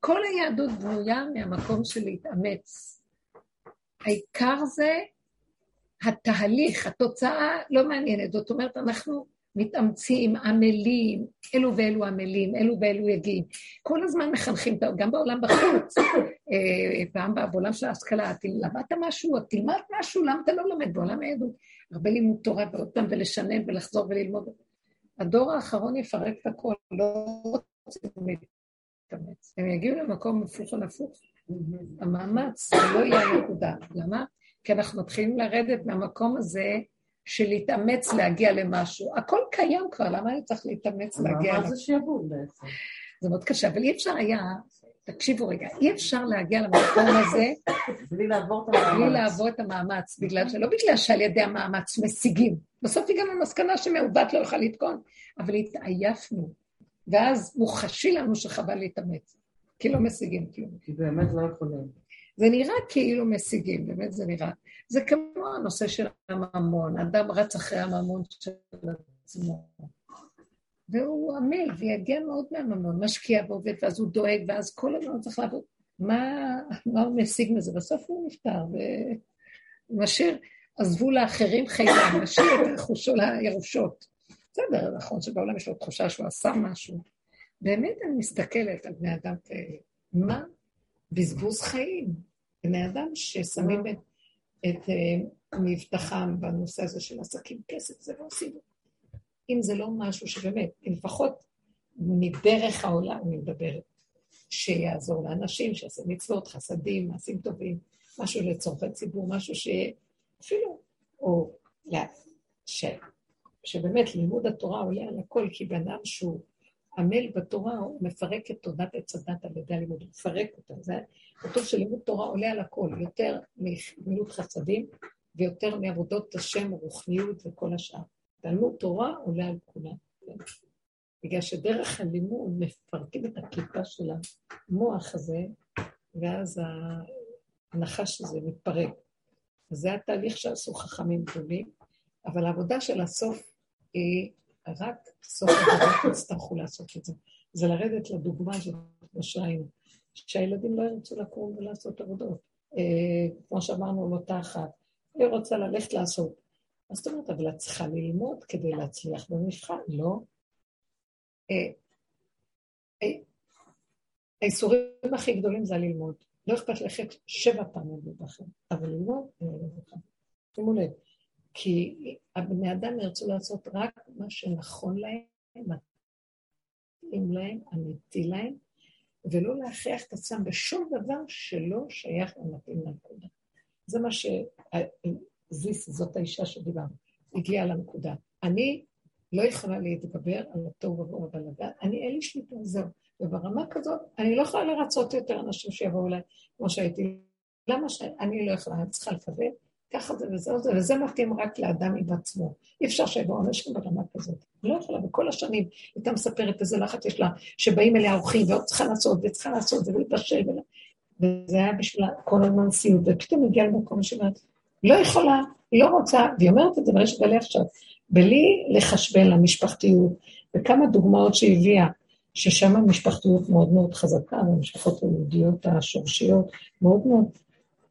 כל 0.00 0.20
היהדות 0.24 0.70
בנויה 0.70 1.24
מהמקום 1.34 1.84
של 1.84 2.04
להתאמץ. 2.04 3.00
העיקר 4.00 4.64
זה 4.64 4.98
התהליך, 6.02 6.86
התוצאה 6.86 7.58
לא 7.70 7.88
מעניינת. 7.88 8.32
זאת 8.32 8.50
אומרת, 8.50 8.76
אנחנו 8.76 9.26
מתאמצים, 9.56 10.36
עמלים, 10.36 11.26
אלו 11.54 11.76
ואלו 11.76 12.04
עמלים, 12.04 12.56
אלו 12.56 12.80
ואלו 12.80 13.08
יגיעים. 13.08 13.44
כל 13.82 14.02
הזמן 14.02 14.30
מחנכים, 14.30 14.78
גם 14.96 15.10
בעולם 15.10 15.40
בחוץ, 15.40 15.98
אה, 16.52 17.04
פעם 17.12 17.34
בעולם 17.52 17.72
של 17.72 17.86
ההשכלה, 17.86 18.32
למדת 18.44 18.92
משהו, 19.00 19.40
תלמד 19.40 19.80
משהו, 19.98 20.22
למה 20.22 20.40
אתה 20.44 20.52
לא 20.52 20.68
לומד 20.68 20.94
בעולם 20.94 21.22
העדות? 21.22 21.52
הרבה 21.92 22.10
לימוד 22.10 22.38
תורה 22.42 22.64
ועוד 22.72 22.88
פעם 22.88 23.06
ולשנן 23.10 23.62
ולחזור 23.66 24.06
וללמוד. 24.08 24.48
הדור 25.18 25.52
האחרון 25.52 25.96
יפרק 25.96 26.34
את 26.42 26.46
הכל, 26.46 26.74
לא 26.90 27.24
רוצים 27.84 28.10
להתאמץ. 29.12 29.54
הם 29.58 29.70
יגיעו 29.70 29.96
למקום 29.96 30.42
הפוך 30.42 30.74
על 30.74 30.82
הפוך. 30.82 31.20
המאמץ 32.00 32.74
זה 32.74 32.76
לא 32.94 33.04
יהיה 33.04 33.20
הנקודה. 33.20 33.74
למה? 33.94 34.24
כי 34.64 34.72
אנחנו 34.72 35.02
מתחילים 35.02 35.38
לרדת 35.38 35.86
מהמקום 35.86 36.36
הזה 36.36 36.78
של 37.24 37.48
להתאמץ 37.48 38.12
להגיע 38.12 38.52
למשהו. 38.52 39.16
הכל 39.16 39.40
קיים 39.52 39.84
כבר, 39.90 40.08
למה 40.08 40.32
אני 40.32 40.44
צריך 40.44 40.66
להתאמץ 40.66 41.20
להגיע 41.20 41.52
למשהו? 41.52 41.70
מה 41.70 41.76
זה 41.76 41.82
שיבוד 41.82 42.28
בעצם? 42.28 42.66
זה 43.22 43.28
מאוד 43.28 43.44
קשה, 43.44 43.68
אבל 43.68 43.82
אי 43.82 43.92
אפשר 43.92 44.14
היה, 44.16 44.40
תקשיבו 45.04 45.48
רגע, 45.48 45.68
אי 45.80 45.92
אפשר 45.92 46.24
להגיע 46.24 46.60
למקום 46.62 47.06
הזה 47.06 47.52
המאמץ. 47.66 48.08
בלי 48.10 48.26
לעבור 49.12 49.48
את 49.48 49.60
המאמץ, 49.60 50.18
בגלל 50.18 50.48
שלא 50.48 50.66
בגלל 50.66 50.96
שעל 50.96 51.20
ידי 51.20 51.40
המאמץ 51.40 51.98
משיגים. 51.98 52.56
בסוף 52.82 53.10
הגענו 53.10 53.32
למסקנה 53.32 53.76
שמעוות 53.76 54.32
לא 54.32 54.38
יוכל 54.38 54.56
לתקון, 54.56 55.00
אבל 55.38 55.54
התעייפנו, 55.54 56.52
ואז 57.08 57.56
מוחשי 57.56 58.12
לנו 58.12 58.34
שחבל 58.34 58.74
להתאמץ, 58.74 59.36
כי 59.78 59.88
לא 59.88 60.00
משיגים 60.00 60.52
כלום. 60.52 60.70
כי 60.82 60.92
באמת 60.92 61.28
לא 61.34 61.42
יכולים. 61.52 61.88
זה 62.36 62.48
נראה 62.50 62.74
כאילו 62.88 63.26
משיגים, 63.26 63.86
באמת 63.86 64.12
זה 64.12 64.26
נראה. 64.26 64.50
זה 64.88 65.00
כמו 65.00 65.54
הנושא 65.56 65.88
של 65.88 66.06
הממון, 66.28 66.98
אדם 66.98 67.30
רץ 67.30 67.56
אחרי 67.56 67.78
הממון 67.78 68.22
של 68.30 68.50
עצמו. 69.24 69.68
והוא 70.88 71.36
עמל 71.36 71.74
ויגיע 71.78 72.20
מאוד 72.20 72.44
מהממון, 72.50 73.04
משקיע 73.04 73.44
ועובד, 73.48 73.74
ואז 73.82 74.00
הוא 74.00 74.08
דואג, 74.08 74.40
ואז 74.48 74.74
כל 74.74 74.96
הזמן 74.96 75.20
צריך 75.20 75.38
לעבוד. 75.38 75.62
מה, 75.98 76.36
מה 76.86 77.02
הוא 77.02 77.16
משיג 77.16 77.52
מזה? 77.52 77.72
בסוף 77.76 78.02
הוא 78.06 78.26
נפטר, 78.26 78.64
ומשאיר, 79.90 80.38
עזבו 80.78 81.10
לאחרים 81.10 81.66
חיים, 81.66 81.90
משאיר 82.22 82.46
את 82.46 82.78
רכושו 82.78 83.14
לירושות. 83.14 84.09
בסדר, 84.52 84.96
נכון 84.96 85.20
שבעולם 85.20 85.56
יש 85.56 85.68
לו 85.68 85.74
תחושה 85.74 86.10
שהוא 86.10 86.26
עשה 86.26 86.52
משהו. 86.56 87.02
באמת 87.60 87.96
אני 88.06 88.14
מסתכלת 88.18 88.86
על 88.86 88.92
בני 88.92 89.14
אדם 89.14 89.34
כאלה. 89.44 89.76
מה? 90.12 90.44
בזבוז 91.12 91.60
חיים. 91.60 92.30
בני 92.64 92.86
אדם 92.86 93.08
ששמים 93.14 93.86
את, 93.86 93.98
את 94.68 94.82
uh, 94.84 95.58
מבטחם 95.58 96.40
בנושא 96.40 96.82
הזה 96.82 97.00
של 97.00 97.20
עסקים 97.20 97.60
כסף, 97.68 98.00
זה 98.00 98.12
לא 98.18 98.26
עושים. 98.26 98.58
אם 99.50 99.62
זה 99.62 99.74
לא 99.74 99.88
משהו 99.90 100.26
שבאמת, 100.26 100.70
לפחות 100.82 101.44
מדרך 101.96 102.84
העולם 102.84 103.20
אני 103.26 103.36
מדברת, 103.36 103.82
שיעזור 104.50 105.24
לאנשים, 105.28 105.74
שיעשה 105.74 106.02
מצוות, 106.06 106.48
חסדים, 106.48 107.08
מעשים 107.08 107.38
טובים, 107.38 107.78
משהו 108.18 108.40
לצורכי 108.50 108.90
ציבור, 108.92 109.28
משהו 109.28 109.54
שאפילו, 109.54 110.80
או 111.20 111.52
לה, 111.86 112.04
ש, 112.66 112.84
שבאמת 113.64 114.14
לימוד 114.14 114.46
התורה 114.46 114.82
עולה 114.82 115.02
על 115.02 115.18
הכל, 115.18 115.48
כי 115.52 115.64
בן 115.64 115.88
אדם 115.88 115.98
שהוא 116.04 116.40
עמל 116.98 117.30
בתורה, 117.34 117.78
הוא 117.78 117.98
מפרק 118.02 118.50
את 118.50 118.58
תודעת 118.62 118.94
עץ 118.94 119.14
הדת 119.14 119.44
על 119.44 119.56
ידי 119.56 119.74
הלימוד, 119.74 120.02
הוא 120.02 120.08
מפרק 120.08 120.48
אותה. 120.56 120.74
זה 120.82 120.94
כתוב 121.34 121.64
שלימוד 121.64 122.00
תורה 122.00 122.26
עולה 122.26 122.50
על 122.50 122.60
הכל, 122.60 122.90
יותר 123.00 123.38
מגמילות 123.56 124.32
חסדים 124.32 124.86
ויותר 125.34 125.78
מעבודות 125.78 126.34
השם, 126.34 126.70
רוחניות 126.70 127.46
וכל 127.46 127.74
השאר. 127.74 128.00
תלמוד 128.40 128.74
תורה 128.78 129.14
עולה 129.24 129.46
על 129.46 129.58
כולם. 129.64 129.94
בגלל 131.24 131.40
שדרך 131.40 132.00
הלימוד 132.00 132.50
מפרקים 132.58 133.26
את 133.26 133.38
הקליפה 133.38 133.84
של 133.84 134.10
המוח 134.68 135.14
הזה, 135.14 135.38
ואז 136.14 136.60
הנחש 137.72 138.20
הזה 138.20 138.40
מתפרק. 138.40 138.94
זה 139.70 139.94
התהליך 139.94 140.38
שעשו 140.38 140.74
חכמים 140.74 141.24
גדולים, 141.24 141.70
אבל 142.26 142.46
העבודה 142.46 142.80
של 142.80 143.00
הסוף 143.00 143.49
רק 144.80 145.08
סוף 145.22 145.50
הדבר 145.50 146.10
יצטרכו 146.10 146.54
לעשות 146.54 146.90
את 146.96 147.04
זה. 147.04 147.12
זה 147.52 147.66
לרדת 147.66 148.10
לדוגמה 148.10 148.52
כמו 149.12 149.22
שהיינו, 149.22 149.64
שהילדים 150.14 150.78
לא 150.78 150.82
ירצו 150.82 151.20
לקום 151.20 151.56
ולעשות 151.56 152.00
עבודות. 152.00 152.38
אה, 152.78 153.36
כמו 153.48 153.62
שאמרנו 153.62 154.06
על 154.06 154.12
אותה 154.12 154.40
אחת, 154.40 154.70
היא 155.14 155.26
רוצה 155.26 155.56
ללכת 155.56 155.92
לעשות. 155.92 156.40
מה 156.90 156.96
זאת 156.96 157.06
אומרת, 157.06 157.30
אבל 157.30 157.48
את 157.48 157.56
צריכה 157.56 157.86
ללמוד 157.86 158.44
כדי 158.44 158.70
להצליח 158.70 159.30
במבחן, 159.30 159.78
לא? 159.88 160.18
אה, 161.50 161.72
אה, 163.02 163.18
האיסורים 164.42 165.14
הכי 165.14 165.34
גדולים 165.34 165.64
זה 165.64 165.74
ללמוד. 165.74 166.14
לא 166.46 166.54
אכפת 166.54 166.80
ללכת 166.80 167.14
שבע 167.26 167.64
פעמים 167.72 168.00
בבחן, 168.04 168.44
אבל 168.70 168.88
ללמוד, 168.88 169.24
שימו 170.54 170.72
לב, 170.72 170.90
כי 171.54 171.96
הבני 172.36 172.72
אדם 172.72 173.00
ירצו 173.00 173.28
לעשות 173.28 173.68
רק 173.74 174.00
מה 174.16 174.26
שנכון 174.28 174.98
להם, 174.98 175.22
מתאים 175.56 177.32
להם, 177.32 177.60
אמיתי 177.74 178.22
להם, 178.22 178.54
ולא 179.24 179.58
להכריח 179.58 180.02
את 180.08 180.12
עצמם 180.12 180.44
בשום 180.44 180.90
דבר 180.90 181.20
שלא 181.28 181.84
שייך 181.88 182.36
ומתאים 182.36 182.82
לנקודה. 182.86 183.26
זה 183.86 184.00
מה 184.00 184.12
ש... 184.12 184.26
זיס, 185.50 185.90
זאת 185.90 186.16
האישה 186.16 186.46
שדיברנו, 186.46 186.94
הגיעה 187.34 187.66
לנקודה. 187.66 188.14
אני 188.42 188.84
לא 189.32 189.42
יכולה 189.42 189.78
להתגבר 189.78 190.42
על 190.52 190.66
התוהו 190.66 191.00
ובוהו 191.00 191.22
ובלגן, 191.22 191.70
אני 191.82 192.06
אין 192.06 192.14
לי 192.14 192.22
שליטה, 192.22 192.56
זהו. 192.62 192.86
וברמה 193.20 193.66
כזאת, 193.70 194.00
אני 194.18 194.36
לא 194.36 194.42
יכולה 194.42 194.64
לרצות 194.64 195.14
יותר 195.14 195.40
אנשים 195.40 195.72
שיבואו 195.72 196.06
אליי 196.06 196.20
כמו 196.56 196.70
שהייתי. 196.70 197.20
למה 197.68 197.88
שאני 197.88 198.46
לא 198.46 198.52
יכולה? 198.52 198.76
אני 198.76 198.90
צריכה 198.90 199.12
לקבל 199.12 199.46
ככה 199.94 200.14
זה 200.14 200.26
וזהו 200.32 200.58
זה, 200.58 200.70
וזה 200.76 200.98
מתאים 200.98 201.40
רק 201.40 201.58
לאדם 201.58 201.96
עם 201.96 202.12
עצמו. 202.12 202.54
אי 202.80 202.86
אפשר 202.86 203.06
שיבואו 203.06 203.46
אנשים 203.46 203.74
ברמה 203.74 204.02
כזאת. 204.16 204.44
אני 204.64 204.72
לא 204.72 204.78
יכולה, 204.78 204.98
וכל 205.04 205.28
השנים 205.28 205.68
הייתה 205.94 206.12
מספרת 206.12 206.60
איזה 206.60 206.78
לחץ 206.78 207.06
יש 207.06 207.20
לה, 207.20 207.28
שבאים 207.56 207.96
אליה 207.96 208.14
אורחים, 208.14 208.46
ועוד 208.48 208.64
צריכה 208.64 208.84
לעשות, 208.84 209.18
וצריכה 209.22 209.50
לעשות, 209.50 209.88
ולהתבשל, 209.88 210.42
וזה 211.20 211.56
היה 211.56 211.72
בשבילה 211.72 212.08
כל 212.24 212.44
הזמן 212.44 212.70
סיוט, 212.70 213.02
ופתאום 213.04 213.44
הגיעה 213.44 213.66
למקום 213.66 214.02
שאומרת, 214.02 214.40
לא 214.82 214.94
יכולה, 214.94 215.40
היא 215.72 215.84
לא 215.84 215.88
רוצה, 215.88 216.26
והיא 216.38 216.50
אומרת 216.50 216.78
את 216.78 216.86
זה 216.86 216.92
ברשת 216.92 217.20
גלי 217.20 217.36
עכשיו, 217.36 217.62
בלי 218.10 218.66
לחשבן 218.70 219.26
למשפחתיות, 219.26 220.12
וכמה 220.56 220.86
דוגמאות 220.86 221.34
שהיא 221.34 221.58
הביאה, 221.58 221.86
ששם 222.34 222.76
המשפחתיות 222.76 223.48
מאוד 223.48 223.72
מאוד 223.72 223.94
חזקה, 223.94 224.36
המשפחות 224.36 225.02
היהודיות 225.02 225.66
השורשיות, 225.66 226.50
מאוד 226.82 227.06
מאוד 227.06 227.24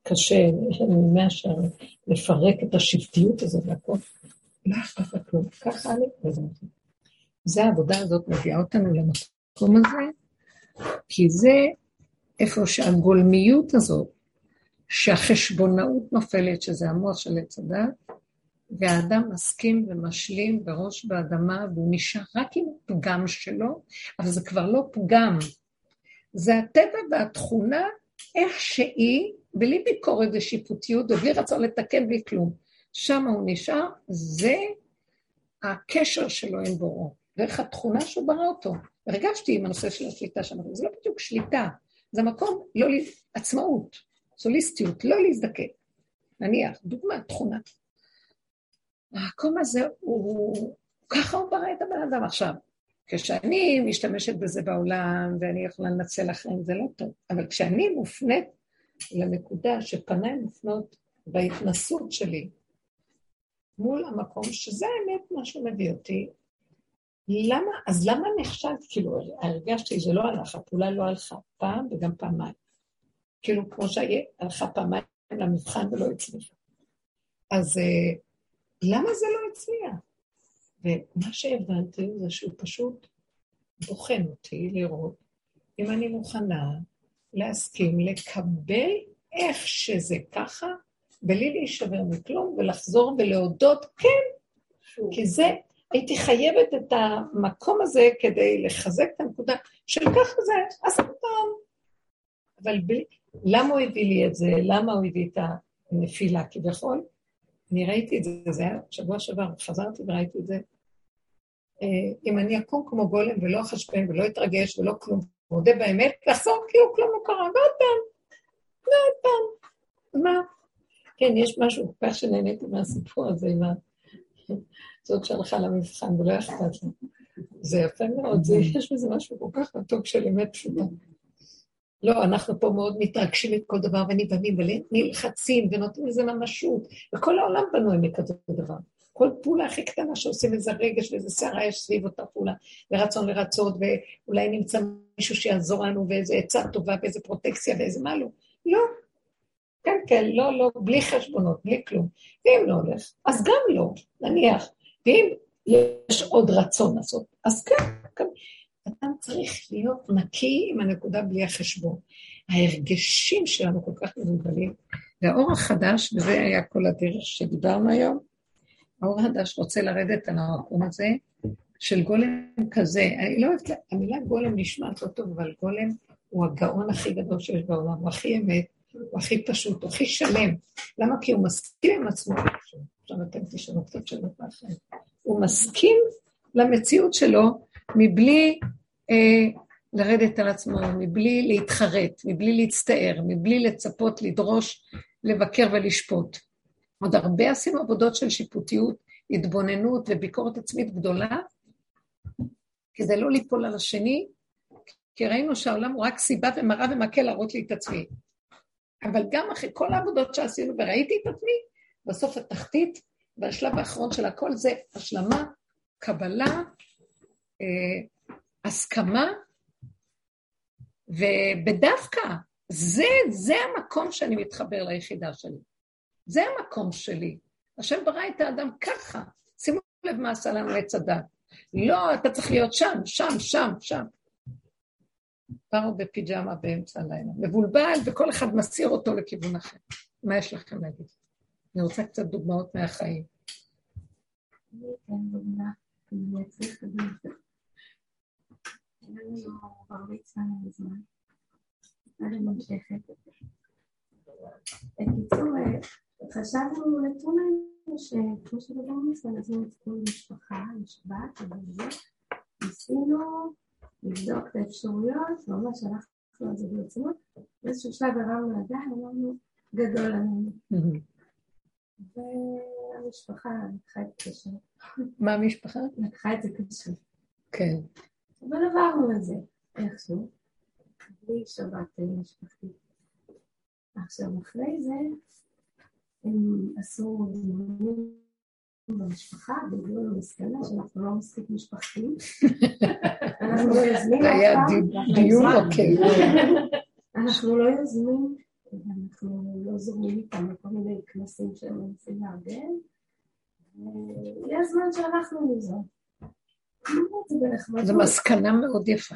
קשה, 0.04 0.36
יש 0.70 0.82
לנו 0.82 1.12
מאה 1.14 1.30
שערים, 1.30 1.70
לפרק 2.08 2.56
את 2.64 2.76
השבטיות 2.76 3.42
הזאת 3.42 3.64
והכל. 3.66 3.98
לא 4.66 4.76
אכפת 4.82 5.14
לה 5.14 5.20
כלום, 5.24 5.46
ככה 5.62 5.92
אני 5.94 6.06
וזהו. 6.26 6.50
זה 7.46 7.64
העבודה 7.64 8.00
הזאת 8.00 8.28
מביאה 8.28 8.60
אותנו 8.60 8.94
למקום 8.94 9.76
הזה, 9.76 10.04
כי 11.10 11.30
זה 11.30 11.54
איפה 12.40 12.66
שהגולמיות 12.66 13.74
הזאת, 13.74 14.08
שהחשבונאות 14.90 16.14
נופלת, 16.14 16.62
שזה 16.62 16.90
המוח 16.90 17.18
של 17.18 17.38
עץ 17.38 17.60
הדת, 17.60 18.18
והאדם 18.72 19.30
מסכים 19.32 19.86
ומשלים 19.90 20.66
בראש 20.66 21.06
באדמה, 21.06 21.66
והוא 21.74 21.88
נשאר 21.92 22.22
רק 22.36 22.48
עם 22.56 22.66
הפגם 22.86 23.28
שלו, 23.28 23.82
אבל 24.20 24.30
זה 24.30 24.42
כבר 24.42 24.72
לא 24.72 24.90
פגם. 24.92 25.40
זה 26.34 26.58
הטבע 26.58 27.00
והתכונה, 27.12 27.84
איך 28.36 28.60
שהיא, 28.60 29.34
בלי 29.60 29.84
ביקורת 29.86 30.30
ושיפוטיות, 30.34 31.12
ובלי 31.12 31.32
רצון 31.32 31.62
לתקן 31.62 32.08
בלי 32.08 32.24
כלום. 32.28 32.54
שם 32.94 33.28
הוא 33.28 33.44
נשאר, 33.46 33.90
זה 34.08 34.56
הקשר 35.64 36.28
שלו 36.28 36.60
עם 36.60 36.76
בוראו, 36.78 37.16
ואיך 37.38 37.60
התכונה 37.60 38.02
שהוא 38.02 38.28
ברא 38.28 38.48
אותו. 38.48 38.74
הרגשתי 39.08 39.56
עם 39.56 39.66
הנושא 39.66 39.90
של 39.90 40.08
השליטה 40.08 40.44
שלנו, 40.44 40.76
זה 40.76 40.84
לא 40.84 40.90
בדיוק 41.00 41.20
שליטה, 41.20 41.68
זה 42.12 42.24
מקום, 42.24 42.64
לא, 42.76 42.88
עצמאות, 43.34 43.96
סוליסטיות, 44.38 45.06
לא 45.06 45.24
להזדקק. 45.24 45.72
נניח, 46.40 46.80
דוגמה, 46.86 47.22
תכונה. 47.22 47.58
המקום 49.14 49.58
הזה 49.58 49.88
הוא, 50.00 50.76
ככה 51.10 51.38
הוא 51.38 51.52
ברא 51.52 51.72
את 51.78 51.82
הבן 51.82 52.02
אדם 52.10 52.24
עכשיו. 52.24 52.54
כשאני 53.08 53.80
משתמשת 53.80 54.36
בזה 54.36 54.62
בעולם 54.62 55.38
ואני 55.40 55.66
יכולה 55.66 55.90
לנצל 55.90 56.32
אחרים, 56.32 56.64
זה 56.64 56.74
לא 56.74 56.86
טוב. 56.96 57.12
אבל 57.30 57.48
כשאני 57.48 57.90
מופנית 57.90 58.46
לנקודה 59.12 59.82
שפניי 59.82 60.36
מופנות 60.36 60.96
בהתנסות 61.28 62.12
שלי 62.12 62.50
מול 63.78 64.06
המקום 64.06 64.44
שזה 64.44 64.86
האמת 64.86 65.32
מה 65.32 65.46
שמביא 65.46 65.92
אותי, 65.92 66.30
למה, 67.28 67.72
אז 67.88 68.08
למה 68.08 68.28
נחשב, 68.42 68.76
כאילו, 68.90 69.20
הרגשתי 69.42 70.00
שזה 70.00 70.14
לא 70.14 70.22
הלך, 70.22 70.56
הפעולה 70.56 70.92
לא 70.92 71.04
הלכה 71.04 71.36
פעם 71.58 71.88
וגם 71.92 72.16
פעמיים. 72.16 72.54
כאילו, 73.42 73.70
כמו 73.70 73.86
שהלכה 73.88 74.68
פעמיים 74.68 75.04
למבחן 75.32 75.88
ולא 75.92 76.06
הצליחה. 76.12 76.56
אז 77.52 77.78
אה, 77.78 78.20
למה 78.84 79.10
זה 79.14 79.26
לא 79.34 79.40
הצליח? 79.52 80.00
ומה 80.84 81.34
שהבנתי 81.34 82.10
זה 82.18 82.30
שהוא 82.30 82.54
פשוט 82.58 83.08
בוחן 83.88 84.22
אותי 84.30 84.70
לראות 84.74 85.16
אם 85.80 85.92
אני 85.92 86.08
מוכנה 86.08 86.70
להסכים 87.34 88.00
לקבל 88.00 88.90
איך 89.34 89.68
שזה 89.68 90.16
ככה, 90.32 90.68
בלי 91.22 91.50
להישבר 91.50 92.02
מכלום, 92.10 92.56
ולחזור 92.58 93.16
ולהודות 93.18 93.86
כן, 93.98 94.08
כי 95.12 95.26
זה, 95.26 95.50
הייתי 95.92 96.18
חייבת 96.18 96.74
את 96.76 96.94
המקום 96.94 97.80
הזה 97.82 98.10
כדי 98.20 98.64
לחזק 98.64 99.08
את 99.16 99.22
הנקודה 99.22 99.56
של 99.88 100.06
ככה 100.06 100.42
זה, 100.42 100.54
אז 100.84 100.96
פעם. 100.96 101.50
אבל 102.64 102.80
בלי, 102.80 103.04
למה 103.44 103.70
הוא 103.70 103.80
הביא 103.80 104.06
לי 104.06 104.28
את 104.28 104.36
זה? 104.36 104.48
למה 104.64 104.94
הוא 104.94 105.06
הביא 105.06 105.30
את 105.34 105.38
הנפילה 105.92 106.44
כביכול? 106.52 107.04
אני 107.72 107.86
ראיתי 107.86 108.18
את 108.18 108.24
זה, 108.24 108.32
זה 108.50 108.64
היה 108.64 108.80
שבוע 108.92 109.20
שעבר, 109.20 109.48
חזרתי 109.62 110.04
וראיתי 110.08 110.38
את 110.40 110.48
זה. 110.48 110.60
אה, 111.82 111.88
אם 112.26 112.40
אני 112.40 112.60
אקום 112.60 112.86
כמו 112.90 113.10
גולם 113.10 113.36
ולא 113.42 113.62
אחשבן 113.62 114.10
ולא 114.10 114.26
אתרגש 114.26 114.80
ולא 114.80 114.94
כלום, 115.00 115.20
מודה 115.52 115.72
באמת, 115.76 116.16
לחזור 116.28 116.66
כאילו 116.68 116.94
כלום 116.96 117.10
לא 117.10 117.20
קרה, 117.26 117.44
ועוד 117.44 117.72
פעם, 117.80 118.00
ועוד 118.86 119.14
פעם. 119.22 120.24
מה? 120.24 120.42
כן, 121.18 121.38
יש 121.38 121.60
משהו 121.60 121.94
כל 122.00 122.08
כך 122.08 122.16
שנהניתי 122.16 122.66
מהסיפור 122.66 123.28
הזה 123.28 123.48
עם 123.48 123.62
זאת 125.04 125.26
שהלכה 125.26 125.60
למבחן 125.60 126.22
ולא 126.22 126.40
אכפת 126.40 126.84
לה. 126.84 126.90
זה 127.62 127.80
יפה 127.80 128.06
מאוד, 128.08 128.44
זה, 128.44 128.56
יש 128.56 128.94
בזה 128.94 129.10
משהו 129.10 129.40
כל 129.40 129.50
כך 129.54 129.76
מתוק 129.76 130.06
של 130.06 130.28
אמת 130.28 130.50
פשוטה. 130.54 130.82
לא, 132.04 132.24
אנחנו 132.24 132.60
פה 132.60 132.70
מאוד 132.70 132.98
מתרגשים 133.00 133.54
את 133.54 133.62
כל 133.68 133.80
דבר 133.80 134.04
ונבהמים 134.10 134.58
ונלחצים 134.92 135.70
ונותנים 135.72 136.08
לזה 136.08 136.24
ממשות, 136.24 136.88
וכל 137.16 137.40
העולם 137.40 137.64
בנוי 137.74 137.98
מכזה 137.98 138.34
דבר. 138.50 138.78
כל 139.20 139.30
פעולה 139.42 139.66
הכי 139.66 139.86
קטנה 139.86 140.16
שעושים 140.16 140.54
איזה 140.54 140.72
רגש 140.72 141.12
ואיזה 141.12 141.30
סערה 141.30 141.66
יש 141.66 141.80
סביב 141.80 142.06
אותה 142.06 142.26
פעולה, 142.26 142.54
ורצון 142.92 143.30
לרצות, 143.30 143.76
ואולי 143.80 144.50
נמצא 144.50 144.80
מישהו 145.18 145.36
שיעזור 145.36 145.86
לנו, 145.86 146.06
ואיזה 146.10 146.36
עצה 146.36 146.68
טובה, 146.74 146.96
ואיזה 147.02 147.20
פרוטקציה, 147.20 147.76
ואיזה 147.80 148.00
מה 148.04 148.18
לא. 148.18 148.28
לא. 148.66 148.80
כן, 149.84 149.98
כן, 150.08 150.30
לא, 150.34 150.58
לא, 150.58 150.72
בלי 150.76 151.02
חשבונות, 151.02 151.60
בלי 151.66 151.82
כלום. 151.88 152.08
ואם 152.46 152.70
לא 152.70 152.74
הולך, 152.74 153.12
אז 153.26 153.44
גם 153.44 153.76
לא, 153.76 153.94
נניח. 154.22 154.70
ואם 155.06 155.30
יש 155.68 156.24
עוד 156.24 156.50
רצון 156.50 156.96
לעשות, 156.96 157.26
אז 157.46 157.64
כן, 157.64 157.84
כן. 158.16 158.28
אדם 158.88 159.14
צריך 159.20 159.68
להיות 159.72 160.10
נקי 160.10 160.70
עם 160.72 160.80
הנקודה 160.80 161.22
בלי 161.22 161.44
החשבון. 161.44 162.00
ההרגשים 162.50 163.48
שלנו 163.48 163.86
כל 163.86 163.92
כך 163.96 164.18
מבולבלים, 164.18 164.74
והאור 165.22 165.52
החדש, 165.52 166.14
וזה 166.14 166.32
היה 166.32 166.64
כל 166.64 166.86
הדרך 166.86 167.26
שדיברנו 167.26 167.90
היום, 167.90 168.29
האור 169.02 169.20
החדש 169.20 169.58
רוצה 169.58 169.82
לרדת 169.82 170.28
על 170.28 170.36
המקום 170.38 170.84
הזה 170.84 171.08
של 171.80 172.04
גולם 172.04 172.48
כזה. 172.72 173.04
אני 173.20 173.42
לא 173.42 173.48
אוהבת, 173.48 173.70
המילה 173.92 174.18
גולם 174.20 174.54
נשמעת 174.56 175.02
לא 175.02 175.08
טוב, 175.08 175.30
אבל 175.36 175.54
גולם 175.62 175.90
הוא 176.30 176.46
הגאון 176.46 176.90
הכי 176.90 177.14
גדול 177.14 177.40
שיש 177.40 177.64
בעולם, 177.64 177.94
הוא 177.94 178.10
הכי 178.10 178.38
אמת, 178.38 178.66
הוא 178.92 179.20
הכי 179.20 179.46
פשוט, 179.46 179.84
הוא 179.84 179.90
הכי 179.90 180.06
שלם. 180.06 180.56
למה? 181.00 181.16
כי 181.22 181.32
הוא 181.32 181.44
מסכים 181.44 182.02
עם 182.02 182.08
עצמו. 182.08 182.36
עכשיו 183.02 183.18
אתם 183.30 183.40
תשאלו 183.52 183.86
קצת 183.86 184.08
שאלות 184.08 184.40
מאחרים. 184.40 184.76
הוא 185.22 185.42
מסכים 185.42 185.98
למציאות 186.56 187.14
שלו 187.14 187.68
מבלי 187.96 188.60
אה, 189.12 189.62
לרדת 189.94 190.40
על 190.40 190.48
עצמו, 190.48 190.80
מבלי 191.00 191.48
להתחרט, 191.48 192.22
מבלי 192.26 192.58
להצטער, 192.58 193.22
מבלי 193.28 193.60
לצפות, 193.60 194.22
לדרוש, 194.22 194.84
לבקר 195.24 195.68
ולשפוט. 195.72 196.38
עוד 197.02 197.16
הרבה 197.16 197.52
עשינו 197.52 197.82
עבודות 197.82 198.16
של 198.16 198.30
שיפוטיות, 198.30 198.96
התבוננות 199.30 200.10
וביקורת 200.10 200.58
עצמית 200.58 200.94
גדולה, 200.96 201.38
כדי 202.94 203.22
לא 203.22 203.32
ליפול 203.32 203.66
על 203.66 203.76
השני, 203.76 204.28
כי 205.16 205.28
ראינו 205.28 205.56
שהעולם 205.56 205.92
הוא 205.92 206.06
רק 206.06 206.20
סיבה 206.20 206.50
ומראה 206.58 206.86
ומקל 206.92 207.22
להראות 207.22 207.54
לי 207.54 207.66
את 207.68 207.72
עצמי. 207.72 208.06
אבל 209.04 209.22
גם 209.32 209.52
אחרי 209.52 209.70
כל 209.74 209.94
העבודות 209.94 210.36
שעשינו 210.36 210.74
וראיתי 210.78 211.14
את 211.22 211.36
עצמי, 211.36 211.52
בסוף 212.06 212.38
התחתית 212.38 213.02
והשלב 213.38 213.78
האחרון 213.78 214.12
של 214.12 214.26
הכל 214.26 214.56
זה 214.56 214.70
השלמה, 214.96 215.44
קבלה, 216.00 216.64
אה, 217.62 218.28
הסכמה, 218.66 219.32
ובדווקא 221.08 222.22
זה, 222.72 223.08
זה 223.30 223.56
המקום 223.56 224.12
שאני 224.12 224.36
מתחבר 224.36 224.84
ליחידה 224.84 225.34
שלי. 225.34 225.69
זה 226.30 226.42
המקום 226.44 226.92
שלי. 226.92 227.38
השם 227.78 228.06
ברא 228.06 228.28
את 228.36 228.42
האדם 228.42 228.70
ככה. 228.82 229.24
שימו 229.58 229.80
לב 230.04 230.16
מה 230.16 230.32
עשה 230.32 230.54
לנו 230.54 230.70
עץ 230.70 230.96
הדת. 230.96 231.26
לא, 231.74 232.14
אתה 232.14 232.32
צריך 232.32 232.52
להיות 232.52 232.74
שם, 232.74 233.02
שם, 233.06 233.40
שם, 233.40 233.74
שם. 233.80 234.06
פרו 235.70 235.96
בפיג'מה 235.98 236.56
באמצע 236.56 237.02
הלילה. 237.02 237.32
מבולבל, 237.38 237.94
וכל 238.06 238.30
אחד 238.30 238.56
מסיר 238.56 238.90
אותו 238.90 239.16
לכיוון 239.16 239.56
אחר. 239.56 239.78
מה 240.24 240.38
יש 240.38 240.54
לכם 240.54 240.82
להגיד? 240.82 241.08
אני 241.76 241.84
רוצה 241.84 242.04
קצת 242.04 242.26
דוגמאות 242.26 242.76
מהחיים. 242.76 243.24
דוגמה. 245.08 245.72
בקיצור, 255.00 255.48
חשבנו 256.28 257.00
לתומנו 257.00 257.70
שכמו 257.98 258.62
שדיברנו 258.62 259.10
על 259.10 259.16
זה, 259.16 259.30
נצטרכו 259.58 259.92
משפחה, 260.02 260.64
לשבת, 260.82 261.42
וזה, 261.42 261.84
ניסינו 262.64 263.18
לבדוק 264.04 264.48
את 264.48 264.56
האפשרויות, 264.56 265.48
ממש 265.48 265.84
הלכנו 265.84 266.50
על 266.50 266.58
זה 266.58 266.68
ברצינות, 266.68 267.16
באיזשהו 267.64 267.94
שלב 267.94 268.18
הרמנו 268.18 268.64
ידיים, 268.64 268.94
אמרנו, 268.94 269.36
גדול 269.76 270.06
עלינו. 270.06 270.52
והמשפחה 272.16 273.50
לקחה 273.76 274.02
את 274.02 274.22
קשר. 274.22 274.50
מה 275.20 275.34
המשפחה? 275.34 275.80
לקחה 275.98 276.34
את 276.34 276.44
זה 276.44 276.50
קשה. 276.50 276.92
כן. 277.52 277.82
אבל 278.42 278.58
עברנו 278.66 279.12
את 279.12 279.24
זה, 279.24 279.36
איכשהו, 279.76 280.30
בלי 281.24 281.44
שבת 281.46 282.00
משפחתית. 282.00 282.78
עכשיו, 283.96 284.28
אחרי 284.42 284.82
זה, 284.82 284.94
הם 286.24 286.68
עשו 286.78 287.30
דיונים 287.32 288.14
במשפחה, 288.90 289.54
והגיעו 289.72 290.04
למסקנה 290.04 290.60
שאנחנו 290.64 291.06
לא 291.06 291.12
מספיק 291.12 291.50
משפחתיים. 291.50 292.16
אנחנו 293.42 293.70
לא 293.70 293.80
יוזמים 293.80 294.22
זה 294.22 294.32
היה 294.32 294.66
דיון 295.16 295.44
נוקב. 295.44 296.04
אנחנו 297.16 297.58
לא 297.58 297.70
יוזמים, 297.70 298.36
ואנחנו 298.74 299.64
לא 299.66 299.78
זורמים 299.78 300.18
איתם 300.18 300.52
לכל 300.52 300.70
מיני 300.70 301.02
כנסים 301.08 301.56
שהם 301.56 301.82
מנסים 301.82 302.20
לארגן. 302.24 302.72
ויש 304.46 304.68
זמן 304.72 304.92
שאנחנו. 304.92 305.60
זה 305.60 307.36
בנחמדות. 307.42 307.86
זו 307.86 307.98
מסקנה 307.98 308.52
מאוד 308.52 308.88
יפה. 308.88 309.16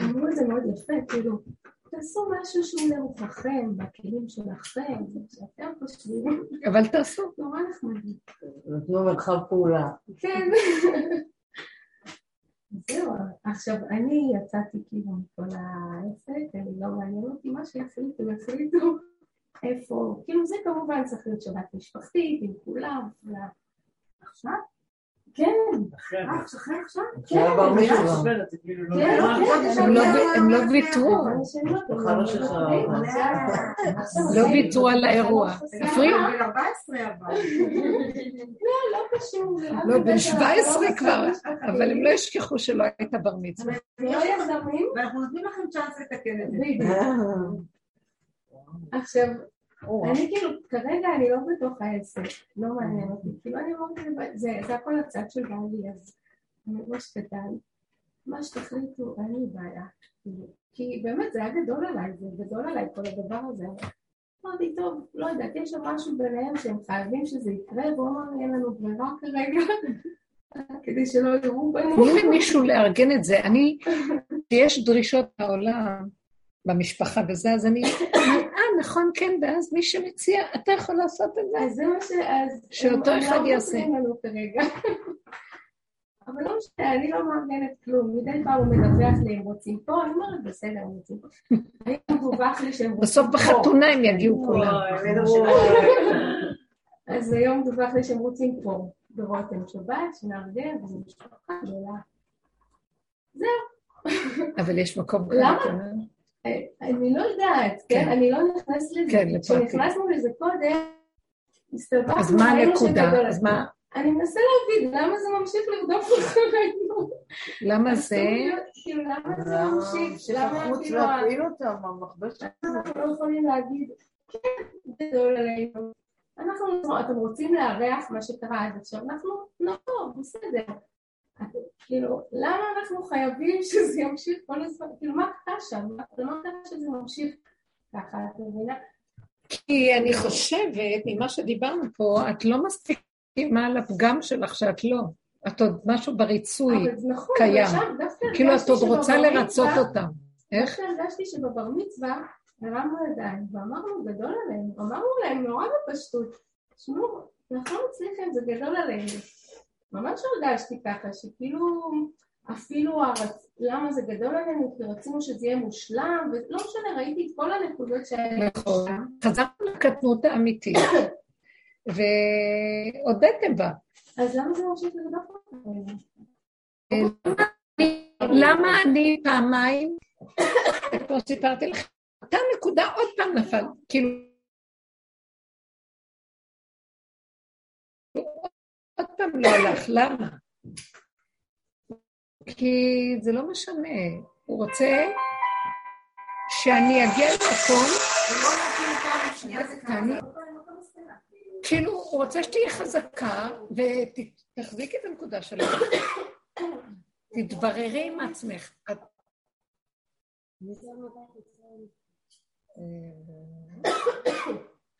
אמרו 0.00 0.28
את 0.28 0.36
זה 0.36 0.44
מאוד 0.48 0.62
יפה, 0.74 0.92
כאילו, 1.08 1.42
תעשו 1.90 2.28
משהו 2.40 2.64
שהוא 2.64 2.96
לרוחכם, 2.96 3.76
בכלים 3.76 4.28
שלכם, 4.28 5.04
שאתם 5.28 5.72
חושבים, 5.78 6.44
אבל 6.70 6.88
תעשו. 6.88 7.22
נורא 7.38 7.60
נחמד. 7.70 8.00
נתנו 8.66 9.04
מרחב 9.04 9.38
פעולה. 9.48 9.90
כן. 10.16 10.50
זהו, 12.90 13.12
עכשיו 13.44 13.76
אני 13.90 14.32
יצאתי 14.36 14.78
כאילו 14.88 15.12
מכל 15.12 15.56
העסק, 15.56 16.54
אני 16.54 16.80
לא 16.80 16.88
מעניין 16.88 17.24
אותי 17.24 17.50
מה 17.50 17.64
שיחליטו, 17.64 18.22
יחליטו 18.30 18.96
איפה, 19.62 20.22
כאילו 20.24 20.46
זה 20.46 20.56
כמובן 20.64 21.04
צריך 21.04 21.26
להיות 21.26 21.42
שבת 21.42 21.74
משפחתית 21.74 22.40
עם 22.42 22.52
כולם. 22.64 23.08
עכשיו? 24.20 24.58
כן, 25.34 25.54
אה, 26.14 26.40
עכשיו? 26.40 27.02
כן, 27.26 27.44
זה 28.50 28.56
כאילו 28.62 28.84
לא... 28.84 28.96
כן. 28.96 29.20
כן, 29.74 29.82
הם 29.82 29.94
לא- 29.94 30.02
לא 30.50 30.70
ויתרו. 30.70 31.24
לא 34.34 34.46
ויתרו 34.52 34.88
על 34.88 35.04
האירוע. 35.04 35.50
הפריעו. 35.82 36.18
בגיל 36.28 36.42
14 36.42 36.96
אבל. 36.96 37.34
לא, 38.66 38.98
לא 39.86 39.94
בן 39.98 40.00
בגלל 40.04 40.18
17 40.18 40.82
לא 40.82 40.96
כבר. 40.96 41.26
אבל 41.62 41.90
הם 41.90 42.02
לא 42.02 42.08
ישכחו 42.10 42.58
שלא 42.58 42.84
הייתה 42.98 43.18
בר 43.18 43.36
מצווה. 43.42 43.74
ואנחנו 44.96 45.20
נותנים 45.20 45.44
לכם 45.44 45.62
צ'אנס 45.70 46.00
לתקן 46.00 46.42
את 46.44 46.50
זה. 46.50 46.58
בדיוק. 46.60 46.90
עכשיו, 48.92 49.26
אני 49.82 50.30
כאילו, 50.34 50.50
כרגע 50.68 51.08
אני 51.16 51.30
לא 51.30 51.36
בתוך 51.36 51.82
העסק, 51.82 52.22
לא 52.56 52.74
מעניין 52.74 53.08
אותי, 53.10 53.28
כאילו 53.42 53.58
אני 53.58 53.74
אמרתי, 53.74 54.00
זה 54.34 54.74
הכל 54.74 54.98
הצד 54.98 55.30
של 55.30 55.42
בעלי, 55.42 55.90
אז 55.90 56.16
אני 56.68 56.82
ממש 56.86 57.18
קטן, 57.18 57.48
מה 58.26 58.42
שתחליטו, 58.42 59.16
אין 59.18 59.36
לי 59.36 59.46
בעיה, 59.52 59.84
כאילו, 60.22 60.46
כי 60.72 61.00
באמת 61.04 61.32
זה 61.32 61.44
היה 61.44 61.62
גדול 61.62 61.86
עליי, 61.86 62.12
זה 62.18 62.44
גדול 62.44 62.68
עליי 62.68 62.86
כל 62.94 63.02
הדבר 63.06 63.40
הזה, 63.48 63.64
אמרתי, 64.46 64.74
טוב, 64.76 65.06
לא 65.14 65.26
יודעת, 65.26 65.50
יש 65.54 65.70
שם 65.70 65.82
משהו 65.82 66.18
ביניהם 66.18 66.56
שהם 66.56 66.78
חייבים 66.86 67.26
שזה 67.26 67.52
יקרה, 67.52 67.94
והוא 67.94 68.08
אמר, 68.08 68.40
אין 68.40 68.50
לנו 68.50 68.74
ברירה 68.74 69.10
כרגע, 69.20 69.60
כדי 70.84 71.06
שלא 71.06 71.30
יראו 71.44 71.72
בנו. 71.72 71.96
תני 71.96 72.22
למישהו 72.22 72.62
לארגן 72.62 73.12
את 73.12 73.24
זה. 73.24 73.40
אני, 73.40 73.78
כשיש 74.48 74.84
דרישות 74.84 75.26
בעולם, 75.38 76.08
במשפחה 76.66 77.20
וזה, 77.28 77.52
אז 77.52 77.66
אני, 77.66 77.82
נכון, 78.80 79.10
כן, 79.14 79.32
ואז 79.42 79.72
מי 79.72 79.82
שמציע, 79.82 80.42
אתה 80.54 80.72
יכול 80.72 80.94
לעשות 80.94 81.38
את 81.38 81.44
זה. 81.50 81.64
אז 81.64 81.74
זה 81.74 81.86
מה 81.86 82.00
ש... 82.00 82.10
אז... 82.12 82.66
שאותו 82.70 83.10
אחד 83.18 83.40
יעשה. 83.46 83.78
אבל 86.28 86.42
לא 86.42 86.56
משנה, 86.56 86.94
אני 86.94 87.10
לא 87.10 87.28
מארגנת 87.28 87.70
כלום. 87.84 88.16
מדי 88.16 88.44
פעם 88.44 88.58
הוא 88.58 88.76
מדווח 88.76 89.14
לי, 89.24 89.36
הם 89.36 89.42
רוצים 89.42 89.78
פה, 89.84 90.04
אני 90.04 90.12
אומרת, 90.12 90.44
בסדר, 90.44 90.80
הם 90.82 90.88
רוצים 90.88 91.18
פה. 91.18 91.28
היום 91.86 92.30
דווח 92.32 92.60
לי 92.60 92.72
שהם 92.72 92.90
רוצים 92.90 93.02
בסוף 93.02 93.26
פה. 93.26 93.32
בחתונה 93.32 93.86
הם 93.86 94.04
יגיעו 94.04 94.42
כולם. 94.46 94.74
אז 97.06 97.32
היום 97.32 97.64
דווח 97.64 97.94
לי 97.94 98.04
שהם 98.04 98.18
רוצים 98.18 98.60
פה, 98.62 98.90
ברותם 99.10 99.68
שבת, 99.68 100.14
שנארגן, 100.20 100.84
וזו 100.84 100.98
משפחה 101.06 101.52
גדולה. 101.62 101.92
אבל 104.58 104.78
יש 104.78 104.98
מקום 104.98 105.32
למה? 105.32 105.58
כזה. 105.60 105.70
אה, 105.70 106.19
אני 106.82 107.14
לא 107.14 107.22
יודעת, 107.22 107.82
כן? 107.88 108.04
כן. 108.04 108.08
אני 108.08 108.30
לא 108.30 108.38
נכנסת 108.42 108.96
לזה. 108.96 109.10
כן, 109.10 109.28
לפרטים. 109.28 109.68
כשנכנסנו 109.68 110.08
לזה 110.08 110.28
קודם, 110.38 110.76
הסתבכנו, 111.72 112.20
אז 112.20 112.34
מה 112.34 112.44
הנקודה? 112.50 113.28
אז 113.28 113.42
מה, 113.42 113.64
אני 113.96 114.10
מנסה 114.10 114.40
להבין 114.40 114.90
למה 114.94 115.18
זה 115.18 115.28
ממשיך 115.40 115.62
לרדוף 115.68 116.08
אחרינו. 116.18 117.10
למה 117.62 117.94
זה? 117.94 118.16
כאילו, 118.82 119.02
למה 119.04 119.34
זה 119.44 119.50
למה 119.54 119.74
ממשיך? 119.74 120.36
למה 120.38 120.78
כאילו 120.82 120.98
להפעיל 120.98 121.42
אותם, 121.42 121.74
המכבש 121.84 122.38
אנחנו 122.64 123.00
לא 123.06 123.12
יכולים 123.14 123.44
להגיד, 123.44 123.90
כן, 124.28 124.64
גדול 124.88 125.36
עלינו. 125.36 125.92
אנחנו, 126.38 126.66
לא- 126.84 127.00
אתם 127.00 127.16
רוצים 127.16 127.54
לארח 127.54 128.10
מה 128.10 128.22
שקרה 128.22 128.66
עד 128.66 128.72
עכשיו, 128.80 129.00
אנחנו, 129.10 129.30
לא, 129.60 129.76
בסדר. 130.18 130.72
כאילו, 131.86 132.20
למה 132.32 132.64
אנחנו 132.78 133.04
חייבים 133.04 133.62
שזה 133.62 134.00
ימשיך 134.00 134.38
כל 134.46 134.62
הזמן? 134.62 134.86
כאילו, 134.98 135.14
מה 135.14 135.30
קרה 135.44 135.54
שם? 135.60 135.88
מה 135.96 136.02
קרה 136.16 136.50
שזה 136.70 136.88
ממשיך 136.88 137.34
ככה, 137.92 138.18
את 138.30 138.38
מבינה? 138.38 138.74
כי 139.48 139.94
אני 139.94 140.14
חושבת, 140.14 141.02
ממה 141.06 141.28
שדיברנו 141.28 141.82
פה, 141.96 142.30
את 142.30 142.44
לא 142.44 142.64
מסכימה 142.64 143.66
על 143.66 143.76
הפגם 143.76 144.22
שלך 144.22 144.54
שאת 144.54 144.84
לא. 144.84 145.00
את 145.48 145.60
עוד 145.60 145.80
משהו 145.86 146.16
בריצוי. 146.16 146.76
נכון, 147.08 147.36
קיים. 147.36 147.66
כאילו 148.34 148.50
את 148.54 148.68
עוד 148.68 148.82
רוצה 148.82 149.16
לרצות 149.16 149.68
אותם. 149.78 150.06
איך? 150.52 150.78
הרגשתי 150.78 151.26
שבבר 151.26 151.68
מצווה 151.76 152.22
הרמנו 152.62 152.96
ידיים 153.12 153.46
ואמרנו 153.52 154.04
גדול 154.04 154.34
עלינו, 154.46 154.74
אמרנו 154.78 155.06
להם 155.24 155.46
נורא 155.46 155.64
בפשטות, 155.66 156.36
תשמעו, 156.76 157.30
אנחנו 157.52 157.76
לא 157.76 157.84
מצליחים, 157.88 158.32
זה 158.32 158.40
גדול 158.46 158.76
עלינו. 158.76 159.12
ממש 159.92 160.20
הרגשתי 160.24 160.80
ככה, 160.84 161.12
שכאילו 161.12 161.90
אפילו 162.52 163.04
הרצ... 163.04 163.46
למה 163.60 163.92
זה 163.92 164.02
גדול 164.02 164.36
עלינו, 164.36 164.76
כי 164.76 164.82
רצינו 164.84 165.22
שזה 165.22 165.46
יהיה 165.46 165.56
מושלם, 165.56 166.30
ולא 166.32 166.56
משנה, 166.56 166.96
ראיתי 166.96 167.26
את 167.26 167.32
כל 167.36 167.52
הנקודות 167.52 168.06
שהיו 168.06 168.50
נכון. 168.56 168.90
חזרנו 169.24 169.74
לקטנות 169.74 170.24
האמיתית. 170.24 170.76
והודיתם 171.94 173.56
בה. 173.56 173.70
אז 174.18 174.36
למה 174.36 174.54
זה 174.54 174.62
ממשיך 174.66 174.94
לרדוף 174.94 175.30
אותנו? 175.30 175.84
למה 178.22 178.82
אני 178.84 179.20
פעמיים, 179.24 179.96
כמו 181.06 181.20
שסיפרתי 181.20 181.66
לך, 181.66 181.88
אותה 182.22 182.36
נקודה 182.56 182.86
עוד 182.96 183.08
פעם 183.16 183.34
נפל, 183.34 183.64
כאילו... 183.88 184.30
עוד 189.00 189.10
פעם 189.16 189.40
לא 189.40 189.48
הלך, 189.48 189.80
למה? 189.88 190.28
כי 192.46 192.74
זה 193.20 193.32
לא 193.32 193.50
משנה, 193.50 193.98
הוא 194.44 194.64
רוצה 194.64 195.12
שאני 196.48 197.04
אגיע 197.04 197.28
למקום. 197.32 197.86
כאילו, 201.62 201.92
הוא 201.92 202.24
רוצה 202.24 202.42
שתהיי 202.42 202.70
חזקה 202.70 203.48
ותחזיקי 203.70 204.96
את 204.96 205.04
הנקודה 205.04 205.42
שלך. 205.42 205.82
תתבררי 207.34 208.06
עם 208.06 208.20
עצמך. 208.20 208.72
את... 208.90 208.98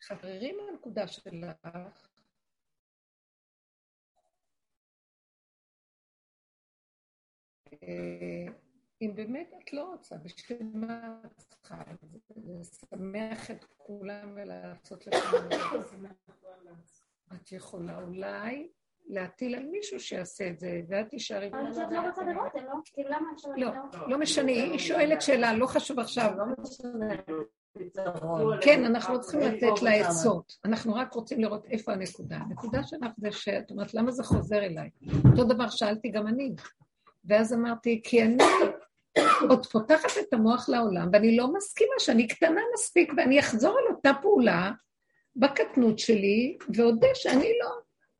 חבררי 0.01 0.51
מהנקודה 0.51 1.07
שלך. 1.07 2.10
אם 9.01 9.11
באמת 9.15 9.51
את 9.63 9.73
לא 9.73 9.91
רוצה, 9.91 10.15
בשביל 10.17 10.57
מה 10.73 11.19
את 11.25 11.31
צריכה? 11.37 11.83
לשמח 12.45 13.51
את 13.51 13.65
כולם 13.77 14.33
ולעשות 14.35 15.07
לכולם. 15.07 15.49
את 17.35 17.51
יכולה 17.51 18.01
אולי 18.01 18.69
להטיל 19.07 19.55
על 19.55 19.65
מישהו 19.65 19.99
שיעשה 19.99 20.49
את 20.49 20.59
זה, 20.59 20.81
ואת 20.87 21.09
תישארי... 21.09 21.49
אבל 21.49 21.73
שאת 21.73 21.91
לא 21.91 22.01
רוצה 22.07 22.23
לראות, 22.23 22.55
לא, 22.55 22.73
כאילו 22.93 23.09
למה 23.09 23.27
אפשר 23.35 23.49
לא, 23.49 23.55
לראות? 23.55 23.95
לא 24.07 24.17
משנה, 24.19 24.51
היא 24.51 24.79
שואלת 24.79 25.21
שאלה, 25.21 25.53
לא 25.53 25.67
חשוב 25.67 25.99
עכשיו. 25.99 26.31
לא. 26.37 26.45
כן, 28.61 28.85
אנחנו 28.85 29.13
לא 29.13 29.19
צריכים 29.19 29.41
לתת 29.41 29.81
לה 29.81 29.91
עצות, 29.91 30.57
אנחנו 30.65 30.95
רק 30.95 31.13
רוצים 31.13 31.39
לראות 31.39 31.65
איפה 31.65 31.93
הנקודה. 31.93 32.37
הנקודה 32.37 32.83
שלך 32.83 33.11
זה 33.17 33.31
שאת 33.31 33.71
אומרת, 33.71 33.93
למה 33.93 34.11
זה 34.11 34.23
חוזר 34.23 34.57
אליי? 34.57 34.89
אותו 35.31 35.43
דבר 35.43 35.69
שאלתי 35.69 36.09
גם 36.09 36.27
אני. 36.27 36.55
ואז 37.25 37.53
אמרתי, 37.53 38.01
כי 38.03 38.23
אני 38.23 38.43
עוד 39.49 39.65
פותחת 39.65 40.09
את 40.19 40.33
המוח 40.33 40.69
לעולם, 40.69 41.09
ואני 41.13 41.37
לא 41.37 41.53
מסכימה 41.53 41.93
שאני 41.99 42.27
קטנה 42.27 42.61
מספיק, 42.73 43.13
ואני 43.17 43.39
אחזור 43.39 43.77
על 43.77 43.95
אותה 43.95 44.11
פעולה 44.21 44.71
בקטנות 45.35 45.99
שלי, 45.99 46.57
ואודה 46.75 47.07
שאני 47.13 47.53
לא. 47.61 47.69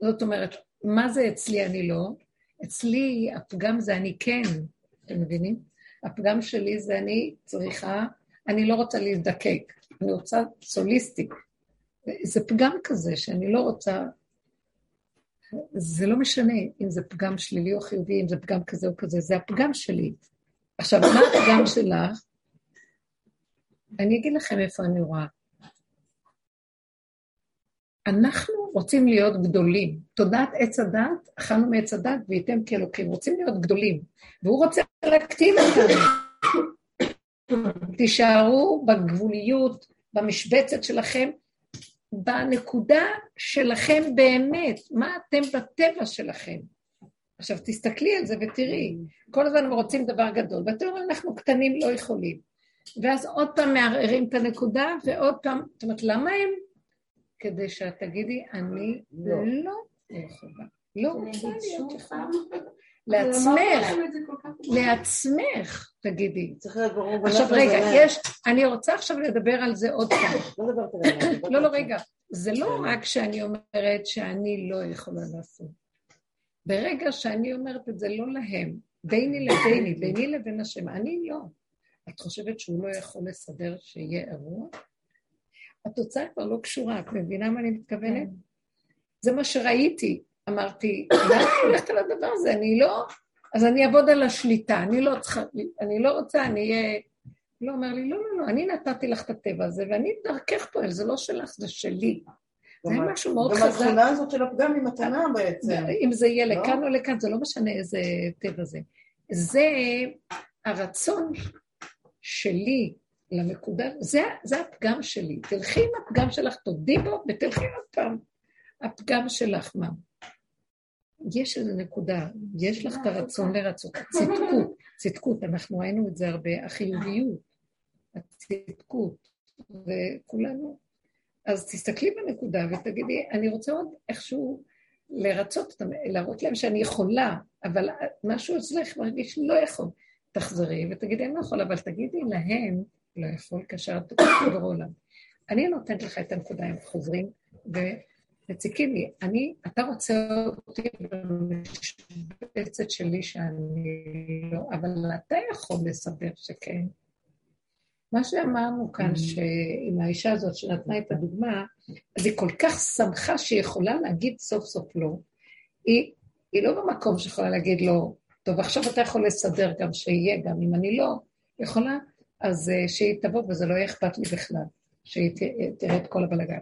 זאת 0.09 0.21
אומרת, 0.21 0.55
מה 0.83 1.09
זה 1.09 1.27
אצלי 1.27 1.65
אני 1.65 1.87
לא? 1.87 2.09
אצלי 2.63 3.31
הפגם 3.35 3.79
זה 3.79 3.95
אני 3.97 4.17
כן, 4.19 4.41
אתם 5.05 5.21
מבינים? 5.21 5.59
הפגם 6.03 6.41
שלי 6.41 6.79
זה 6.79 6.97
אני 6.97 7.35
צריכה, 7.45 8.05
אני 8.47 8.65
לא 8.65 8.75
רוצה 8.75 8.99
להזדקק, 8.99 9.73
אני 10.01 10.11
רוצה 10.11 10.43
סוליסטית. 10.63 11.29
זה 12.23 12.47
פגם 12.47 12.77
כזה 12.83 13.15
שאני 13.15 13.51
לא 13.51 13.59
רוצה, 13.59 14.03
זה 15.73 16.07
לא 16.07 16.15
משנה 16.15 16.53
אם 16.81 16.89
זה 16.89 17.01
פגם 17.03 17.37
שלילי 17.37 17.73
או 17.73 17.81
חיובי, 17.81 18.21
אם 18.21 18.27
זה 18.27 18.37
פגם 18.37 18.63
כזה 18.63 18.87
או 18.87 18.97
כזה, 18.97 19.19
זה 19.19 19.35
הפגם 19.35 19.73
שלי. 19.73 20.13
עכשיו, 20.77 21.01
מה 21.01 21.19
הפגם 21.19 21.65
שלך? 21.65 22.23
אני 23.99 24.19
אגיד 24.19 24.33
לכם 24.33 24.59
איפה 24.59 24.83
אני 24.83 25.01
רואה. 25.01 25.25
אנחנו 28.07 28.53
רוצים 28.73 29.07
להיות 29.07 29.41
גדולים. 29.43 29.99
תודעת 30.13 30.49
עץ 30.53 30.79
הדת, 30.79 31.29
אכלנו 31.35 31.69
מעץ 31.69 31.93
הדת 31.93 32.19
וייתם 32.29 32.63
כאלוקים. 32.65 33.07
רוצים 33.07 33.35
להיות 33.37 33.61
גדולים. 33.61 34.01
והוא 34.43 34.65
רוצה 34.65 34.81
להקטין 35.05 35.55
אותנו. 35.59 36.01
תישארו 37.97 38.85
בגבוליות, 38.85 39.85
במשבצת 40.13 40.83
שלכם, 40.83 41.29
בנקודה 42.11 43.05
שלכם 43.37 44.15
באמת, 44.15 44.79
מה 44.91 45.17
אתם 45.17 45.41
בטבע 45.53 46.05
שלכם. 46.05 46.57
עכשיו 47.39 47.57
תסתכלי 47.65 48.15
על 48.15 48.25
זה 48.25 48.35
ותראי, 48.41 48.97
כל 49.31 49.45
הזמן 49.45 49.65
הם 49.65 49.73
רוצים 49.73 50.05
דבר 50.05 50.29
גדול, 50.33 50.63
ואתם 50.65 50.87
אומרים 50.87 51.09
אנחנו 51.09 51.35
קטנים 51.35 51.79
לא 51.81 51.91
יכולים. 51.91 52.39
ואז 53.01 53.25
עוד 53.25 53.49
פעם 53.55 53.73
מערערים 53.73 54.29
את 54.29 54.33
הנקודה, 54.33 54.95
ועוד 55.05 55.35
פעם, 55.43 55.61
זאת 55.73 55.83
אומרת, 55.83 56.03
למה 56.03 56.31
הם? 56.31 56.49
כדי 57.39 57.69
שאת 57.69 57.99
תגידי, 57.99 58.43
אני 58.53 59.01
לא, 59.11 59.35
לא 59.47 59.73
יכולה. 60.09 60.65
לא 60.95 61.11
רוצה 61.11 61.47
להיות 61.47 61.91
יכולה. 61.91 62.25
לעצמך, 63.11 63.87
לעצמך, 64.63 65.91
תגידי. 66.01 66.55
צריך 66.57 66.77
להיות 66.77 66.93
ברור. 66.93 67.27
עכשיו 67.27 67.47
רגע, 67.51 67.77
יש, 67.95 68.19
אני 68.47 68.65
רוצה 68.65 68.93
עכשיו 68.93 69.19
לדבר 69.19 69.53
על 69.53 69.75
זה 69.75 69.91
עוד 69.91 70.09
פעם. 70.09 70.39
לא 70.57 70.83
עליהם. 71.03 71.41
לא, 71.49 71.61
לא, 71.61 71.67
רגע. 71.67 71.97
זה 72.31 72.51
לא 72.53 72.81
רק 72.85 73.05
שאני 73.05 73.41
אומרת 73.41 74.05
שאני 74.05 74.69
לא 74.69 74.83
יכולה 74.83 75.21
לעשות. 75.35 75.67
ברגע 76.65 77.11
שאני 77.11 77.53
אומרת 77.53 77.89
את 77.89 77.99
זה 77.99 78.07
לא 78.09 78.33
להם, 78.33 78.77
ביני 79.03 79.45
לביני, 79.45 79.93
ביני 79.93 80.27
לבין 80.27 80.61
השם, 80.61 80.89
אני 80.89 81.27
לא. 81.29 81.39
את 82.09 82.19
חושבת 82.19 82.59
שהוא 82.59 82.83
לא 82.83 82.97
יכול 82.97 83.21
לסדר 83.29 83.77
שיהיה 83.79 84.31
אירוע? 84.31 84.67
התוצאה 85.85 86.27
כבר 86.33 86.45
לא 86.45 86.59
קשורה, 86.63 86.99
את 86.99 87.05
מבינה 87.13 87.49
מה 87.49 87.59
אני 87.59 87.71
מתכוונת? 87.71 88.29
זה 89.21 89.31
מה 89.31 89.43
שראיתי. 89.43 90.23
אמרתי, 90.49 91.07
למה 91.13 91.35
אני 91.35 91.43
הולכת 91.63 91.89
על 91.89 91.97
הדבר 91.97 92.29
הזה? 92.33 92.51
אני 92.53 92.79
לא... 92.79 93.05
אז 93.55 93.65
אני 93.65 93.85
אעבוד 93.85 94.09
על 94.09 94.23
השליטה, 94.23 94.83
אני 94.83 95.01
לא 95.01 95.19
צריכה, 95.19 95.43
אני 95.81 95.99
לא 95.99 96.11
רוצה, 96.11 96.45
אני 96.45 96.61
אהיה... 96.73 96.99
לא, 97.61 97.71
אומר 97.71 97.93
לי, 97.93 98.09
לא, 98.09 98.17
לא, 98.17 98.37
לא, 98.37 98.45
אני 98.45 98.65
נתתי 98.65 99.07
לך 99.07 99.21
את 99.21 99.29
הטבע 99.29 99.65
הזה, 99.65 99.83
ואני 99.91 100.15
דרכך 100.23 100.65
פועל, 100.73 100.91
זה 100.91 101.05
לא 101.05 101.17
שלך, 101.17 101.49
זה 101.57 101.67
שלי. 101.67 102.23
זה 102.87 102.93
גם- 102.95 103.07
משהו 103.11 103.33
מאוד 103.35 103.51
גם 103.51 103.57
חזק. 103.57 103.81
התכונה 103.81 104.07
הזאת 104.07 104.31
של 104.31 104.43
הפגם 104.43 104.73
היא 104.73 104.81
מתנה 104.81 105.23
בעצם. 105.33 105.85
אם 106.05 106.11
זה 106.11 106.27
יהיה 106.27 106.45
לא? 106.45 106.55
לכאן 106.55 106.83
או 106.83 106.89
לכאן, 106.89 107.19
זה 107.19 107.29
לא 107.29 107.37
משנה 107.37 107.71
איזה 107.71 107.99
טבע 108.39 108.63
זה. 108.63 108.79
זה 109.31 109.65
הרצון 110.65 111.31
שלי 112.21 112.93
לנקודה, 113.31 113.85
זה, 113.99 114.23
זה 114.43 114.61
הפגם 114.61 115.03
שלי. 115.03 115.39
תלכי 115.49 115.79
עם 115.79 115.89
הפגם 116.07 116.31
שלך, 116.31 116.55
תודי 116.55 116.97
בו 116.97 117.23
ותלכי 117.29 117.59
עוד 117.65 117.85
פעם. 117.91 118.17
הפגם 118.81 119.29
שלך, 119.29 119.71
מה? 119.75 119.87
יש 121.33 121.57
איזו 121.57 121.75
נקודה, 121.75 122.27
יש 122.59 122.85
לך 122.85 122.95
את 123.01 123.05
הרצון 123.05 123.53
לרצות, 123.55 123.97
הצדקות, 123.97 124.77
צדקות, 124.97 125.43
אנחנו 125.43 125.79
ראינו 125.79 126.07
את 126.07 126.17
זה 126.17 126.29
הרבה, 126.29 126.65
החיוביות, 126.65 127.39
הצדקות, 128.15 129.15
וכולנו. 129.69 130.77
אז 131.45 131.65
תסתכלי 131.65 132.11
בנקודה 132.11 132.67
ותגידי, 132.71 133.27
אני 133.31 133.49
רוצה 133.49 133.71
עוד 133.71 133.87
איכשהו 134.09 134.63
לרצות 135.09 135.71
אותם, 135.71 135.89
להראות 136.05 136.43
להם 136.43 136.55
שאני 136.55 136.81
יכולה, 136.81 137.35
אבל 137.63 137.89
משהו 138.23 138.57
אצלך 138.57 138.97
מרגיש 138.97 139.39
לא 139.41 139.53
יכול. 139.53 139.87
תחזרי 140.31 140.89
ותגידי, 140.91 141.25
אני 141.25 141.33
לא 141.33 141.39
יכול, 141.39 141.61
אבל 141.61 141.77
תגידי 141.77 142.21
להם, 142.29 142.83
לא 143.15 143.27
יכול, 143.27 143.63
כאשר 143.67 143.97
את 143.97 144.13
תקשיב 144.13 144.53
בעולם. 144.59 144.89
אני 145.49 145.67
נותנת 145.67 146.03
לך 146.03 146.19
את 146.19 146.31
הנקודה, 146.31 146.65
הם 146.65 146.79
חוזרים 146.79 147.29
ומציקים 148.51 148.93
לי. 148.93 149.11
אני, 149.21 149.53
אתה 149.67 149.83
רוצה 149.83 150.27
אותי 150.67 150.81
במשבצת 151.11 152.91
שלי 152.91 153.23
שאני 153.23 154.41
לא, 154.51 154.61
אבל 154.71 155.11
אתה 155.15 155.35
יכול 155.51 155.77
לסדר 155.85 156.31
שכן. 156.35 156.85
מה 158.11 158.23
שאמרנו 158.23 158.91
כאן, 158.91 159.15
שעם 159.15 160.01
האישה 160.01 160.31
הזאת 160.31 160.55
שנתנה 160.55 160.97
את 160.97 161.11
הדוגמה, 161.11 161.65
אז 162.19 162.25
היא 162.25 162.37
כל 162.37 162.49
כך 162.59 162.79
שמחה 162.79 163.37
שהיא 163.37 163.59
יכולה 163.59 164.01
להגיד 164.01 164.39
סוף 164.39 164.65
סוף 164.65 164.95
לא. 164.95 165.17
היא, 165.85 166.11
היא 166.51 166.63
לא 166.63 166.81
במקום 166.81 167.17
שיכולה 167.17 167.49
להגיד 167.49 167.81
לא, 167.81 168.13
טוב, 168.43 168.59
עכשיו 168.59 168.83
אתה 168.93 169.01
יכול 169.01 169.25
לסדר 169.25 169.73
גם 169.79 169.93
שיהיה, 169.93 170.41
גם 170.45 170.61
אם 170.61 170.75
אני 170.75 170.97
לא 170.97 171.15
יכולה, 171.59 171.97
אז 172.41 172.69
uh, 172.69 172.87
שהיא 172.87 173.21
תבוא 173.21 173.43
וזה 173.49 173.65
לא 173.65 173.73
יהיה 173.73 173.85
אכפת 173.85 174.17
לי 174.17 174.23
בכלל, 174.33 174.63
שהיא 175.03 175.31
תראה 175.79 175.97
את 175.97 176.07
כל 176.07 176.23
הבלגן. 176.23 176.59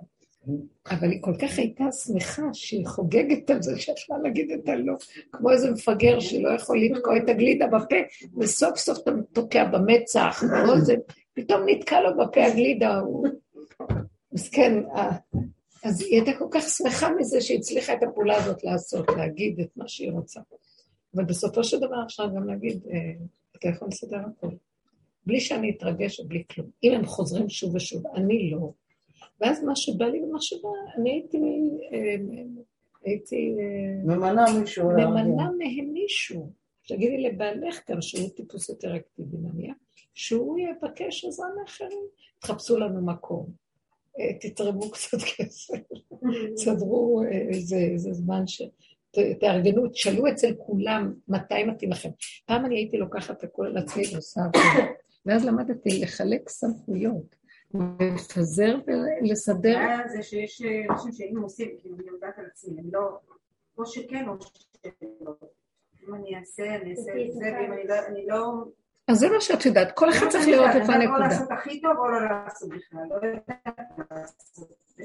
אבל 0.91 1.11
היא 1.11 1.21
כל 1.21 1.33
כך 1.41 1.57
הייתה 1.57 1.83
שמחה 1.91 2.43
שהיא 2.53 2.87
חוגגת 2.87 3.49
על 3.49 3.61
זה 3.61 3.79
שיכולה 3.79 4.19
להגיד 4.19 4.51
את 4.51 4.69
הלא, 4.69 4.93
כמו 5.31 5.51
איזה 5.51 5.71
מפגר 5.71 6.19
שלא 6.19 6.49
יכול 6.49 6.79
לתקוע 6.81 7.17
את 7.17 7.29
הגלידה 7.29 7.67
בפה, 7.67 7.95
וסוף 8.37 8.77
סוף 8.77 8.97
אתה 8.97 9.11
תוקע 9.33 9.65
במצח, 9.65 10.43
באוזן, 10.51 10.95
פתאום 11.33 11.61
נתקע 11.65 12.01
לו 12.01 12.17
בפה 12.17 12.45
הגלידה, 12.45 12.97
הוא 12.97 13.27
מסכן. 14.33 14.83
אה, 14.95 15.17
אז 15.83 16.01
היא 16.01 16.15
הייתה 16.15 16.39
כל 16.39 16.47
כך 16.51 16.63
שמחה 16.63 17.09
מזה 17.19 17.41
שהיא 17.41 17.57
הצליחה 17.57 17.93
את 17.93 18.03
הפעולה 18.03 18.37
הזאת 18.37 18.63
לעשות, 18.63 19.05
להגיד 19.17 19.59
את 19.59 19.69
מה 19.75 19.87
שהיא 19.87 20.11
רוצה. 20.11 20.39
אבל 21.15 21.23
בסופו 21.23 21.63
של 21.63 21.77
דבר 21.77 22.03
אפשר 22.05 22.27
גם 22.27 22.47
להגיד, 22.47 22.79
אה, 22.91 23.25
אתה 23.57 23.69
יכול 23.69 23.87
לסדר 23.87 24.17
הכל. 24.17 24.55
בלי 25.25 25.39
שאני 25.39 25.75
אתרגש 25.77 26.19
ובלי 26.19 26.43
כלום. 26.51 26.67
אם 26.83 26.91
הם 26.91 27.05
חוזרים 27.05 27.49
שוב 27.49 27.75
ושוב, 27.75 28.03
אני 28.15 28.51
לא. 28.51 28.71
ואז 29.41 29.63
מה 29.63 29.75
שבא 29.75 30.05
לי 30.05 30.23
ומה 30.23 30.41
שבא, 30.41 30.69
אני 30.97 31.11
הייתי, 31.11 31.37
אה, 31.93 32.15
הייתי 33.05 33.55
אה, 33.59 34.15
ממנה 34.15 34.45
מישהו. 34.59 34.89
ממנה 34.89 35.51
מהם 35.51 35.93
מישהו. 35.93 36.51
תגידי 36.87 37.23
לבעלך 37.23 37.87
כאן, 37.87 38.01
שהוא 38.01 38.29
טיפוס 38.29 38.69
יותר 38.69 38.95
אקטיבי 38.95 39.37
נניח, 39.37 39.75
שהוא 40.13 40.59
יבקש 40.59 41.25
עזרה 41.25 41.47
מאחרים. 41.61 42.07
תחפשו 42.39 42.77
לנו 42.77 43.05
מקום, 43.05 43.45
אה, 44.19 44.33
תתרמו 44.39 44.89
קצת 44.93 45.17
כסף, 45.37 45.79
תסדרו 46.55 47.23
איזה, 47.51 47.77
איזה 47.77 48.13
זמן 48.13 48.47
ש... 48.47 48.61
תארגנו, 49.39 49.89
תשאלו 49.89 50.27
אצל 50.27 50.53
כולם 50.57 51.13
מתי 51.27 51.63
מתאים 51.63 51.91
לכם. 51.91 52.09
פעם 52.45 52.65
אני 52.65 52.75
הייתי 52.75 52.97
לוקחת 52.97 53.43
הכל 53.43 53.65
על 53.65 53.77
עצמי 53.77 54.03
ועושה 54.13 54.41
עבודה, 54.41 54.91
ואז 55.25 55.45
למדתי 55.45 56.01
לחלק 56.01 56.49
סמכויות, 56.49 57.35
לפזר 57.73 58.75
ולסדר. 58.87 59.77
הבעיה 59.77 60.07
זה 60.07 60.23
שיש 60.23 60.61
אה, 60.61 60.93
אנשים 60.93 61.11
שאם 61.11 61.37
עושים, 61.41 61.75
כאילו 61.79 61.95
אני 61.95 62.07
יודעת 62.07 62.37
על 62.37 62.45
עצמי, 62.45 62.79
אני 62.79 62.91
לא, 62.91 63.19
או 63.77 63.85
שכן 63.85 64.27
או 64.27 64.33
שלא. 64.41 65.33
אם 66.07 66.15
אני 66.15 66.35
אעשה, 66.39 66.75
אני 66.75 66.91
אעשה 66.91 67.11
את 67.11 67.31
זה, 67.33 67.45
ואם 67.45 67.73
אני 67.73 67.87
לא, 67.87 67.95
לא... 68.27 68.65
אז 69.09 69.17
זה 69.17 69.29
מה 69.29 69.41
שאת 69.41 69.65
יודעת, 69.65 69.91
כל 69.91 70.09
אחד 70.09 70.29
צריך 70.29 70.47
לראות 70.47 70.71
איפה 70.75 70.93
אני 70.93 71.03
יודעת 71.03 71.19
או 71.19 71.23
הנקודה. 71.23 71.27
לעשות 71.27 71.51
הכי 71.51 71.81
טוב 71.81 71.91
או 71.97 72.07
לא 72.07 72.19
לעשות 72.29 72.69
בכלל, 72.69 73.01
לא 73.09 73.15
יודעת 73.15 73.79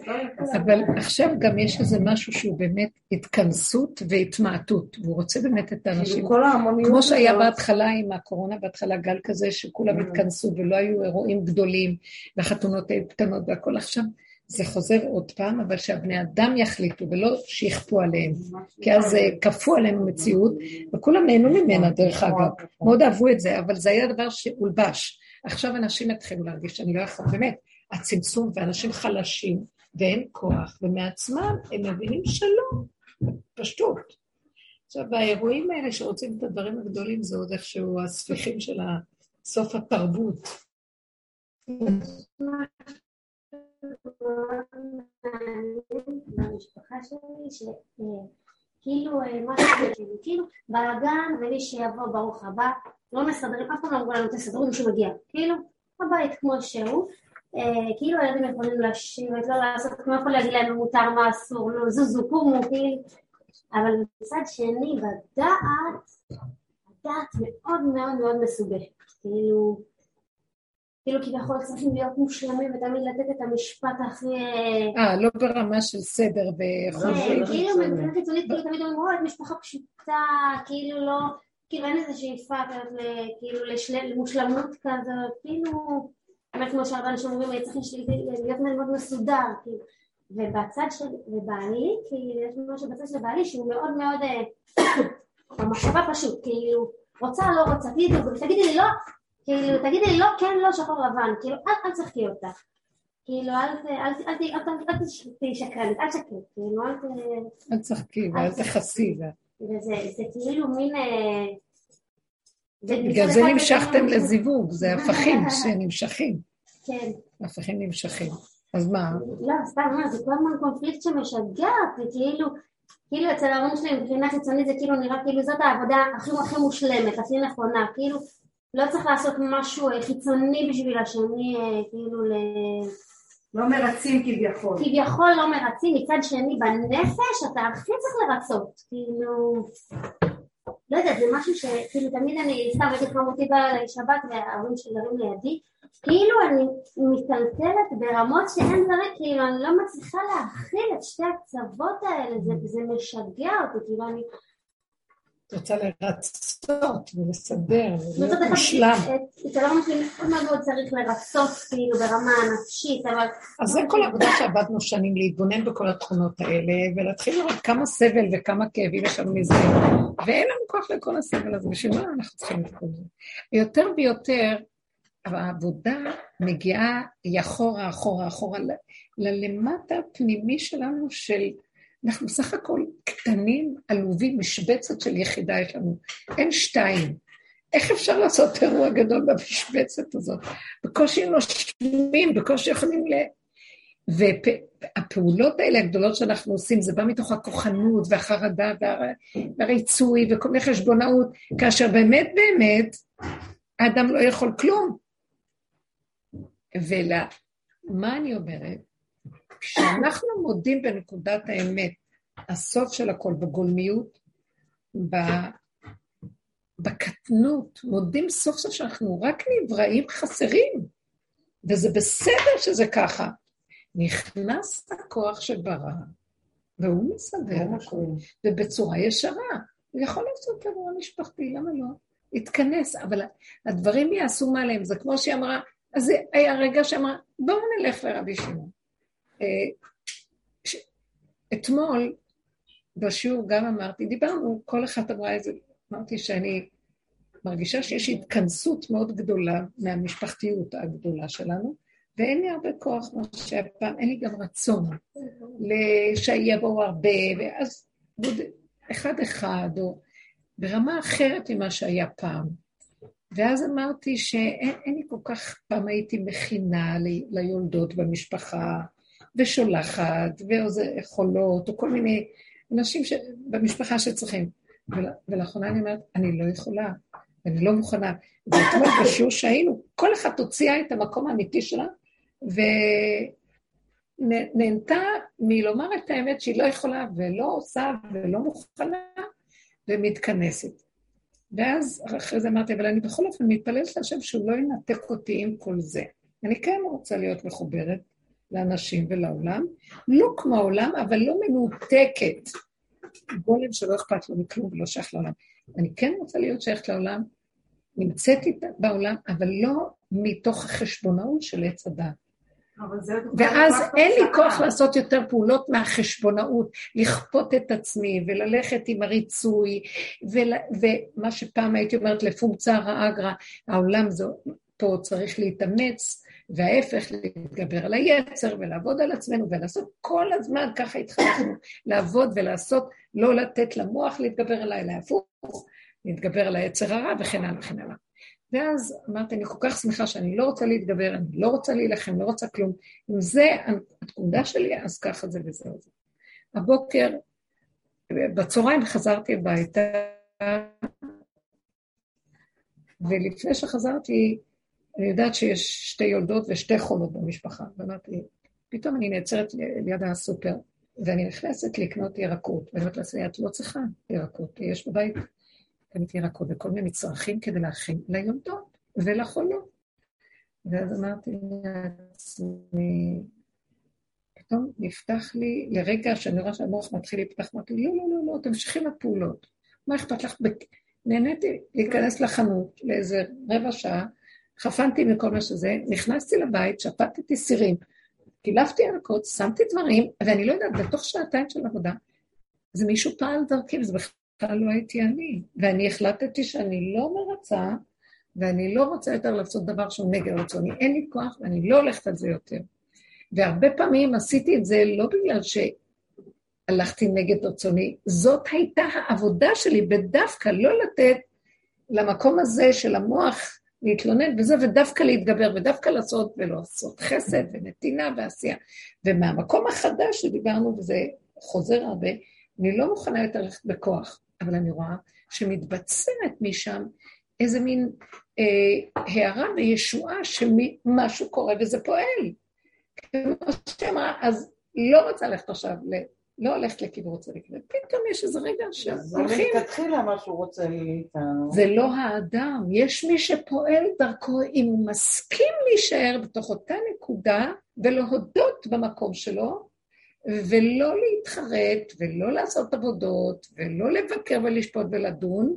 לא. 0.06 0.44
אבל 0.56 0.80
עכשיו 0.96 1.30
גם 1.38 1.58
יש 1.58 1.80
איזה 1.80 1.98
משהו 2.00 2.32
שהוא 2.32 2.58
באמת 2.58 2.90
התכנסות 3.12 4.02
והתמעטות, 4.08 4.96
והוא 5.02 5.14
רוצה 5.14 5.40
באמת 5.40 5.72
את 5.72 5.86
האנשים. 5.86 6.26
כאילו 6.28 6.46
ההמוניות. 6.46 6.90
כמו 6.90 7.02
שהיה 7.02 7.38
בהתחלה 7.38 7.88
עם 7.88 8.12
הקורונה, 8.12 8.56
בהתחלה 8.58 8.96
גל 8.96 9.18
כזה 9.24 9.50
שכולם 9.50 9.98
Mm. 9.98 10.02
התכנסו 10.02 10.52
ולא 10.56 10.76
היו 10.76 11.04
אירועים 11.04 11.44
גדולים, 11.44 11.96
והחתונות 12.36 12.90
היו 12.90 13.08
קטנות 13.08 13.42
והכל 13.46 13.76
עכשיו, 13.76 14.04
זה 14.46 14.64
חוזר 14.64 15.00
עוד 15.08 15.30
פעם, 15.30 15.60
אבל 15.60 15.76
שהבני 15.76 16.20
אדם 16.20 16.56
יחליטו 16.56 17.10
ולא 17.10 17.36
שיכפו 17.46 18.00
עליהם, 18.00 18.32
כי 18.82 18.92
אז 18.92 19.14
אה, 19.14 19.28
כפו 19.40 19.76
עלינו 19.76 20.06
מציאות, 20.06 20.52
וכולם 20.94 21.26
נהנו 21.26 21.50
ממנה 21.50 21.90
דרך 21.90 22.22
אגב, 22.22 22.66
מאוד 22.82 23.02
אהבו 23.02 23.28
את 23.28 23.40
זה, 23.40 23.58
אבל 23.58 23.74
זה 23.74 23.90
היה 23.90 24.12
דבר 24.12 24.30
שהולבש. 24.30 25.18
עכשיו 25.44 25.76
אנשים 25.76 26.10
התחילו 26.10 26.44
להרגיש 26.44 26.76
שאני 26.76 26.92
לא 26.94 27.02
יכול, 27.02 27.26
באמת, 27.30 27.54
הצמצום 27.92 28.50
ואנשים 28.54 28.92
חלשים, 28.92 29.64
ואין 29.94 30.24
כוח, 30.32 30.78
ומעצמם 30.82 31.56
הם 31.72 31.82
מבינים 31.82 32.22
שלא, 32.24 32.84
פשטות. 33.54 34.24
עכשיו, 34.86 35.04
האירועים 35.12 35.70
האלה 35.70 35.92
שרוצים 35.92 36.36
את 36.38 36.42
הדברים 36.42 36.78
הגדולים, 36.78 37.22
זה 37.22 37.36
עוד 37.36 37.52
איכשהו 37.52 38.00
הספיחים 38.00 38.60
של 38.60 38.76
סוף 39.44 39.74
התרבות. 39.74 40.48
במשפחה 46.26 46.96
שלי, 47.02 47.50
שכאילו, 47.50 49.20
משהו 49.46 49.66
כאילו, 49.94 50.14
כאילו, 50.22 50.44
בלאגן 50.68 51.34
ומי 51.40 51.60
שיבוא 51.60 52.06
ברוך 52.12 52.44
הבא, 52.44 52.70
לא 53.12 53.26
מסדרים, 53.26 53.70
אף 53.70 53.78
פעם 53.82 53.92
לא 53.92 53.96
אמרו 53.96 54.12
לנו 54.12 54.28
תסדרו 54.28 54.66
מי 54.66 54.72
שמגיע, 54.72 55.08
כאילו, 55.28 55.54
הבית 56.00 56.32
כמו 56.40 56.62
שהוא, 56.62 57.08
אה, 57.56 57.98
כאילו 57.98 58.18
הילדים 58.18 58.44
יכולים 58.44 58.80
לשבת, 58.80 59.48
לא 59.48 59.56
לעשות, 59.56 59.92
כמו 59.92 60.14
יכול 60.14 60.32
להגיד 60.32 60.52
להם 60.52 60.72
מותר 60.72 61.10
מה 61.10 61.30
אסור, 61.30 61.70
לא 61.70 61.90
זוזו, 61.90 62.28
קומו, 62.28 62.62
כאילו, 62.62 63.02
אבל 63.72 63.92
מצד 64.20 64.42
שני, 64.46 64.96
בדעת, 64.96 65.48
הדעת 66.88 67.28
מאוד 67.34 67.80
מאוד 67.80 68.14
מאוד 68.20 68.36
מסובכת, 68.40 69.02
כאילו, 69.20 69.80
כאילו 71.04 71.22
כביכול 71.22 71.58
צריכים 71.62 71.94
להיות 71.94 72.18
מושלמים 72.18 72.70
ותמיד 72.74 73.02
לתת 73.02 73.30
את 73.30 73.40
המשפט 73.40 73.96
הכי... 74.06 74.26
אה, 74.96 75.16
לא 75.20 75.30
ברמה 75.34 75.82
של 75.82 75.98
סדר 75.98 76.48
וחושבים. 76.58 77.46
כן, 77.46 77.52
כאילו 77.52 77.68
מבחינה 77.78 78.12
חיצונית 78.14 78.44
כאילו 78.48 78.62
תמיד 78.62 78.80
אומרים, 78.80 78.98
אוי, 78.98 79.14
משפחה 79.24 79.54
פשוטה, 79.54 80.22
כאילו 80.66 81.06
לא, 81.06 81.18
כאילו 81.68 81.86
אין 81.86 81.96
איזה 81.96 82.14
שאיפה 82.14 82.54
כאילו 83.40 83.58
למושלמות 84.14 84.66
כזאת, 84.82 85.32
כאילו, 85.42 86.08
באמת 86.54 86.70
כמו 86.70 86.86
שהרבה 86.86 87.08
אנשים 87.10 87.30
אומרים, 87.30 87.62
צריך 87.62 87.76
לש- 87.76 87.94
להיות 88.44 88.60
מאוד 88.60 88.90
מסודר, 88.92 89.46
כאילו. 89.62 89.84
ובצד 90.30 90.86
של, 90.90 91.04
ובעלי, 91.26 91.96
כאילו, 92.08 92.40
יש 92.48 92.54
משהו 92.74 92.90
בצד 92.90 93.04
של 93.06 93.18
בעלי 93.18 93.44
שהוא 93.44 93.68
מאוד 93.68 93.96
מאוד, 93.96 94.20
אה, 94.22 94.42
במחשבה 95.58 96.00
פשוט, 96.10 96.42
כאילו, 96.42 96.90
רוצה, 97.20 97.44
לא 97.56 97.72
רוצה, 97.74 97.88
תגידי 98.40 98.62
לי 98.62 98.76
לא, 98.76 98.84
כאילו, 99.44 99.78
תגידי 99.78 100.06
לי 100.06 100.18
לא, 100.18 100.26
כן, 100.38 100.58
לא, 100.62 100.72
שחור 100.72 100.96
לבן, 101.06 101.34
כאילו, 101.40 101.56
אל, 101.56 101.72
אל 101.84 101.90
תשחקי 101.90 102.26
אותה. 102.28 102.48
כאילו, 103.24 103.52
אל 103.52 104.36
תהיי 105.38 105.54
שקרנית, 105.54 106.00
אל 106.00 106.08
תשקרי, 106.08 106.38
כאילו, 106.54 106.86
אל 106.86 106.94
ת... 106.94 107.04
אל 107.72 107.78
תשחקי 107.78 108.30
ואל 108.34 108.52
תכסי. 108.52 109.18
וזה 109.60 109.94
זה 110.16 110.22
כאילו 110.32 110.68
מין... 110.68 110.96
אה, 110.96 111.46
בגלל 112.82 113.30
זה 113.30 113.42
נמשכתם 113.42 114.06
לזיווג, 114.06 114.70
זה 114.70 114.92
הפכים 114.94 115.46
שנמשכים. 115.50 116.38
כן. 116.84 117.10
הפכים 117.40 117.78
נמשכים. 117.78 118.32
אז 118.74 118.88
מה? 118.90 119.10
לא, 119.40 119.54
סתם, 119.66 119.82
מה, 119.92 120.08
זה 120.08 120.24
כל 120.24 120.32
הזמן 120.32 120.50
קונפליקט 120.60 121.02
שמשגע, 121.02 121.68
וכאילו, 121.94 122.48
כאילו 123.08 123.32
אצל 123.32 123.46
ההורים 123.46 123.76
שלי 123.76 124.00
מבחינה 124.00 124.30
חיצונית 124.30 124.66
זה 124.66 124.72
כאילו 124.78 124.96
נראה 124.96 125.16
כאילו 125.24 125.42
זאת 125.42 125.60
העבודה 125.60 125.96
הכי 126.16 126.30
הכי 126.44 126.60
מושלמת, 126.60 127.18
הכי 127.18 127.38
נכונה, 127.38 127.86
כאילו 127.94 128.18
לא 128.74 128.84
צריך 128.90 129.06
לעשות 129.06 129.34
משהו 129.38 129.90
אה, 129.90 130.02
חיצוני 130.02 130.68
בשביל 130.70 130.98
השני, 130.98 131.56
אה, 131.58 131.82
כאילו 131.90 132.24
ל... 132.24 132.32
לא 133.54 133.68
מרצים 133.68 134.22
כביכול. 134.22 134.76
כביכול 134.78 135.30
לא 135.36 135.50
מרצים, 135.50 135.94
מצד 135.94 136.18
שני 136.22 136.58
בנפש 136.58 137.52
אתה 137.52 137.60
הכי 137.60 137.92
צריך 138.00 138.14
לרצות, 138.28 138.80
כאילו, 138.88 139.68
לא 140.90 140.98
יודעת, 140.98 141.18
זה 141.18 141.26
משהו 141.32 141.54
שכאילו 141.54 142.10
תמיד 142.10 142.38
אני, 142.44 142.70
סתם 142.74 142.86
הייתי 142.90 143.06
חמותי 143.06 143.48
בשבת 143.48 144.20
וההורים 144.30 144.76
שלי 144.76 144.92
גרים 144.94 145.18
לידי, 145.18 145.60
כאילו 146.02 146.36
אני 146.48 146.64
מטלטלת 146.96 147.90
ברמות 147.98 148.44
שאין 148.54 148.88
דרך, 148.88 149.16
כאילו 149.16 149.46
אני 149.46 149.62
לא 149.62 149.84
מצליחה 149.84 150.18
להכיל 150.34 150.88
את 150.94 151.02
שתי 151.02 151.22
הקצוות 151.34 152.02
האלה, 152.02 152.36
זה, 152.44 152.52
זה 152.64 152.80
משגע 152.88 153.52
אותי, 153.62 153.86
כאילו 153.86 154.08
אני... 154.08 154.22
את 155.46 155.54
רוצה 155.54 155.76
לרצות 155.76 157.10
ולסדר 157.14 157.96
ולהיות 158.18 158.38
מושלם. 158.50 158.98
ההורים 159.56 159.82
שלי 159.86 160.28
מאוד 160.28 160.44
מאוד 160.44 160.60
צריך 160.60 160.92
לרצות, 160.92 161.50
כאילו 161.68 161.98
ברמה 161.98 162.30
הנפשית, 162.42 163.06
אבל 163.06 163.26
אז 163.60 163.70
זה 163.70 163.80
כל 163.88 164.02
העבודה 164.02 164.26
שעבדנו 164.38 164.80
שנים, 164.80 165.16
להתבונן 165.16 165.64
בכל 165.64 165.88
התכונות 165.88 166.40
האלה, 166.40 166.72
ולהתחיל 166.96 167.38
לראות 167.38 167.60
כמה 167.64 167.86
סבל 167.86 168.26
וכמה 168.32 168.64
כאבים 168.74 169.04
יש 169.04 169.20
לנו 169.20 169.34
מזה, 169.34 169.54
ואין 170.26 170.44
לנו 170.44 170.66
כוח 170.66 170.90
לכל 170.90 171.16
הסבל 171.16 171.54
הזה, 171.54 171.68
בשביל 171.68 171.94
מה 171.94 172.04
אנחנו 172.18 172.36
צריכים 172.36 172.64
את 172.66 172.74
כל 172.74 172.86
זה? 172.92 173.02
יותר 173.52 173.86
ויותר, 173.96 174.56
העבודה 175.24 175.96
מגיעה 176.40 177.02
היא 177.24 177.40
אחורה, 177.40 177.88
אחורה, 177.88 178.26
אחורה, 178.28 178.58
ללמטה 179.18 179.94
הפנימי 179.98 180.58
שלנו 180.58 181.06
של, 181.10 181.42
אנחנו 182.06 182.28
סך 182.28 182.54
הכל 182.54 182.84
קטנים, 183.04 183.74
עלובים, 183.88 184.38
משבצת 184.38 185.00
של 185.00 185.16
יחידה 185.16 185.60
יש 185.60 185.76
לנו, 185.76 185.98
אין 186.38 186.52
שתיים. 186.52 187.16
איך 187.72 187.90
אפשר 187.90 188.18
לעשות 188.18 188.62
אירוע 188.62 188.90
גדול 188.90 189.26
במשבצת 189.26 190.14
הזאת? 190.14 190.38
בקושי 190.84 191.30
נושמים, 191.30 192.34
בקושי 192.34 192.70
יכולים 192.70 193.04
ל... 193.06 193.14
והפעולות 194.08 195.60
האלה 195.60 195.78
הגדולות 195.78 196.16
שאנחנו 196.16 196.52
עושים, 196.52 196.82
זה 196.82 196.92
בא 196.92 197.04
מתוך 197.04 197.32
הכוחנות 197.32 198.06
והחרדה 198.10 198.72
והר- 198.80 199.12
והריצוי 199.58 200.28
וכל 200.34 200.48
מיני 200.50 200.64
חשבונאות, 200.64 201.26
כאשר 201.60 201.88
באמת 201.88 202.30
באמת 202.34 202.96
האדם 203.78 204.06
לא 204.06 204.18
יכול 204.18 204.52
כלום. 204.58 204.96
ומה 207.90 208.16
אני 208.16 208.34
אומרת? 208.34 208.78
כשאנחנו 209.64 210.28
מודים 210.42 210.82
בנקודת 210.82 211.48
האמת, 211.48 211.92
הסוף 212.48 212.92
של 212.92 213.10
הכל, 213.10 213.34
בגולמיות. 213.38 214.18
בקטנות, 216.78 217.80
מודים 217.84 218.30
סוף 218.30 218.56
סוף 218.56 218.72
שאנחנו 218.72 219.20
רק 219.20 219.42
נבראים 219.62 220.08
חסרים, 220.08 220.86
וזה 221.70 221.88
בסדר 221.94 222.58
שזה 222.58 222.86
ככה. 222.86 223.30
נכנס 223.94 224.86
הכוח 224.92 225.40
שברא, 225.40 225.92
והוא 226.78 227.14
מסדר 227.14 227.66
הכול, 227.76 228.06
ובצורה 228.44 228.98
ישרה. 228.98 229.58
הוא 229.90 230.02
יכול 230.02 230.24
לעשות 230.30 230.66
אירוע 230.66 230.92
משפחתי, 230.98 231.54
למה 231.54 231.70
לא? 231.74 231.86
התכנס, 232.32 232.96
אבל 232.96 233.22
הדברים 233.66 234.12
יעשו 234.12 234.50
מעליהם. 234.50 234.84
זה 234.84 234.96
כמו 234.96 235.18
שהיא 235.18 235.34
אמרה, 235.34 235.60
אז 235.94 236.04
זה 236.04 236.14
היה 236.32 236.54
רגע 236.54 236.84
שאמרה, 236.84 237.16
בואו 237.38 237.58
נלך 237.78 238.04
לרבי 238.04 238.36
שמעון. 238.36 238.70
אה, 239.44 239.70
אתמול 241.52 242.14
בשיעור 242.96 243.44
גם 243.48 243.64
אמרתי, 243.66 244.06
דיברנו, 244.06 244.62
כל 244.64 244.84
אחת 244.84 245.10
אמרה 245.10 245.32
איזה, 245.34 245.52
אמרתי 245.92 246.18
שאני 246.18 246.68
מרגישה 247.44 247.82
שיש 247.82 248.08
התכנסות 248.08 248.90
מאוד 248.90 249.16
גדולה 249.16 249.60
מהמשפחתיות 249.78 250.74
הגדולה 250.74 251.28
שלנו, 251.28 251.74
ואין 252.18 252.40
לי 252.40 252.48
הרבה 252.50 252.68
כוח 252.78 253.08
כמו 253.10 253.22
שהיה 253.36 253.64
פעם, 253.78 253.98
אין 253.98 254.08
לי 254.08 254.16
גם 254.16 254.42
רצון 254.42 254.84
שיבואו 256.16 256.82
הרבה, 256.82 257.08
ואז 257.38 257.86
בוד- 258.18 258.40
אחד 258.90 259.20
אחד, 259.22 259.68
או 259.78 260.00
ברמה 260.58 260.98
אחרת 260.98 261.50
ממה 261.50 261.70
שהיה 261.70 262.06
פעם. 262.06 262.48
ואז 263.32 263.64
אמרתי 263.72 264.16
שאין 264.16 264.74
אין 264.84 264.94
לי 264.94 265.02
כל 265.08 265.18
כך, 265.24 265.60
פעם 265.68 265.88
הייתי 265.88 266.18
מכינה 266.18 266.98
ל- 266.98 267.38
ליולדות 267.38 267.94
במשפחה, 267.94 268.80
ושולחת, 269.36 270.42
וחולות, 270.48 271.68
או 271.68 271.76
כל 271.76 271.90
מיני 271.90 272.26
אנשים 272.72 273.04
ש... 273.04 273.12
במשפחה 273.50 273.98
שצריכים. 273.98 274.48
ול... 274.88 275.06
ולאחרונה 275.28 275.68
אני 275.68 275.80
אומרת, 275.80 276.00
אני 276.16 276.38
לא 276.38 276.44
יכולה, 276.44 276.92
אני 277.46 277.64
לא 277.64 277.72
מוכנה. 277.72 278.12
ואתמול 278.46 278.88
בשיעור 279.02 279.30
שהיינו, 279.30 279.82
כל 279.94 280.14
אחת 280.14 280.40
הוציאה 280.40 280.80
את 280.80 280.92
המקום 280.92 281.26
האמיתי 281.26 281.62
שלה, 281.62 281.86
ונהנתה 284.18 285.02
מלומר 285.38 285.88
את 285.94 286.10
האמת 286.10 286.40
שהיא 286.40 286.62
לא 286.62 286.66
יכולה, 286.66 287.06
ולא 287.16 287.56
עושה, 287.56 287.92
ולא 288.12 288.38
מוכנה, 288.38 289.04
ומתכנסת. 289.88 290.82
ואז 291.52 292.04
אחרי 292.16 292.40
זה 292.40 292.48
אמרתי, 292.48 292.74
אבל 292.74 292.86
אני 292.86 293.00
בכל 293.00 293.26
אופן 293.26 293.44
מתפללת 293.48 293.96
להשם 293.96 294.20
שהוא 294.20 294.50
לא 294.50 294.56
ינתק 294.56 295.10
אותי 295.10 295.42
עם 295.42 295.56
כל 295.56 295.80
זה. 295.80 296.02
אני 296.44 296.60
כן 296.60 296.80
רוצה 296.90 297.16
להיות 297.16 297.44
מחוברת 297.44 298.00
לאנשים 298.54 299.06
ולעולם, 299.10 299.66
לא 300.08 300.34
כמו 300.36 300.56
העולם, 300.56 300.90
אבל 301.02 301.18
לא 301.18 301.34
מנותקת. 301.48 302.50
גולם 303.44 303.72
שלא 303.72 303.94
אכפת 303.94 304.28
לו 304.28 304.36
מכלום 304.36 304.70
ולא 304.72 304.86
שייך 304.86 305.14
לעולם. 305.14 305.32
אני 305.78 305.90
כן 305.96 306.12
רוצה 306.18 306.38
להיות 306.38 306.62
שייכת 306.62 306.88
לעולם, 306.88 307.22
נמצאת 307.96 308.38
בעולם, 308.78 309.14
אבל 309.28 309.48
לא 309.62 309.90
מתוך 310.12 310.64
החשבונאות 310.64 311.42
של 311.42 311.64
עץ 311.64 311.86
הדת. 311.86 312.24
ואז 313.38 313.74
אין 313.96 314.12
לי. 314.12 314.32
כוח 314.34 314.60
לעשות 314.60 314.96
יותר 314.96 315.20
פעולות 315.28 315.68
מהחשבונאות, 315.68 316.70
לכפות 316.94 317.54
את 317.54 317.70
עצמי 317.70 318.24
וללכת 318.28 318.82
עם 318.86 319.02
הריצוי, 319.02 319.82
ול, 320.32 320.52
ומה 320.80 321.30
שפעם 321.30 321.74
הייתי 321.74 321.96
אומרת 321.96 322.22
לפונקציה 322.22 322.78
האגרא, 322.78 323.32
העולם 323.68 324.10
זה, 324.10 324.24
פה 324.76 324.98
צריך 325.02 325.38
להתאמץ, 325.38 326.23
וההפך, 326.48 327.12
להתגבר 327.12 327.86
על 327.86 327.94
היצר 327.94 328.56
ולעבוד 328.58 329.00
על 329.00 329.12
עצמנו 329.12 329.50
ולעשות 329.50 329.90
כל 330.00 330.32
הזמן, 330.32 330.72
ככה 330.76 330.98
התחלנו 330.98 331.54
לעבוד 331.86 332.32
ולעשות, 332.34 332.90
לא 333.14 333.34
לתת 333.34 333.76
למוח 333.76 334.20
להתגבר 334.20 334.54
עליי, 334.54 334.80
אלא 334.80 334.92
הפוך, 334.92 335.26
להתגבר 336.04 336.46
על 336.46 336.56
היצר 336.56 336.94
הרע 336.94 337.12
וכן 337.20 337.44
הלאה 337.44 337.58
וכן 337.58 337.78
הלאה. 337.78 337.94
ואז 338.52 338.94
אמרתי, 339.10 339.34
אני 339.34 339.44
כל 339.44 339.58
כך 339.60 339.78
שמחה 339.80 340.06
שאני 340.06 340.36
לא 340.36 340.44
רוצה 340.44 340.66
להתגבר, 340.66 341.14
אני 341.14 341.26
לא 341.32 341.48
רוצה 341.48 341.74
להילחם, 341.74 342.20
לא 342.20 342.24
רוצה 342.24 342.48
כלום. 342.48 342.72
אם 343.10 343.20
זה 343.20 343.56
התקודה 344.02 344.44
שלי, 344.44 344.80
אז 344.82 344.98
ככה 344.98 345.26
זה 345.28 345.40
וזהו 345.44 345.78
זה. 345.80 345.90
הבוקר, 346.54 347.10
בצהריים 348.12 348.84
חזרתי 348.84 349.34
הביתה, 349.34 349.80
ולפני 353.00 353.54
שחזרתי, 353.54 354.38
אני 354.98 355.06
יודעת 355.06 355.34
שיש 355.34 355.90
שתי 355.90 356.04
יולדות 356.04 356.44
ושתי 356.48 356.78
חולות 356.78 357.12
במשפחה. 357.12 357.64
ואמרתי, 357.76 358.22
פתאום 358.68 358.96
אני 358.96 359.08
נעצרת 359.08 359.54
ליד 359.54 360.02
הסופר, 360.02 360.54
ואני 361.04 361.24
נכנסת 361.24 361.78
לקנות 361.78 362.18
ירקות. 362.18 362.70
ואני 362.72 362.84
אומרת 362.84 362.96
לעצמי, 362.96 363.26
את 363.26 363.38
לא 363.38 363.48
צריכה 363.48 363.80
ירקות, 364.10 364.60
יש 364.60 364.88
בבית, 364.88 365.14
קניתי 365.92 366.18
ירקות 366.18 366.48
וכל 366.50 366.70
מיני 366.70 366.86
מצרכים 366.88 367.40
כדי 367.40 367.60
להכין 367.60 368.00
ליולדות 368.08 368.78
ולחולות. 368.96 369.74
ואז 370.66 371.00
אמרתי 371.00 371.30
לעצמי, 371.64 373.22
פתאום 374.34 374.70
נפתח 374.78 375.32
לי, 375.34 375.68
לרגע 375.70 376.16
שאני 376.16 376.40
רואה 376.40 376.54
שהמוח 376.54 376.92
מתחיל 376.92 377.18
להיפתח, 377.18 377.50
אמרתי, 377.54 377.74
לא, 377.76 377.90
לא, 377.96 378.04
לא, 378.10 378.32
לא, 378.32 378.38
תמשיכי 378.42 378.80
לפעולות. 378.80 379.46
מה 379.86 379.96
אכפת 379.96 380.24
לך? 380.24 380.36
נהניתי 381.06 381.60
להיכנס 381.74 382.20
לחנות 382.20 382.80
לאיזה 382.84 383.24
רבע 383.50 383.72
שעה, 383.72 384.06
חפנתי 384.58 385.04
מכל 385.04 385.30
מה 385.30 385.40
שזה, 385.40 385.76
נכנסתי 385.88 386.36
לבית, 386.36 386.80
שפטתי 386.80 387.36
סירים, 387.36 387.76
קילפתי 388.42 388.82
ירקות, 388.82 389.24
שמתי 389.24 389.62
דברים, 389.72 390.10
ואני 390.22 390.44
לא 390.44 390.52
יודעת, 390.52 390.72
בתוך 390.72 391.04
שעתיים 391.04 391.50
של 391.50 391.66
עבודה, 391.66 391.92
זה 392.72 392.86
מישהו 392.86 393.12
פעל 393.18 393.44
דרכי, 393.48 393.78
וזה 393.78 393.92
בכלל 393.92 394.58
לא 394.58 394.70
הייתי 394.70 395.02
אני. 395.02 395.42
ואני 395.56 395.86
החלטתי 395.86 396.44
שאני 396.44 396.94
לא 396.96 397.14
מרצה, 397.14 397.70
ואני 398.36 398.74
לא 398.74 398.84
רוצה 398.84 399.14
יותר 399.14 399.30
לעשות 399.30 399.66
דבר 399.66 399.88
שהוא 399.88 400.14
נגד 400.14 400.32
רצוני. 400.32 400.70
אין 400.80 400.92
לי 400.92 401.06
כוח 401.10 401.38
ואני 401.40 401.68
לא 401.68 401.76
הולכת 401.80 402.06
על 402.06 402.16
זה 402.16 402.28
יותר. 402.28 402.58
והרבה 403.32 403.70
פעמים 403.76 404.14
עשיתי 404.14 404.56
את 404.56 404.64
זה 404.64 404.82
לא 404.96 405.06
בגלל 405.06 405.40
שהלכתי 405.42 407.08
נגד 407.08 407.44
רצוני, 407.44 407.96
זאת 408.06 408.48
הייתה 408.52 408.82
העבודה 408.82 409.48
שלי, 409.54 409.82
בדווקא 409.82 410.48
לא 410.48 410.70
לתת 410.82 411.16
למקום 411.90 412.38
הזה 412.38 412.72
של 412.72 412.94
המוח 412.94 413.58
להתלונן 413.84 414.40
וזה, 414.40 414.54
ודווקא 414.60 415.02
להתגבר, 415.02 415.52
ודווקא 415.56 415.88
לעשות 415.88 416.34
ולא 416.38 416.56
לעשות 416.56 417.00
חסד 417.00 417.44
ונתינה 417.52 418.14
ועשייה. 418.16 418.56
ומהמקום 419.06 419.66
החדש 419.66 420.22
שדיברנו, 420.22 420.76
וזה 420.78 420.98
חוזר 421.38 421.82
הרבה, 421.82 422.08
אני 422.60 422.76
לא 422.76 422.88
מוכנה 422.88 423.24
יותר 423.24 423.42
ללכת 423.42 423.64
בכוח, 423.64 424.20
אבל 424.40 424.54
אני 424.54 424.70
רואה 424.70 424.94
שמתבצרת 425.30 426.32
משם 426.40 426.84
איזה 427.40 427.60
מין 427.60 427.90
אה, 428.38 429.02
הערה 429.02 429.46
וישועה 429.56 430.24
שמשהו 430.24 431.30
קורה 431.30 431.54
וזה 431.60 431.80
פועל. 431.80 432.32
כמו 432.96 433.52
שאמרה, 433.80 434.12
אז 434.20 434.50
לא 434.90 435.10
רוצה 435.10 435.28
ללכת 435.28 435.50
עכשיו. 435.50 435.74
לא 436.38 436.56
הולכת 436.56 436.82
לכיוון 436.82 437.18
צדיק, 437.18 437.46
ופתאום 437.46 438.02
יש 438.10 438.24
איזה 438.24 438.40
רגע 438.40 438.64
שהולכים... 438.72 439.28
זה 439.28 439.44
מלכתחילה 439.54 440.02
מה 440.02 440.18
שהוא 440.18 440.36
רוצה 440.36 440.68
מאיתנו. 440.68 441.52
זה 441.52 441.66
לא 441.66 441.94
האדם, 441.94 442.64
יש 442.70 443.04
מי 443.04 443.18
שפועל 443.18 443.84
דרכו, 443.98 444.42
אם 444.54 444.66
הוא 444.66 444.86
מסכים 444.86 445.54
להישאר 445.68 446.20
בתוך 446.22 446.50
אותה 446.50 446.74
נקודה 446.94 447.52
ולהודות 447.76 448.66
במקום 448.66 449.14
שלו, 449.14 449.68
ולא 450.26 450.94
להתחרט, 451.00 451.92
ולא 452.00 452.32
לעשות 452.32 452.74
עבודות, 452.74 453.46
ולא 453.56 453.92
לבקר 453.92 454.40
ולשפוט 454.44 454.86
ולדון, 454.92 455.56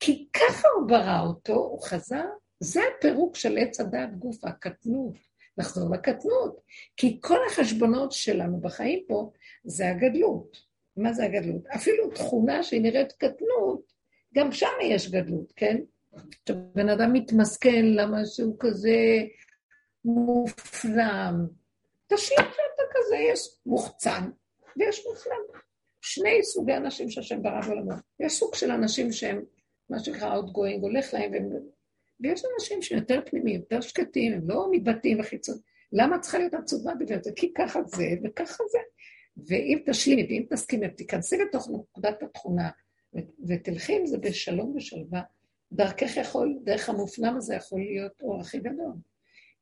כי 0.00 0.28
ככה 0.32 0.68
הוא 0.78 0.88
ברא 0.88 1.20
אותו, 1.26 1.54
הוא 1.54 1.82
חזר, 1.82 2.24
זה 2.60 2.80
הפירוק 2.98 3.36
של 3.36 3.58
עץ 3.58 3.80
הדעת 3.80 4.18
גוף, 4.18 4.44
הקטנות, 4.44 5.14
לחזור 5.58 5.94
לקטנות. 5.94 6.60
כי 6.96 7.18
כל 7.20 7.38
החשבונות 7.46 8.12
שלנו 8.12 8.60
בחיים 8.60 9.04
פה 9.08 9.30
זה 9.64 9.90
הגדלות. 9.90 10.56
מה 10.96 11.12
זה 11.12 11.24
הגדלות? 11.24 11.66
אפילו 11.66 12.10
תכונה 12.10 12.62
שהיא 12.62 12.82
נראית 12.82 13.12
קטנות, 13.12 13.92
גם 14.34 14.52
שם 14.52 14.66
יש 14.82 15.10
גדלות, 15.10 15.52
כן? 15.56 15.76
עכשיו, 16.42 16.56
בן 16.74 16.88
אדם 16.88 17.12
מתמסכן 17.12 17.84
למה 17.84 18.26
שהוא 18.26 18.56
כזה 18.60 18.98
מופנם. 20.04 21.46
תשאיר 22.06 22.38
שאתה 22.38 22.82
כזה, 22.94 23.16
יש 23.16 23.48
מוחצן 23.66 24.30
ויש 24.76 25.06
מופנם. 25.06 25.60
שני 26.00 26.42
סוגי 26.42 26.76
אנשים 26.76 27.10
שהשם 27.10 27.42
ברא 27.42 27.60
בעולמו. 27.60 27.92
יש 28.20 28.32
סוג 28.32 28.54
של 28.54 28.70
אנשים 28.70 29.12
שהם 29.12 29.42
מה 29.90 29.98
שנקרא 29.98 30.36
outgoing, 30.36 30.80
הולך 30.80 31.14
להם, 31.14 31.32
והם... 31.32 31.50
ויש 32.20 32.42
אנשים 32.54 32.82
שיותר 32.82 33.20
פנימיים, 33.26 33.60
יותר 33.60 33.80
שקטים, 33.80 34.32
הם 34.32 34.40
לא 34.44 34.68
מתבטאים 34.70 35.20
וחיצון. 35.20 35.58
למה 35.92 36.18
צריכה 36.18 36.38
להיות 36.38 36.54
עצובה 36.54 36.94
בגלל 36.94 37.22
זה? 37.22 37.30
כי 37.36 37.52
ככה 37.54 37.82
זה 37.82 38.04
וככה 38.24 38.64
זה. 38.70 38.78
ואם 39.36 39.78
תשלימי 39.86 40.22
ואם 40.22 40.44
תסכימי, 40.50 40.88
תיכנסי 40.88 41.36
לתוך 41.38 41.68
נקודת 41.70 42.22
התכונה 42.22 42.70
ותלכי 43.48 43.96
עם 43.96 44.06
זה 44.06 44.18
בשלום 44.18 44.76
ושלווה, 44.76 45.22
דרכך 45.72 46.16
יכול, 46.16 46.58
דרך 46.64 46.88
המופנם 46.88 47.36
הזה 47.36 47.54
יכול 47.54 47.80
להיות 47.80 48.22
אור 48.22 48.40
הכי 48.40 48.58
גדול. 48.58 48.92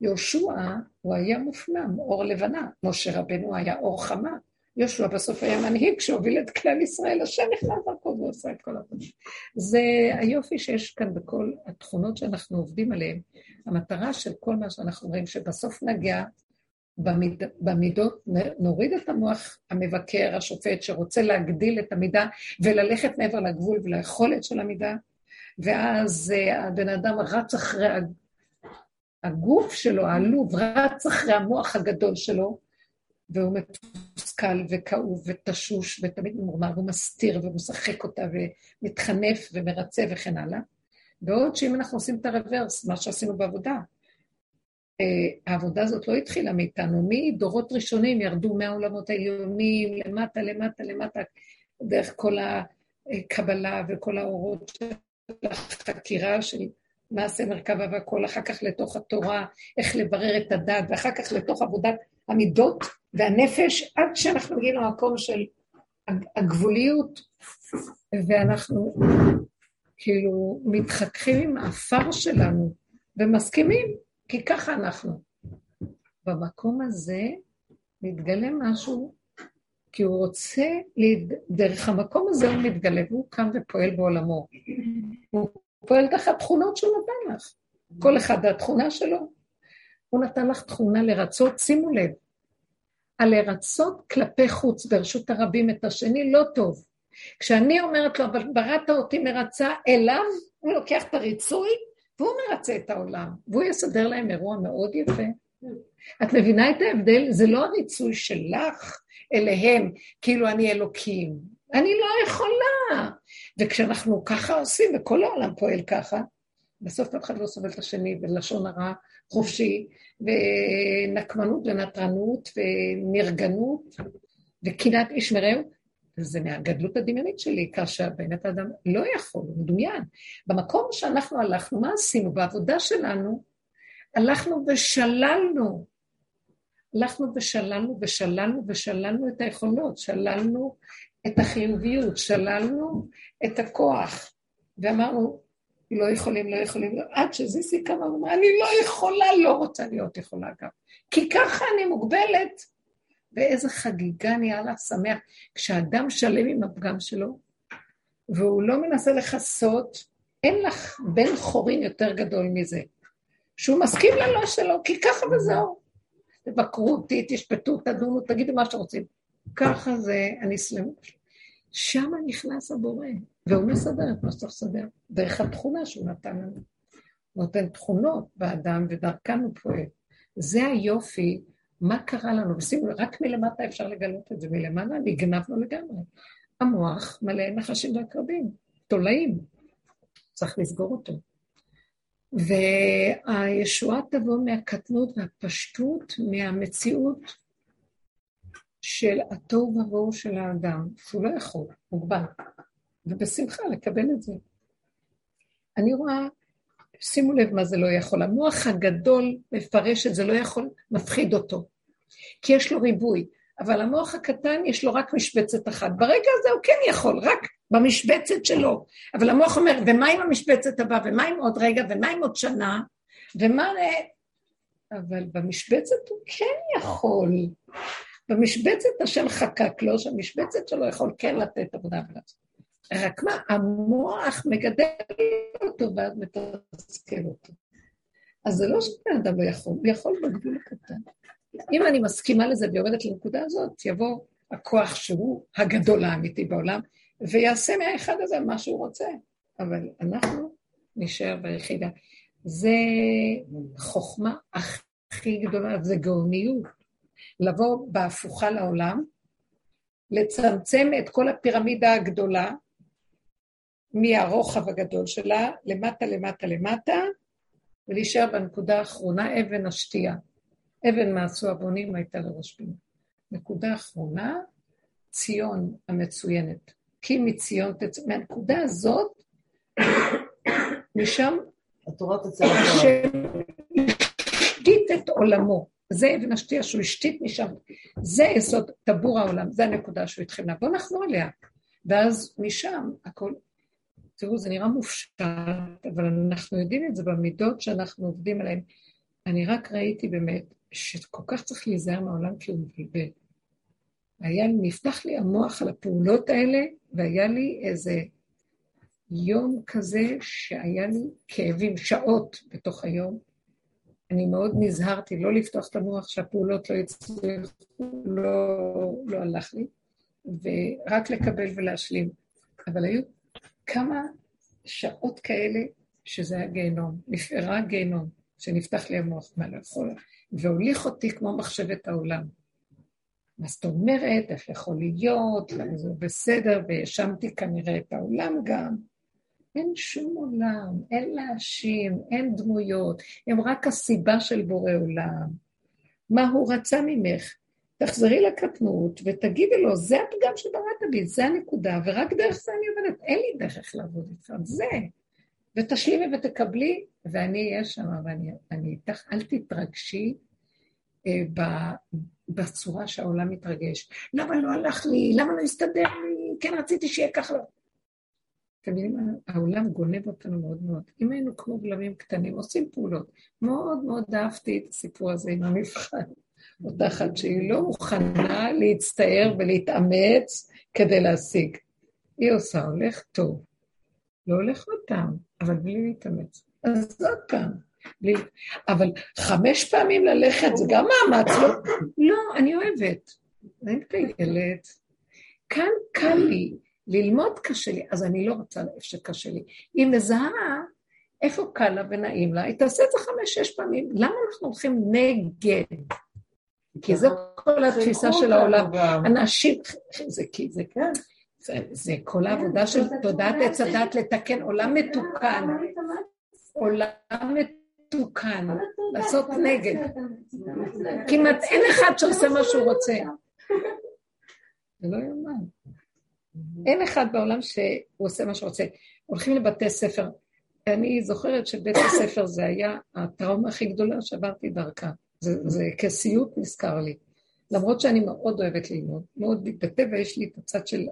יהושע, 0.01 0.55
הוא 1.01 1.15
היה 1.15 1.39
מופנם, 1.39 1.99
אור 1.99 2.25
לבנה. 2.25 2.69
משה 2.83 3.21
רבנו 3.21 3.57
היה 3.57 3.79
אור 3.79 4.05
חמה. 4.05 4.37
יהושע 4.77 5.07
בסוף 5.07 5.43
היה 5.43 5.61
מנהיג 5.61 6.01
שהוביל 6.01 6.39
את 6.39 6.51
כלל 6.51 6.81
ישראל, 6.81 7.21
השם 7.23 7.43
נכנס 7.53 7.79
דרכו 7.87 8.17
ועושה 8.19 8.51
את 8.51 8.63
כל 8.63 8.77
הדברים. 8.77 9.11
זה 9.57 9.81
היופי 10.19 10.59
שיש 10.59 10.95
כאן 10.95 11.15
בכל 11.15 11.53
התכונות 11.67 12.17
שאנחנו 12.17 12.59
עובדים 12.59 12.93
עליהן. 12.93 13.21
המטרה 13.67 14.13
של 14.13 14.33
כל 14.41 14.57
מה 14.57 14.71
שאנחנו 14.71 15.09
רואים, 15.09 15.27
שבסוף 15.27 15.83
נגיע 15.83 16.25
במיד, 16.99 17.43
במידות, 17.61 18.25
נוריד 18.59 18.93
את 18.93 19.09
המוח 19.09 19.59
המבקר, 19.71 20.37
השופט, 20.37 20.83
שרוצה 20.83 21.23
להגדיל 21.23 21.79
את 21.79 21.93
המידה 21.93 22.27
וללכת 22.61 23.19
מעבר 23.19 23.41
לגבול 23.41 23.81
וליכולת 23.85 24.45
של 24.45 24.61
המידה, 24.61 24.95
ואז 25.59 26.35
uh, 26.37 26.55
הבן 26.55 26.89
אדם 26.89 27.19
רץ 27.19 27.55
אחרי 27.55 27.89
הגוף 29.25 29.73
שלו, 29.73 30.07
העלוב, 30.07 30.55
רץ 30.55 31.07
אחרי 31.07 31.33
המוח 31.33 31.77
הגדול 31.77 32.17
שלו, 32.17 32.59
והוא 33.31 33.53
מתוסכל 34.33 34.65
וכאוב 34.71 35.23
ותשוש 35.27 36.01
ותמיד 36.05 36.37
ממורמר, 36.37 36.71
והוא 36.75 36.87
מסתיר 36.87 37.41
ומשחק 37.43 38.05
אותה 38.05 38.23
ומתחנף 38.83 39.49
ומרצה 39.53 40.05
וכן 40.11 40.39
הלאה. 40.39 40.59
בעוד 41.23 41.57
שאם 41.57 41.75
אנחנו 41.75 41.97
עושים 41.97 42.19
את 42.21 42.27
הרוורס, 42.27 42.85
מה 42.85 42.97
שעשינו 42.97 43.37
בעבודה, 43.37 43.75
אה, 45.01 45.07
העבודה 45.47 45.83
הזאת 45.83 46.09
לא 46.09 46.15
התחילה 46.15 46.53
מאיתנו, 46.53 47.09
מדורות 47.09 47.73
ראשונים 47.73 48.21
ירדו 48.21 48.55
מהעולמות 48.55 49.11
העליונים, 49.11 49.95
למטה, 50.07 50.43
למטה, 50.43 50.85
למטה, 50.85 51.21
דרך 51.83 52.13
כל 52.17 52.37
הקבלה 53.07 53.83
וכל 53.89 54.19
האורות 54.19 54.73
של 54.79 54.91
החקירה 55.51 56.43
של 56.43 56.69
מעשה 57.11 57.47
מרכבה 57.47 57.87
והכל, 57.93 58.25
אחר 58.25 58.43
כך 58.43 58.63
לתוך 58.63 58.97
התורה, 58.97 59.47
איך 59.79 59.97
לברר 59.97 60.37
את 60.37 60.53
הדת, 60.53 60.85
ואחר 60.89 61.11
כך 61.11 61.33
לתוך 61.33 61.63
עבודת 61.63 61.95
המידות 62.33 62.85
והנפש, 63.15 63.93
עד 63.97 64.17
שאנחנו 64.17 64.57
מגיעים 64.57 64.75
למקום 64.75 65.19
של 65.19 65.45
הגבוליות, 66.37 67.21
ואנחנו 68.29 68.95
כאילו 69.97 70.61
מתחככים 70.65 71.51
עם 71.51 71.57
האפר 71.57 72.11
שלנו 72.11 72.75
ומסכימים, 73.17 73.87
כי 74.29 74.45
ככה 74.45 74.75
אנחנו. 74.75 75.21
במקום 76.27 76.81
הזה 76.81 77.23
מתגלה 78.03 78.49
משהו, 78.51 79.15
כי 79.93 80.03
הוא 80.03 80.17
רוצה, 80.17 80.67
דרך 81.51 81.89
המקום 81.89 82.27
הזה 82.31 82.49
הוא 82.49 82.63
מתגלה, 82.63 83.03
והוא 83.11 83.27
קם 83.31 83.51
ופועל 83.55 83.91
בעולמו. 83.97 84.47
הוא 85.31 85.49
פועל 85.87 86.07
תחת 86.07 86.39
תכונות 86.39 86.77
שהוא 86.77 86.93
נתן 87.03 87.35
לך. 87.35 87.53
כל 87.99 88.17
אחד 88.17 88.39
והתכונה 88.43 88.91
שלו. 88.91 89.42
הוא 90.13 90.25
נתן 90.25 90.49
לך 90.49 90.63
תכונה 90.63 91.03
לרצות, 91.03 91.59
שימו 91.59 91.91
לב, 91.91 92.11
הלרצות 93.19 94.03
כלפי 94.13 94.49
חוץ 94.49 94.87
ברשות 94.87 95.31
הרבים 95.31 95.71
את 95.71 95.85
השני 95.85 96.33
לא 96.33 96.43
טוב. 96.55 96.85
כשאני 97.39 97.81
אומרת 97.81 98.19
לו, 98.19 98.25
אבל 98.25 98.45
בראת 98.53 98.91
אותי 98.91 99.19
מרצה 99.19 99.75
אליו, 99.89 100.23
הוא 100.59 100.73
לוקח 100.73 101.05
את 101.05 101.15
הריצוי 101.15 101.69
והוא 102.21 102.33
מרצה 102.51 102.77
את 102.77 102.91
העולם, 102.91 103.29
והוא 103.49 103.63
יסדר 103.63 104.09
להם 104.09 104.31
אירוע 104.31 104.57
מאוד 104.57 104.95
יפה. 104.95 105.23
את 106.23 106.33
מבינה 106.33 106.71
את 106.71 106.77
ההבדל? 106.81 107.27
זה 107.31 107.47
לא 107.47 107.65
הריצוי 107.65 108.15
שלך 108.15 109.01
אליהם, 109.35 109.93
כאילו 110.23 110.49
אני 110.49 110.73
אלוקים. 110.73 111.37
אני 111.75 111.91
לא 112.01 112.27
יכולה. 112.27 113.11
וכשאנחנו 113.61 114.25
ככה 114.25 114.55
עושים, 114.55 114.93
וכל 114.97 115.25
העולם 115.25 115.55
פועל 115.59 115.83
ככה, 115.83 116.21
בסוף 116.83 117.15
אף 117.15 117.25
אחד 117.25 117.39
לא 117.39 117.47
סובל 117.47 117.71
את 117.71 117.79
השני, 117.79 118.19
ולשון 118.23 118.67
הרע 118.67 118.93
חופשי, 119.33 119.89
ונקמנות 120.21 121.63
ונטרנות 121.67 122.49
ונרגנות 122.57 123.97
וקנאת 124.65 125.11
איש 125.11 125.33
מרעהו, 125.33 125.63
זה 126.17 126.41
מהגדלות 126.41 126.97
הדמיונית 126.97 127.39
שלי, 127.39 127.71
כאשר 127.75 128.09
באמת 128.17 128.47
האדם 128.47 128.71
לא 128.87 129.05
יכול, 129.17 129.43
הוא 129.43 129.63
מדוין. 129.65 130.03
במקום 130.47 130.89
שאנחנו 130.93 131.41
הלכנו, 131.41 131.81
מה 131.81 131.91
עשינו? 131.95 132.33
בעבודה 132.33 132.81
שלנו, 132.81 133.45
הלכנו 134.17 134.65
ושללנו. 134.69 135.87
הלכנו 136.95 137.33
ושללנו 137.37 137.99
ושללנו 138.03 138.65
ושללנו 138.69 139.29
את 139.29 139.41
היכולות, 139.41 139.99
שללנו 139.99 140.77
את 141.27 141.39
החיוביות, 141.39 142.17
שללנו 142.17 143.09
את 143.45 143.59
הכוח, 143.59 144.35
ואמרנו, 144.79 145.41
לא 145.99 146.11
יכולים, 146.11 146.49
לא 146.49 146.57
יכולים, 146.57 146.97
לא... 146.97 147.03
עד 147.11 147.35
שזיסי 147.35 147.85
קמה 147.85 148.07
ואמרה, 148.07 148.35
אני 148.35 148.47
לא 148.61 148.85
יכולה, 148.85 149.27
לא 149.37 149.53
רוצה 149.53 149.87
להיות 149.87 150.17
יכולה 150.17 150.49
גם. 150.63 150.69
כי 151.11 151.29
ככה 151.29 151.65
אני 151.75 151.85
מוגבלת. 151.85 152.73
ואיזה 153.37 153.69
חגיגה 153.69 154.37
נהיה 154.37 154.63
לה 154.63 154.77
שמח. 154.77 155.19
כשאדם 155.55 156.11
שלם 156.11 156.47
עם 156.47 156.63
הפגם 156.63 157.01
שלו, 157.01 157.39
והוא 158.29 158.63
לא 158.63 158.83
מנסה 158.83 159.13
לכסות, 159.13 160.05
אין 160.45 160.63
לך 160.63 161.01
בן 161.15 161.37
חורין 161.37 161.83
יותר 161.83 162.13
גדול 162.13 162.47
מזה. 162.55 162.81
שהוא 163.57 163.81
מסכים 163.81 164.15
ללא 164.15 164.47
שלו, 164.47 164.83
כי 164.85 165.01
ככה 165.01 165.27
וזהו. 165.27 165.79
תבקרו 166.43 166.93
אותי, 166.93 167.27
תשפטו, 167.29 167.77
תדונו, 167.77 168.21
תגידו 168.21 168.53
מה 168.53 168.65
שאתם 168.65 168.77
רוצים. 168.77 169.05
ככה 169.57 169.97
זה 169.97 170.31
אני 170.41 170.59
סלמות. 170.59 171.07
שם 171.73 172.11
נכנס 172.27 172.71
הבורא, 172.71 173.07
והוא 173.47 173.65
מסדר 173.65 174.13
את 174.13 174.23
מה 174.23 174.33
שצריך 174.33 174.53
לסדר, 174.53 174.87
דרך 175.11 175.41
התכונה 175.41 175.87
שהוא 175.87 176.07
נתן 176.07 176.37
לנו. 176.37 176.63
הוא 177.33 177.45
נותן 177.45 177.69
תכונות 177.69 178.29
באדם, 178.37 178.87
ודרכן 178.91 179.41
הוא 179.41 179.53
פועל. 179.63 179.85
זה 180.37 180.67
היופי, 180.67 181.43
מה 181.81 182.03
קרה 182.03 182.35
לנו, 182.35 182.57
ושימו, 182.57 182.87
רק 182.99 183.21
מלמטה 183.21 183.65
אפשר 183.65 183.89
לגלות 183.89 184.33
את 184.33 184.41
זה, 184.41 184.49
מלמעלה 184.51 184.99
נגנבנו 185.05 185.61
לגמרי. 185.61 185.97
המוח 186.61 187.19
מלא 187.23 187.51
נחשים 187.51 187.97
ועקרבים, 187.97 188.51
תולעים, 188.87 189.39
צריך 190.35 190.59
לסגור 190.59 190.93
אותו. 190.93 191.13
והישועה 192.33 194.01
תבוא 194.11 194.39
מהקטנות 194.45 195.19
והפשטות, 195.19 196.15
מהמציאות 196.31 197.42
של 198.83 199.19
התוהו 199.31 199.79
ובוהו 199.79 200.13
של 200.13 200.39
האדם, 200.39 200.89
שהוא 200.97 201.25
לא 201.25 201.37
יכול, 201.37 201.67
מוגבל, 201.93 202.23
ובשמחה 203.07 203.63
לקבל 203.71 204.11
את 204.15 204.23
זה. 204.23 204.33
אני 205.79 205.95
רואה, 205.95 206.29
שימו 207.01 207.33
לב 207.33 207.55
מה 207.55 207.65
זה 207.65 207.77
לא 207.77 207.87
יכול, 207.87 208.23
המוח 208.23 208.67
הגדול 208.67 209.37
מפרש 209.53 210.07
את 210.07 210.15
זה 210.15 210.25
לא 210.25 210.33
יכול, 210.33 210.69
מפחיד 210.91 211.35
אותו, 211.35 211.69
כי 212.43 212.53
יש 212.53 212.73
לו 212.73 212.81
ריבוי, 212.81 213.27
אבל 213.61 213.81
המוח 213.81 214.15
הקטן 214.15 214.63
יש 214.67 214.85
לו 214.85 214.95
רק 214.95 215.15
משבצת 215.15 215.69
אחת. 215.69 215.91
ברגע 215.97 216.29
הזה 216.39 216.51
הוא 216.51 216.61
כן 216.63 216.79
יכול, 216.89 217.19
רק 217.19 217.39
במשבצת 217.71 218.45
שלו. 218.45 218.87
אבל 219.15 219.31
המוח 219.31 219.57
אומר, 219.57 219.79
ומה 219.87 220.09
עם 220.09 220.21
המשבצת 220.21 220.81
הבאה, 220.81 221.01
ומה 221.05 221.23
עם 221.23 221.41
עוד 221.41 221.59
רגע, 221.59 221.85
ומה 221.91 222.09
עם 222.09 222.23
עוד 222.23 222.37
שנה, 222.37 222.81
ומה... 223.41 223.73
אבל 224.93 225.25
במשבצת 225.33 226.09
הוא 226.09 226.19
כן 226.27 226.79
יכול. 226.79 227.29
במשבצת 228.29 229.01
השם 229.03 229.29
חקק 229.29 229.83
לו, 229.83 229.99
שהמשבצת 229.99 230.69
שלו 230.69 230.89
יכול 230.89 231.15
כן 231.19 231.37
לתת 231.37 231.75
עבודה 231.75 232.01
ולעשות. 232.11 232.43
רק 232.93 233.23
מה, 233.23 233.39
המוח 233.49 234.47
מגדל 234.47 234.85
אותו 235.63 235.97
ואז 235.97 236.13
מתסכל 236.19 237.25
אותו. 237.25 237.53
אז 238.45 238.55
זה 238.55 238.69
לא 238.69 238.81
שבן 238.81 239.17
אדם 239.17 239.41
לא 239.41 239.49
יכול, 239.49 239.73
הוא 239.73 239.87
יכול 239.87 240.21
בגבול 240.23 240.59
הקטן. 240.67 240.95
אם 241.73 241.87
אני 241.87 241.99
מסכימה 241.99 242.47
לזה 242.47 242.67
ויורדת 242.73 243.05
לנקודה 243.05 243.43
הזאת, 243.45 243.87
יבוא 243.87 244.19
הכוח 244.51 244.95
שהוא 244.95 245.45
הגדול 245.57 246.05
האמיתי 246.05 246.45
בעולם, 246.45 246.81
ויעשה 247.21 247.77
מהאחד 247.77 248.17
הזה 248.21 248.41
מה 248.41 248.59
שהוא 248.59 248.79
רוצה. 248.79 249.07
אבל 249.61 249.89
אנחנו 250.01 250.53
נשאר 250.97 251.37
ביחידה. 251.43 251.89
זה 252.45 252.77
חוכמה 253.79 254.35
הכי 254.55 255.37
גדולה, 255.37 255.83
זה 255.83 255.97
גאוניות. 255.97 256.82
לבוא 257.43 257.87
בהפוכה 257.93 258.51
לעולם, 258.51 259.05
לצמצם 260.11 260.91
את 260.99 261.09
כל 261.09 261.29
הפירמידה 261.29 261.95
הגדולה 261.95 262.51
מהרוחב 263.93 264.69
הגדול 264.69 265.07
שלה, 265.07 265.51
למטה, 265.65 266.07
למטה, 266.07 266.47
למטה, 266.47 267.01
ולהישאר 267.89 268.27
בנקודה 268.33 268.79
האחרונה, 268.79 269.41
אבן 269.41 269.67
השתייה. 269.67 270.15
אבן 270.89 271.15
מעשו 271.15 271.51
הבונים 271.51 271.95
הייתה 271.95 272.19
לראש 272.19 272.55
פינה. 272.55 272.73
נקודה 273.33 273.75
אחרונה, 273.75 274.39
ציון 275.11 275.75
המצוינת. 275.89 276.73
כי 277.03 277.19
מציון 277.19 277.73
תצא, 277.73 278.03
מהנקודה 278.07 278.59
הזאת, 278.63 279.13
משם, 280.97 281.37
התורה 281.89 282.19
תצא 282.19 282.45
השם 282.45 283.11
השתית 284.31 284.91
את 284.95 285.09
עולמו. 285.09 285.72
זה 285.93 286.17
אבן 286.17 286.33
השתייה 286.33 286.63
שהוא 286.63 286.81
השתית 286.81 287.23
משם. 287.23 287.49
זה 288.03 288.25
יסוד 288.25 288.71
טבור 288.85 289.19
העולם, 289.19 289.51
זה 289.51 289.65
הנקודה 289.65 290.07
שהוא 290.07 290.23
התחיל 290.23 290.47
לה. 290.47 290.55
בואו 290.55 290.73
נחזור 290.73 291.05
אליה. 291.05 291.29
ואז 291.87 292.35
משם 292.39 292.91
הכל... 293.05 293.33
תראו, 294.17 294.39
זה 294.39 294.49
נראה 294.49 294.69
מופשט, 294.69 295.21
אבל 295.95 296.05
אנחנו 296.05 296.59
יודעים 296.59 296.87
את 296.87 296.97
זה 296.97 297.03
במידות 297.03 297.61
שאנחנו 297.61 298.07
עובדים 298.07 298.41
עליהן. 298.41 298.61
אני 299.27 299.47
רק 299.47 299.73
ראיתי 299.73 300.09
באמת 300.09 300.55
שכל 300.71 301.23
כך 301.27 301.43
צריך 301.43 301.69
להיזהר 301.69 302.01
מהעולם 302.01 302.37
כי 302.37 302.51
הוא 302.51 302.59
מבלבל. 302.59 303.09
היה 304.21 304.47
לי, 304.47 304.55
נפתח 304.63 305.05
לי 305.05 305.17
המוח 305.17 305.63
על 305.63 305.69
הפעולות 305.69 306.31
האלה, 306.31 306.59
והיה 306.93 307.27
לי 307.27 307.61
איזה 307.65 308.03
יום 309.11 309.63
כזה 309.67 310.17
שהיה 310.21 310.87
לי 310.87 311.11
כאבים, 311.29 311.77
שעות 311.77 312.43
בתוך 312.49 312.85
היום. 312.85 313.19
אני 314.13 314.27
מאוד 314.27 314.53
נזהרתי 314.59 315.17
לא 315.21 315.35
לפתוח 315.35 315.69
את 315.69 315.77
המוח 315.77 316.09
שהפעולות 316.09 316.71
לא 316.71 316.75
יצליחו, 316.75 317.27
לא, 318.05 318.95
לא 319.07 319.17
הלך 319.17 319.55
לי, 319.55 319.67
ורק 320.25 321.11
לקבל 321.11 321.47
ולהשלים. 321.55 322.11
אבל 322.69 322.85
היו 322.85 323.03
כמה 323.67 324.03
שעות 324.65 325.21
כאלה 325.21 325.61
שזה 326.05 326.37
היה 326.37 326.47
גיהנום, 326.47 327.01
נפערה 327.09 327.61
גיהנום, 327.61 328.09
שנפתח 328.39 328.91
לי 328.91 328.99
המוח, 328.99 329.33
מה 329.37 329.49
לא 329.49 329.59
והוליך 330.33 330.87
אותי 330.87 331.11
כמו 331.11 331.37
מחשבת 331.37 331.89
העולם. 331.89 332.25
מה 333.39 333.49
זאת 333.49 333.65
אומרת, 333.65 334.25
איך 334.29 334.49
יכול 334.49 334.79
להיות, 334.79 335.53
למה 335.53 335.77
זה 335.77 335.89
בסדר, 335.99 336.63
והאשמתי 336.69 337.35
כנראה 337.35 337.77
את 337.77 337.93
העולם 337.93 338.35
גם. 338.45 338.92
אין 339.55 339.73
שום 339.77 340.17
עולם, 340.17 340.83
אין 340.91 341.15
להאשים, 341.15 341.99
אין 342.11 342.37
דמויות, 342.37 343.03
הם 343.27 343.41
רק 343.41 343.67
הסיבה 343.67 344.21
של 344.21 344.43
בורא 344.43 344.73
עולם. 344.73 345.29
מה 346.11 346.29
הוא 346.29 346.55
רצה 346.55 346.81
ממך? 346.87 347.35
תחזרי 347.77 348.21
לקטנות 348.21 349.01
ותגידי 349.05 349.63
לו, 349.63 349.77
זה 349.77 349.97
הפגם 349.97 350.33
שבראת 350.37 350.91
בי, 350.91 351.07
זה 351.07 351.25
הנקודה, 351.25 351.81
ורק 351.85 352.13
דרך 352.13 352.35
זה 352.35 352.53
אני 352.59 352.67
עובדת, 352.69 353.03
אין 353.03 353.19
לי 353.19 353.47
דרך 353.47 353.75
לעבוד 353.75 354.07
איתך, 354.11 354.33
זה. 354.43 354.65
ותשלימי 355.57 356.17
ותקבלי, 356.17 356.85
ואני 357.05 357.51
אהיה 357.51 357.65
שם, 357.65 357.87
ואני 358.05 358.69
איתך, 358.71 359.03
אל 359.13 359.23
תתרגשי 359.23 360.15
אה, 361.07 361.23
בצורה 362.29 362.87
שהעולם 362.87 363.31
מתרגש. 363.31 363.91
למה 364.15 364.41
לא 364.41 364.53
הלך 364.53 364.87
לי? 364.87 365.13
למה 365.17 365.33
לא 365.33 365.41
הסתדר 365.41 365.83
לי? 365.83 366.37
כן 366.41 366.55
רציתי 366.59 366.89
שיהיה 366.89 367.11
ככה. 367.15 367.35
אתם 368.63 368.71
יודעים? 368.71 368.97
העולם 369.29 369.69
גונב 369.69 370.07
אותנו 370.07 370.41
מאוד 370.41 370.63
מאוד. 370.63 370.83
אם 371.01 371.13
היינו 371.13 371.37
כמו 371.37 371.59
גלמים 371.59 371.95
קטנים, 371.95 372.35
עושים 372.35 372.69
פעולות. 372.73 373.13
מאוד 373.43 373.85
מאוד 373.85 374.05
אהבתי 374.15 374.59
את 374.59 374.71
הסיפור 374.71 375.11
הזה 375.11 375.31
עם 375.31 375.43
המבחן. 375.43 376.03
אותה 376.65 376.87
אחת 376.87 377.17
שהיא 377.17 377.51
לא 377.51 377.63
מוכנה 377.63 378.53
להצטער 378.53 379.35
ולהתאמץ 379.39 380.51
כדי 380.75 381.01
להשיג. 381.01 381.57
היא 382.19 382.33
עושה, 382.33 382.65
הולך 382.65 383.03
טוב. 383.13 383.45
לא 384.27 384.35
הולך 384.35 384.65
עוד 384.69 384.81
פעם, 384.87 385.17
אבל 385.41 385.55
בלי 385.55 385.83
להתאמץ. 385.89 386.45
אז 386.65 387.03
עוד 387.03 387.19
פעם. 387.29 387.51
בלי... 388.01 388.15
אבל 388.69 388.93
חמש 389.19 389.71
פעמים 389.71 390.05
ללכת 390.05 390.57
זה 390.57 390.65
גם 390.69 390.85
מאמץ, 390.85 391.29
לא? 391.43 391.49
לא, 391.99 392.17
אני 392.37 392.55
אוהבת. 392.55 393.11
אני 393.63 393.75
מטיילת. 393.75 394.69
כאן 395.49 395.69
קל 395.93 396.15
לי, 396.15 396.55
ללמוד 396.87 397.39
קשה 397.39 397.73
לי, 397.73 397.87
אז 397.91 398.05
אני 398.05 398.27
לא 398.27 398.35
רוצה 398.35 398.61
איפה 398.61 398.81
שקשה 398.81 399.31
לי. 399.31 399.45
היא 399.75 399.87
מזהה 399.87 400.63
איפה 401.23 401.51
קל 401.55 401.69
לה 401.69 401.83
ונעים 401.91 402.35
לה, 402.35 402.43
היא 402.43 402.59
תעשה 402.59 402.85
את 402.85 402.89
זה 402.93 402.99
חמש-שש 402.99 403.57
פעמים. 403.57 403.89
למה 403.93 404.15
אנחנו 404.27 404.47
הולכים 404.47 404.83
נגד? 404.91 405.65
כי 406.83 406.97
זו 406.97 407.09
כל 407.35 407.65
התפיסה 407.65 408.13
של 408.13 408.33
העולם. 408.33 408.75
אנשים, 409.07 409.61
זה 410.07 410.23
כי 410.33 410.49
זה 410.51 410.63
כן. 410.71 410.93
זה, 411.39 411.55
זה 411.71 411.93
כל 412.05 412.27
העבודה 412.27 412.67
של 412.67 412.83
תודעת 413.03 413.35
עץ 413.41 413.61
הדת 413.61 413.95
לתקן 413.95 414.43
עולם 414.43 414.75
מתוקן. 414.75 415.49
עולם 416.53 416.89
מתוקן. 417.35 418.49
לעשות 418.93 419.27
נגד. 419.29 419.75
כמעט 421.09 421.43
אין 421.43 421.63
אחד 421.71 421.99
שעושה 421.99 422.29
מה 422.29 422.45
שהוא 422.45 422.65
רוצה. 422.65 422.93
זה 424.81 424.89
לא 424.89 424.97
יאומן. 424.97 425.45
אין 426.67 426.83
אחד 426.83 427.07
בעולם 427.13 427.43
שהוא 427.43 427.67
עושה 427.97 428.25
מה 428.25 428.35
שהוא 428.35 428.49
רוצה. 428.49 428.65
הולכים 429.07 429.37
לבתי 429.37 429.71
ספר. 429.71 430.09
אני 430.67 431.03
זוכרת 431.03 431.47
שבית 431.47 431.77
הספר 431.77 432.27
זה 432.27 432.45
היה 432.45 432.79
הטראומה 432.95 433.49
הכי 433.49 433.67
גדולה 433.67 434.03
שעברתי 434.03 434.51
דרכה. 434.51 434.91
זה, 435.21 435.49
זה 435.49 435.65
כסיוט 435.79 436.33
נזכר 436.37 436.81
לי. 436.81 436.97
למרות 437.51 437.81
שאני 437.81 438.01
מאוד 438.01 438.41
אוהבת 438.41 438.71
ללמוד, 438.71 439.03
מאוד 439.17 439.49
מתבטא, 439.49 439.85
ויש 439.93 440.19
לי 440.19 440.31
את 440.33 440.39
הצד 440.39 440.67
של 440.67 440.87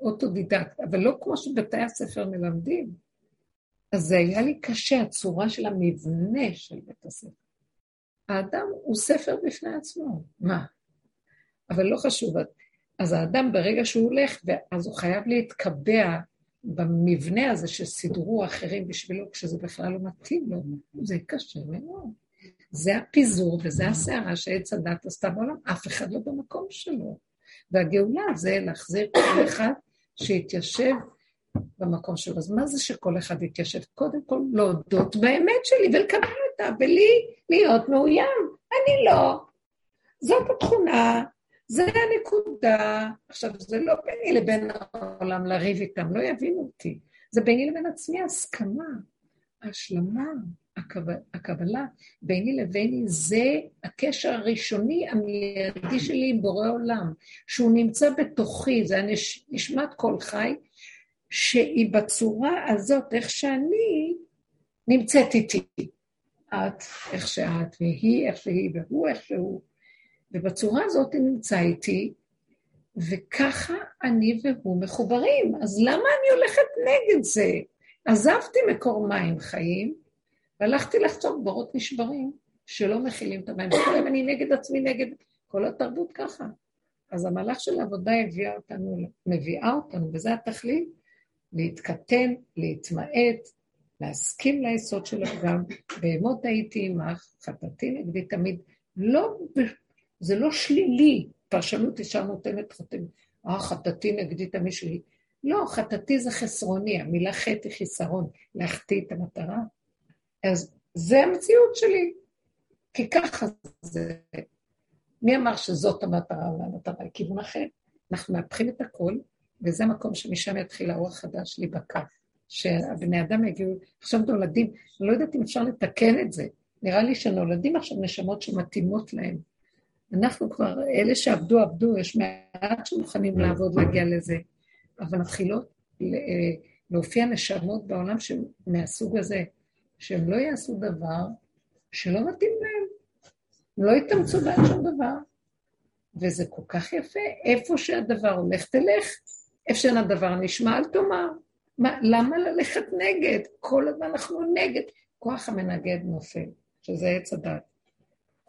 אוטודידקט, 0.00 0.80
אבל 0.80 0.98
לא 0.98 1.18
כמו 1.20 1.36
שבתי 1.36 1.76
הספר 1.76 2.26
מלמדים. 2.26 2.90
אז 3.92 4.02
זה 4.02 4.18
היה 4.18 4.42
לי 4.42 4.58
קשה, 4.60 5.00
הצורה 5.00 5.48
של 5.48 5.66
המבנה 5.66 6.54
של 6.54 6.80
בית 6.86 7.06
הספר. 7.06 7.30
האדם 8.28 8.66
הוא 8.82 8.96
ספר 8.96 9.36
בפני 9.44 9.74
עצמו, 9.74 10.22
מה? 10.40 10.64
אבל 11.70 11.86
לא 11.86 11.96
חשוב. 11.96 12.34
אז 13.00 13.12
האדם 13.12 13.52
ברגע 13.52 13.84
שהוא 13.84 14.04
הולך, 14.04 14.40
אז 14.72 14.86
הוא 14.86 14.94
חייב 14.94 15.26
להתקבע 15.26 16.18
במבנה 16.64 17.50
הזה 17.50 17.68
שסידרו 17.68 18.44
אחרים 18.44 18.88
בשבילו, 18.88 19.30
כשזה 19.30 19.58
בכלל 19.58 19.92
לא 19.92 19.98
מתאים 20.02 20.46
לו. 20.48 20.62
זה 21.02 21.16
קשה 21.26 21.60
מאוד. 21.66 22.12
זה 22.70 22.96
הפיזור 22.96 23.60
וזה 23.64 23.88
הסערה 23.88 24.36
שעץ 24.36 24.72
הדת 24.72 25.06
עשתה 25.06 25.30
בעולם, 25.30 25.56
אף 25.64 25.86
אחד 25.86 26.12
לא 26.12 26.18
במקום 26.18 26.66
שלו. 26.70 27.18
והגאולה 27.70 28.22
זה 28.34 28.58
להחזיר 28.60 29.10
כל 29.14 29.44
אחד 29.44 29.72
שיתיישב 30.16 30.94
במקום 31.78 32.16
שלו. 32.16 32.38
אז 32.38 32.50
מה 32.50 32.66
זה 32.66 32.82
שכל 32.82 33.18
אחד 33.18 33.42
יתיישב? 33.42 33.80
קודם 33.94 34.22
כל 34.26 34.40
להודות 34.52 35.16
באמת 35.16 35.64
שלי 35.64 35.98
ולקבל 35.98 36.28
אותה, 36.52 36.74
ולי 36.80 37.26
להיות 37.50 37.88
מאוים. 37.88 38.56
אני 38.72 39.04
לא. 39.04 39.40
זאת 40.20 40.50
התכונה, 40.50 41.24
זה 41.70 41.84
הנקודה. 41.84 43.08
עכשיו, 43.28 43.50
זה 43.58 43.80
לא 43.80 43.94
ביני 44.04 44.40
לבין 44.40 44.68
העולם 44.92 45.46
לריב 45.46 45.80
איתם, 45.80 46.16
לא 46.16 46.22
יבינו 46.22 46.60
אותי. 46.60 46.98
זה 47.30 47.40
ביני 47.40 47.70
לבין 47.70 47.86
עצמי 47.86 48.22
הסכמה, 48.22 48.88
השלמה, 49.62 50.24
הקבלה 51.34 51.84
ביני 52.22 52.56
לביני 52.56 53.08
זה 53.08 53.60
הקשר 53.84 54.32
הראשוני 54.32 55.08
המיידי 55.08 56.00
שלי 56.00 56.30
עם 56.30 56.42
בורא 56.42 56.68
עולם, 56.68 57.12
שהוא 57.46 57.72
נמצא 57.74 58.10
בתוכי, 58.10 58.86
זה 58.86 59.02
נשמת 59.50 59.94
כל 59.96 60.20
חי, 60.20 60.56
שהיא 61.30 61.92
בצורה 61.92 62.70
הזאת, 62.70 63.12
איך 63.12 63.30
שאני 63.30 64.14
נמצאת 64.88 65.34
איתי. 65.34 65.66
את, 66.48 66.82
איך 67.12 67.28
שאת, 67.28 67.76
והיא, 67.80 68.28
איך 68.28 68.36
שהיא, 68.36 68.70
והוא, 68.74 69.08
איך 69.08 69.22
שהוא. 69.22 69.69
ובצורה 70.32 70.84
הזאת 70.84 71.12
היא 71.12 71.20
נמצא 71.20 71.58
איתי, 71.58 72.12
וככה 72.96 73.74
אני 74.02 74.40
והוא 74.42 74.80
מחוברים. 74.80 75.54
אז 75.62 75.80
למה 75.80 75.92
אני 75.92 76.36
הולכת 76.36 76.68
נגד 76.84 77.22
זה? 77.22 77.52
עזבתי 78.04 78.58
מקור 78.70 79.08
מים 79.08 79.38
חיים, 79.38 79.94
והלכתי 80.60 80.98
לחצוב 80.98 81.44
בורות 81.44 81.74
נשברים, 81.74 82.32
שלא 82.66 82.98
מכילים 82.98 83.40
את 83.40 83.48
המים. 83.48 83.68
וכל 83.82 83.94
היום 83.94 84.06
אני 84.06 84.22
נגד 84.22 84.52
עצמי, 84.52 84.80
נגד 84.80 85.06
כל 85.48 85.64
התרבות 85.64 86.12
ככה. 86.12 86.44
אז 87.10 87.24
המהלך 87.24 87.60
של 87.60 87.80
העבודה 87.80 88.12
הביאה 88.12 88.56
אותנו, 88.56 88.98
מביאה 89.26 89.72
אותנו, 89.74 90.10
וזה 90.12 90.34
התכלית, 90.34 90.88
להתקטן, 91.52 92.34
להתמעט, 92.56 93.48
להסכים 94.00 94.62
ליסוד 94.62 95.06
של 95.06 95.22
הפגם. 95.22 95.64
בהמות 96.00 96.44
הייתי 96.44 96.86
עמך, 96.86 97.26
חטאתי 97.42 97.90
נגדי 97.90 98.22
תמיד. 98.24 98.60
לא, 98.96 99.38
זה 100.20 100.36
לא 100.36 100.52
שלילי. 100.52 101.28
פרשנות 101.48 101.98
אישה 101.98 102.22
נותנת 102.22 102.72
חטאים. 102.72 103.06
אה, 103.48 103.58
חטאתי 103.58 104.12
נגדי 104.12 104.46
תמיד 104.46 104.72
שלי. 104.72 105.00
לא, 105.44 105.64
חטאתי 105.68 106.18
זה 106.18 106.30
חסרוני, 106.30 107.00
המילה 107.00 107.32
חטא 107.32 107.68
היא 107.68 107.72
חיסרון, 107.72 108.30
להחטיא 108.54 109.00
את 109.06 109.12
המטרה. 109.12 109.58
אז 110.44 110.72
זה 110.94 111.18
המציאות 111.20 111.76
שלי, 111.76 112.12
כי 112.94 113.10
ככה 113.10 113.46
זה. 113.82 114.16
מי 115.22 115.36
אמר 115.36 115.56
שזאת 115.56 116.02
המטרה 116.02 116.52
והמטרה 116.58 116.94
היא 116.98 117.10
כיוון 117.14 117.38
אחר? 117.38 117.64
אנחנו 118.12 118.34
מהפכים 118.34 118.68
את 118.68 118.80
הכל, 118.80 119.18
וזה 119.64 119.84
המקום 119.84 120.14
שמשם 120.14 120.56
יתחיל 120.56 120.90
האור 120.90 121.08
החדש 121.08 121.58
להיבקע. 121.58 122.00
שהבני 122.48 123.20
אדם 123.20 123.44
יגיעו, 123.44 123.74
עכשיו 124.00 124.20
נולדים, 124.20 124.66
אני 124.66 125.08
לא 125.08 125.12
יודעת 125.12 125.34
אם 125.34 125.42
אפשר 125.42 125.62
לתקן 125.62 126.20
את 126.20 126.32
זה. 126.32 126.46
נראה 126.82 127.02
לי 127.02 127.14
שנולדים 127.14 127.76
עכשיו 127.76 127.98
נשמות 128.00 128.42
שמתאימות 128.42 129.12
להם. 129.12 129.38
אנחנו 130.14 130.50
כבר, 130.50 130.82
אלה 130.82 131.14
שעבדו, 131.14 131.58
עבדו, 131.58 131.98
יש 131.98 132.16
מעט 132.16 132.86
שמוכנים 132.86 133.38
לעבוד, 133.38 133.74
להגיע 133.74 134.04
לזה, 134.04 134.36
אבל 135.00 135.18
מתחילות 135.18 135.68
אה, 136.02 136.06
להופיע 136.90 137.26
נשמות 137.26 137.86
בעולם 137.86 138.16
מהסוג 138.66 139.18
הזה, 139.18 139.44
שהם 139.98 140.30
לא 140.30 140.36
יעשו 140.36 140.74
דבר 140.74 141.26
שלא 141.92 142.20
מתאים 142.20 142.52
להם. 142.60 142.88
הם 143.78 143.84
לא 143.84 143.92
יתאמצו 143.92 144.40
בעד 144.40 144.66
שום 144.66 144.94
דבר. 144.94 145.14
וזה 146.16 146.46
כל 146.46 146.62
כך 146.68 146.92
יפה. 146.92 147.20
איפה 147.44 147.78
שהדבר 147.78 148.30
הולך, 148.30 148.64
תלך. 148.64 149.06
איפה 149.68 149.80
שאין 149.80 149.96
הדבר 149.96 150.34
נשמע, 150.34 150.78
אל 150.78 150.84
תאמר. 150.84 151.28
מה, 151.78 151.98
למה 152.02 152.38
ללכת 152.38 152.84
נגד? 152.98 153.40
כל 153.60 153.88
הזמן 153.88 154.06
אנחנו 154.06 154.54
נגד. 154.54 154.82
כוח 155.18 155.48
המנגד 155.48 155.98
נופל, 156.04 156.46
שזה 156.82 157.08
עץ 157.08 157.32
הדת. 157.32 157.69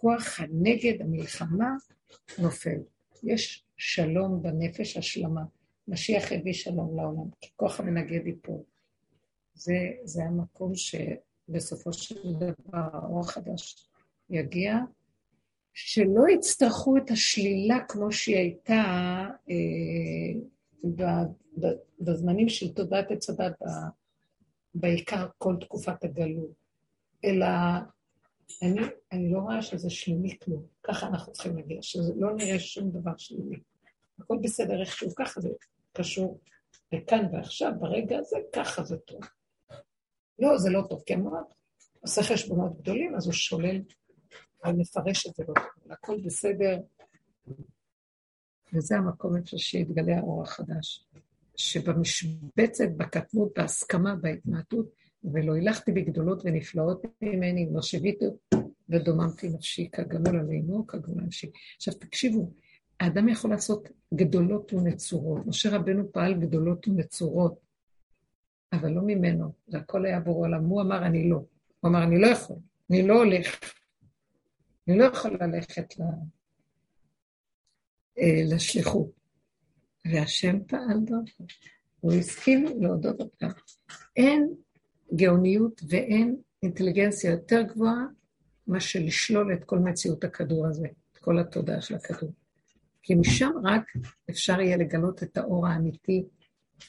כוח 0.02 0.40
הנגד, 0.40 1.02
המלחמה, 1.02 1.70
נופל. 2.40 2.80
יש 3.24 3.66
שלום 3.78 4.42
בנפש, 4.42 4.98
השלמה. 4.98 5.42
משיח 5.88 6.32
הביא 6.32 6.54
שלום 6.54 6.98
לעולם, 6.98 7.30
כי 7.42 7.50
כוח 7.56 7.80
המנגד 7.80 8.28
ייפול. 8.28 8.60
זה, 9.54 9.74
זה 10.04 10.24
המקום 10.24 10.76
ש... 10.76 10.96
בסופו 11.50 11.94
של 11.94 12.34
דבר 12.34 12.88
האור 12.94 13.20
החדש 13.20 13.88
יגיע, 14.30 14.78
שלא 15.74 16.24
יצטרכו 16.30 16.98
את 16.98 17.12
השלילה 17.12 17.80
כמו 17.88 18.12
שהיא 18.12 18.38
הייתה 18.38 18.84
אה, 19.50 21.20
בזמנים 22.00 22.50
של 22.50 22.74
תודעת 22.74 23.12
עץ 23.12 23.30
הדת, 23.30 23.56
בעיקר 24.76 25.28
כל 25.38 25.56
תקופת 25.60 26.04
הגלות, 26.04 26.52
אלא 27.26 27.48
אני, 28.62 28.82
אני 29.12 29.32
לא 29.32 29.40
רואה 29.40 29.62
שזה 29.62 29.90
שלילי 29.90 30.38
כלום, 30.44 30.66
ככה 30.84 31.08
אנחנו 31.08 31.34
צריכים 31.34 31.56
להגיע, 31.56 31.82
שזה 31.82 32.14
לא 32.16 32.36
נראה 32.36 32.60
שום 32.60 32.92
דבר 32.92 33.18
שלילי. 33.18 33.60
הכל 34.20 34.38
בסדר 34.44 34.82
איכשהו, 34.82 35.16
ככה 35.16 35.42
זה 35.42 35.50
קשור 35.94 36.40
לכאן 36.92 37.26
ועכשיו, 37.34 37.72
ברגע 37.80 38.18
הזה, 38.20 38.38
ככה 38.56 38.84
זה 38.84 38.98
טוב. 38.98 39.22
לא, 40.40 40.58
זה 40.58 40.70
לא 40.70 40.82
טוב, 40.90 41.04
כי 41.06 41.14
המוח 41.14 41.44
עושה 42.00 42.24
חשבונות 42.24 42.82
גדולים, 42.82 43.16
אז 43.16 43.26
הוא 43.26 43.34
שולל 43.34 43.82
ומפרש 44.66 45.28
את 45.28 45.36
זה 45.36 45.44
לא 45.48 45.54
טוב. 45.54 45.92
הכל 45.92 46.22
בסדר. 46.26 46.80
וזה 48.74 48.96
המקום 48.96 49.38
איפה 49.38 49.58
שיתגלה 49.58 50.18
האור 50.18 50.44
החדש. 50.44 51.06
שבמשבצת, 51.56 52.90
בקטנות, 52.98 53.52
בהסכמה, 53.56 54.16
בהתמעטות, 54.16 54.86
ולא 55.24 55.54
הילכתי 55.54 55.92
בגדולות 55.92 56.42
ונפלאות 56.46 57.04
ממני, 57.22 57.70
לא 57.74 57.82
שיוויתי 57.82 58.26
ודוממתי 58.90 59.50
נפשי 59.50 59.90
כגמול 59.92 60.40
עלינו, 60.40 60.88
כגמול 60.88 61.24
נפשי. 61.24 61.52
עכשיו 61.76 61.94
תקשיבו, 61.94 62.52
האדם 63.00 63.30
יכול 63.30 63.52
לעשות 63.52 63.88
גדולות 64.14 64.74
ונצורות. 64.74 65.48
משה 65.48 65.76
רבנו 65.76 66.12
פעל 66.12 66.34
גדולות 66.34 66.88
ונצורות. 66.88 67.60
אבל 68.74 68.92
לא 68.92 69.02
ממנו, 69.02 69.52
זה 69.68 69.78
הכל 69.78 70.06
היה 70.06 70.20
בורא 70.20 70.48
עולם. 70.48 70.66
הוא 70.66 70.82
אמר, 70.82 71.06
אני 71.06 71.30
לא. 71.30 71.36
הוא 71.80 71.90
אמר, 71.90 72.04
אני 72.04 72.22
לא 72.22 72.28
יכול, 72.28 72.56
אני 72.90 73.08
לא 73.08 73.14
הולך. 73.14 73.60
אני 74.88 74.98
לא 74.98 75.04
יכול 75.04 75.38
ללכת 75.42 76.00
ל... 76.00 76.04
אה, 78.20 78.42
לשליחות. 78.56 79.12
והשם 80.06 80.64
פעל 80.68 81.00
דרכו. 81.06 81.44
הוא 82.00 82.14
הסכים 82.14 82.66
להודות 82.82 83.22
אותה. 83.22 83.48
אין 84.16 84.54
גאוניות 85.16 85.82
ואין 85.90 86.36
אינטליגנציה 86.64 87.32
יותר 87.32 87.62
גבוהה 87.62 88.06
מאשר 88.68 89.00
לשלול 89.04 89.54
את 89.54 89.64
כל 89.64 89.80
מציאות 89.80 90.24
הכדור 90.24 90.68
הזה, 90.68 90.88
את 91.12 91.18
כל 91.18 91.40
התודעה 91.40 91.82
של 91.82 91.96
הכדור. 91.96 92.32
כי 93.02 93.16
משם 93.16 93.52
רק 93.64 93.84
אפשר 94.30 94.62
יהיה 94.62 94.78
לגלות 94.78 95.24
את 95.24 95.38
האור 95.38 95.68
האמיתי 95.68 96.26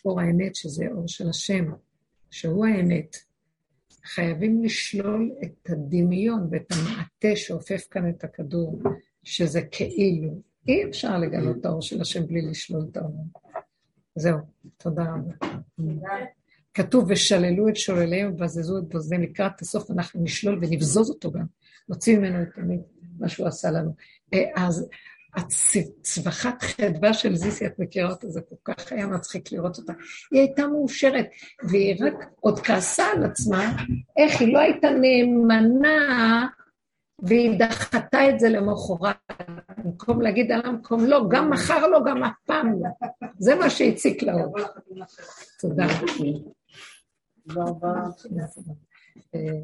אור 0.04 0.20
האמת, 0.20 0.54
שזה 0.54 0.86
אור 0.92 1.08
של 1.08 1.28
השם, 1.28 1.64
שהוא 2.30 2.66
האמת. 2.66 3.16
חייבים 4.04 4.64
לשלול 4.64 5.32
את 5.44 5.70
הדמיון 5.70 6.48
ואת 6.50 6.66
המעטה 6.72 7.36
שאופף 7.36 7.86
כאן 7.90 8.10
את 8.10 8.24
הכדור, 8.24 8.82
שזה 9.22 9.62
כאילו. 9.62 10.42
אי 10.68 10.84
אפשר 10.84 11.18
לגלות 11.18 11.56
את 11.60 11.64
האור 11.64 11.82
של 11.82 12.00
השם 12.00 12.26
בלי 12.26 12.42
לשלול 12.42 12.86
את 12.90 12.96
האור. 12.96 13.26
זהו, 14.14 14.38
תודה 14.76 15.02
רבה. 15.02 15.48
כתוב, 16.74 17.04
ושללו 17.08 17.68
את 17.68 17.76
שולליהם 17.76 18.32
ובזזו 18.32 18.78
את 18.78 18.88
בוזיהם 18.88 19.22
לקראת 19.22 19.60
הסוף, 19.60 19.90
אנחנו 19.90 20.22
נשלול 20.22 20.58
ונבזוז 20.62 21.10
אותו 21.10 21.32
גם, 21.32 21.44
נוציא 21.88 22.18
ממנו 22.18 22.42
את 22.42 22.48
מה 23.18 23.28
שהוא 23.28 23.46
עשה 23.46 23.70
לנו. 23.70 23.94
אה, 24.34 24.44
אז 24.56 24.88
הצווחת 25.34 26.62
חדווה 26.62 27.12
של 27.12 27.36
זיסי, 27.36 27.66
את 27.66 27.78
מכירה 27.78 28.10
אותה, 28.10 28.28
זה 28.28 28.40
כל 28.40 28.72
כך 28.74 28.92
היה 28.92 29.06
מצחיק 29.06 29.52
לראות 29.52 29.78
אותה. 29.78 29.92
היא 30.30 30.40
הייתה 30.40 30.66
מאושרת, 30.66 31.26
והיא 31.62 32.04
רק 32.04 32.14
עוד 32.40 32.58
כעסה 32.58 33.04
על 33.16 33.24
עצמה, 33.24 33.76
איך 34.16 34.40
היא 34.40 34.54
לא 34.54 34.58
הייתה 34.58 34.88
נאמנה, 34.90 36.46
והיא 37.22 37.58
דחתה 37.58 38.28
את 38.28 38.40
זה 38.40 38.48
למחרת. 38.48 39.16
במקום 39.84 40.20
להגיד 40.20 40.52
על 40.52 40.60
המקום 40.64 41.04
לא, 41.04 41.24
גם 41.30 41.50
מחר 41.50 41.86
לא, 41.86 41.98
גם 42.06 42.24
אף 42.24 42.32
פעם 42.46 42.72
לא. 42.82 43.08
זה 43.38 43.54
מה 43.54 43.70
שהציק 43.70 44.22
לה 44.22 44.32
עוד. 44.32 44.60
תודה. 45.60 45.86
תודה 47.48 47.64
רבה. 47.64 47.92
אה, 49.34 49.62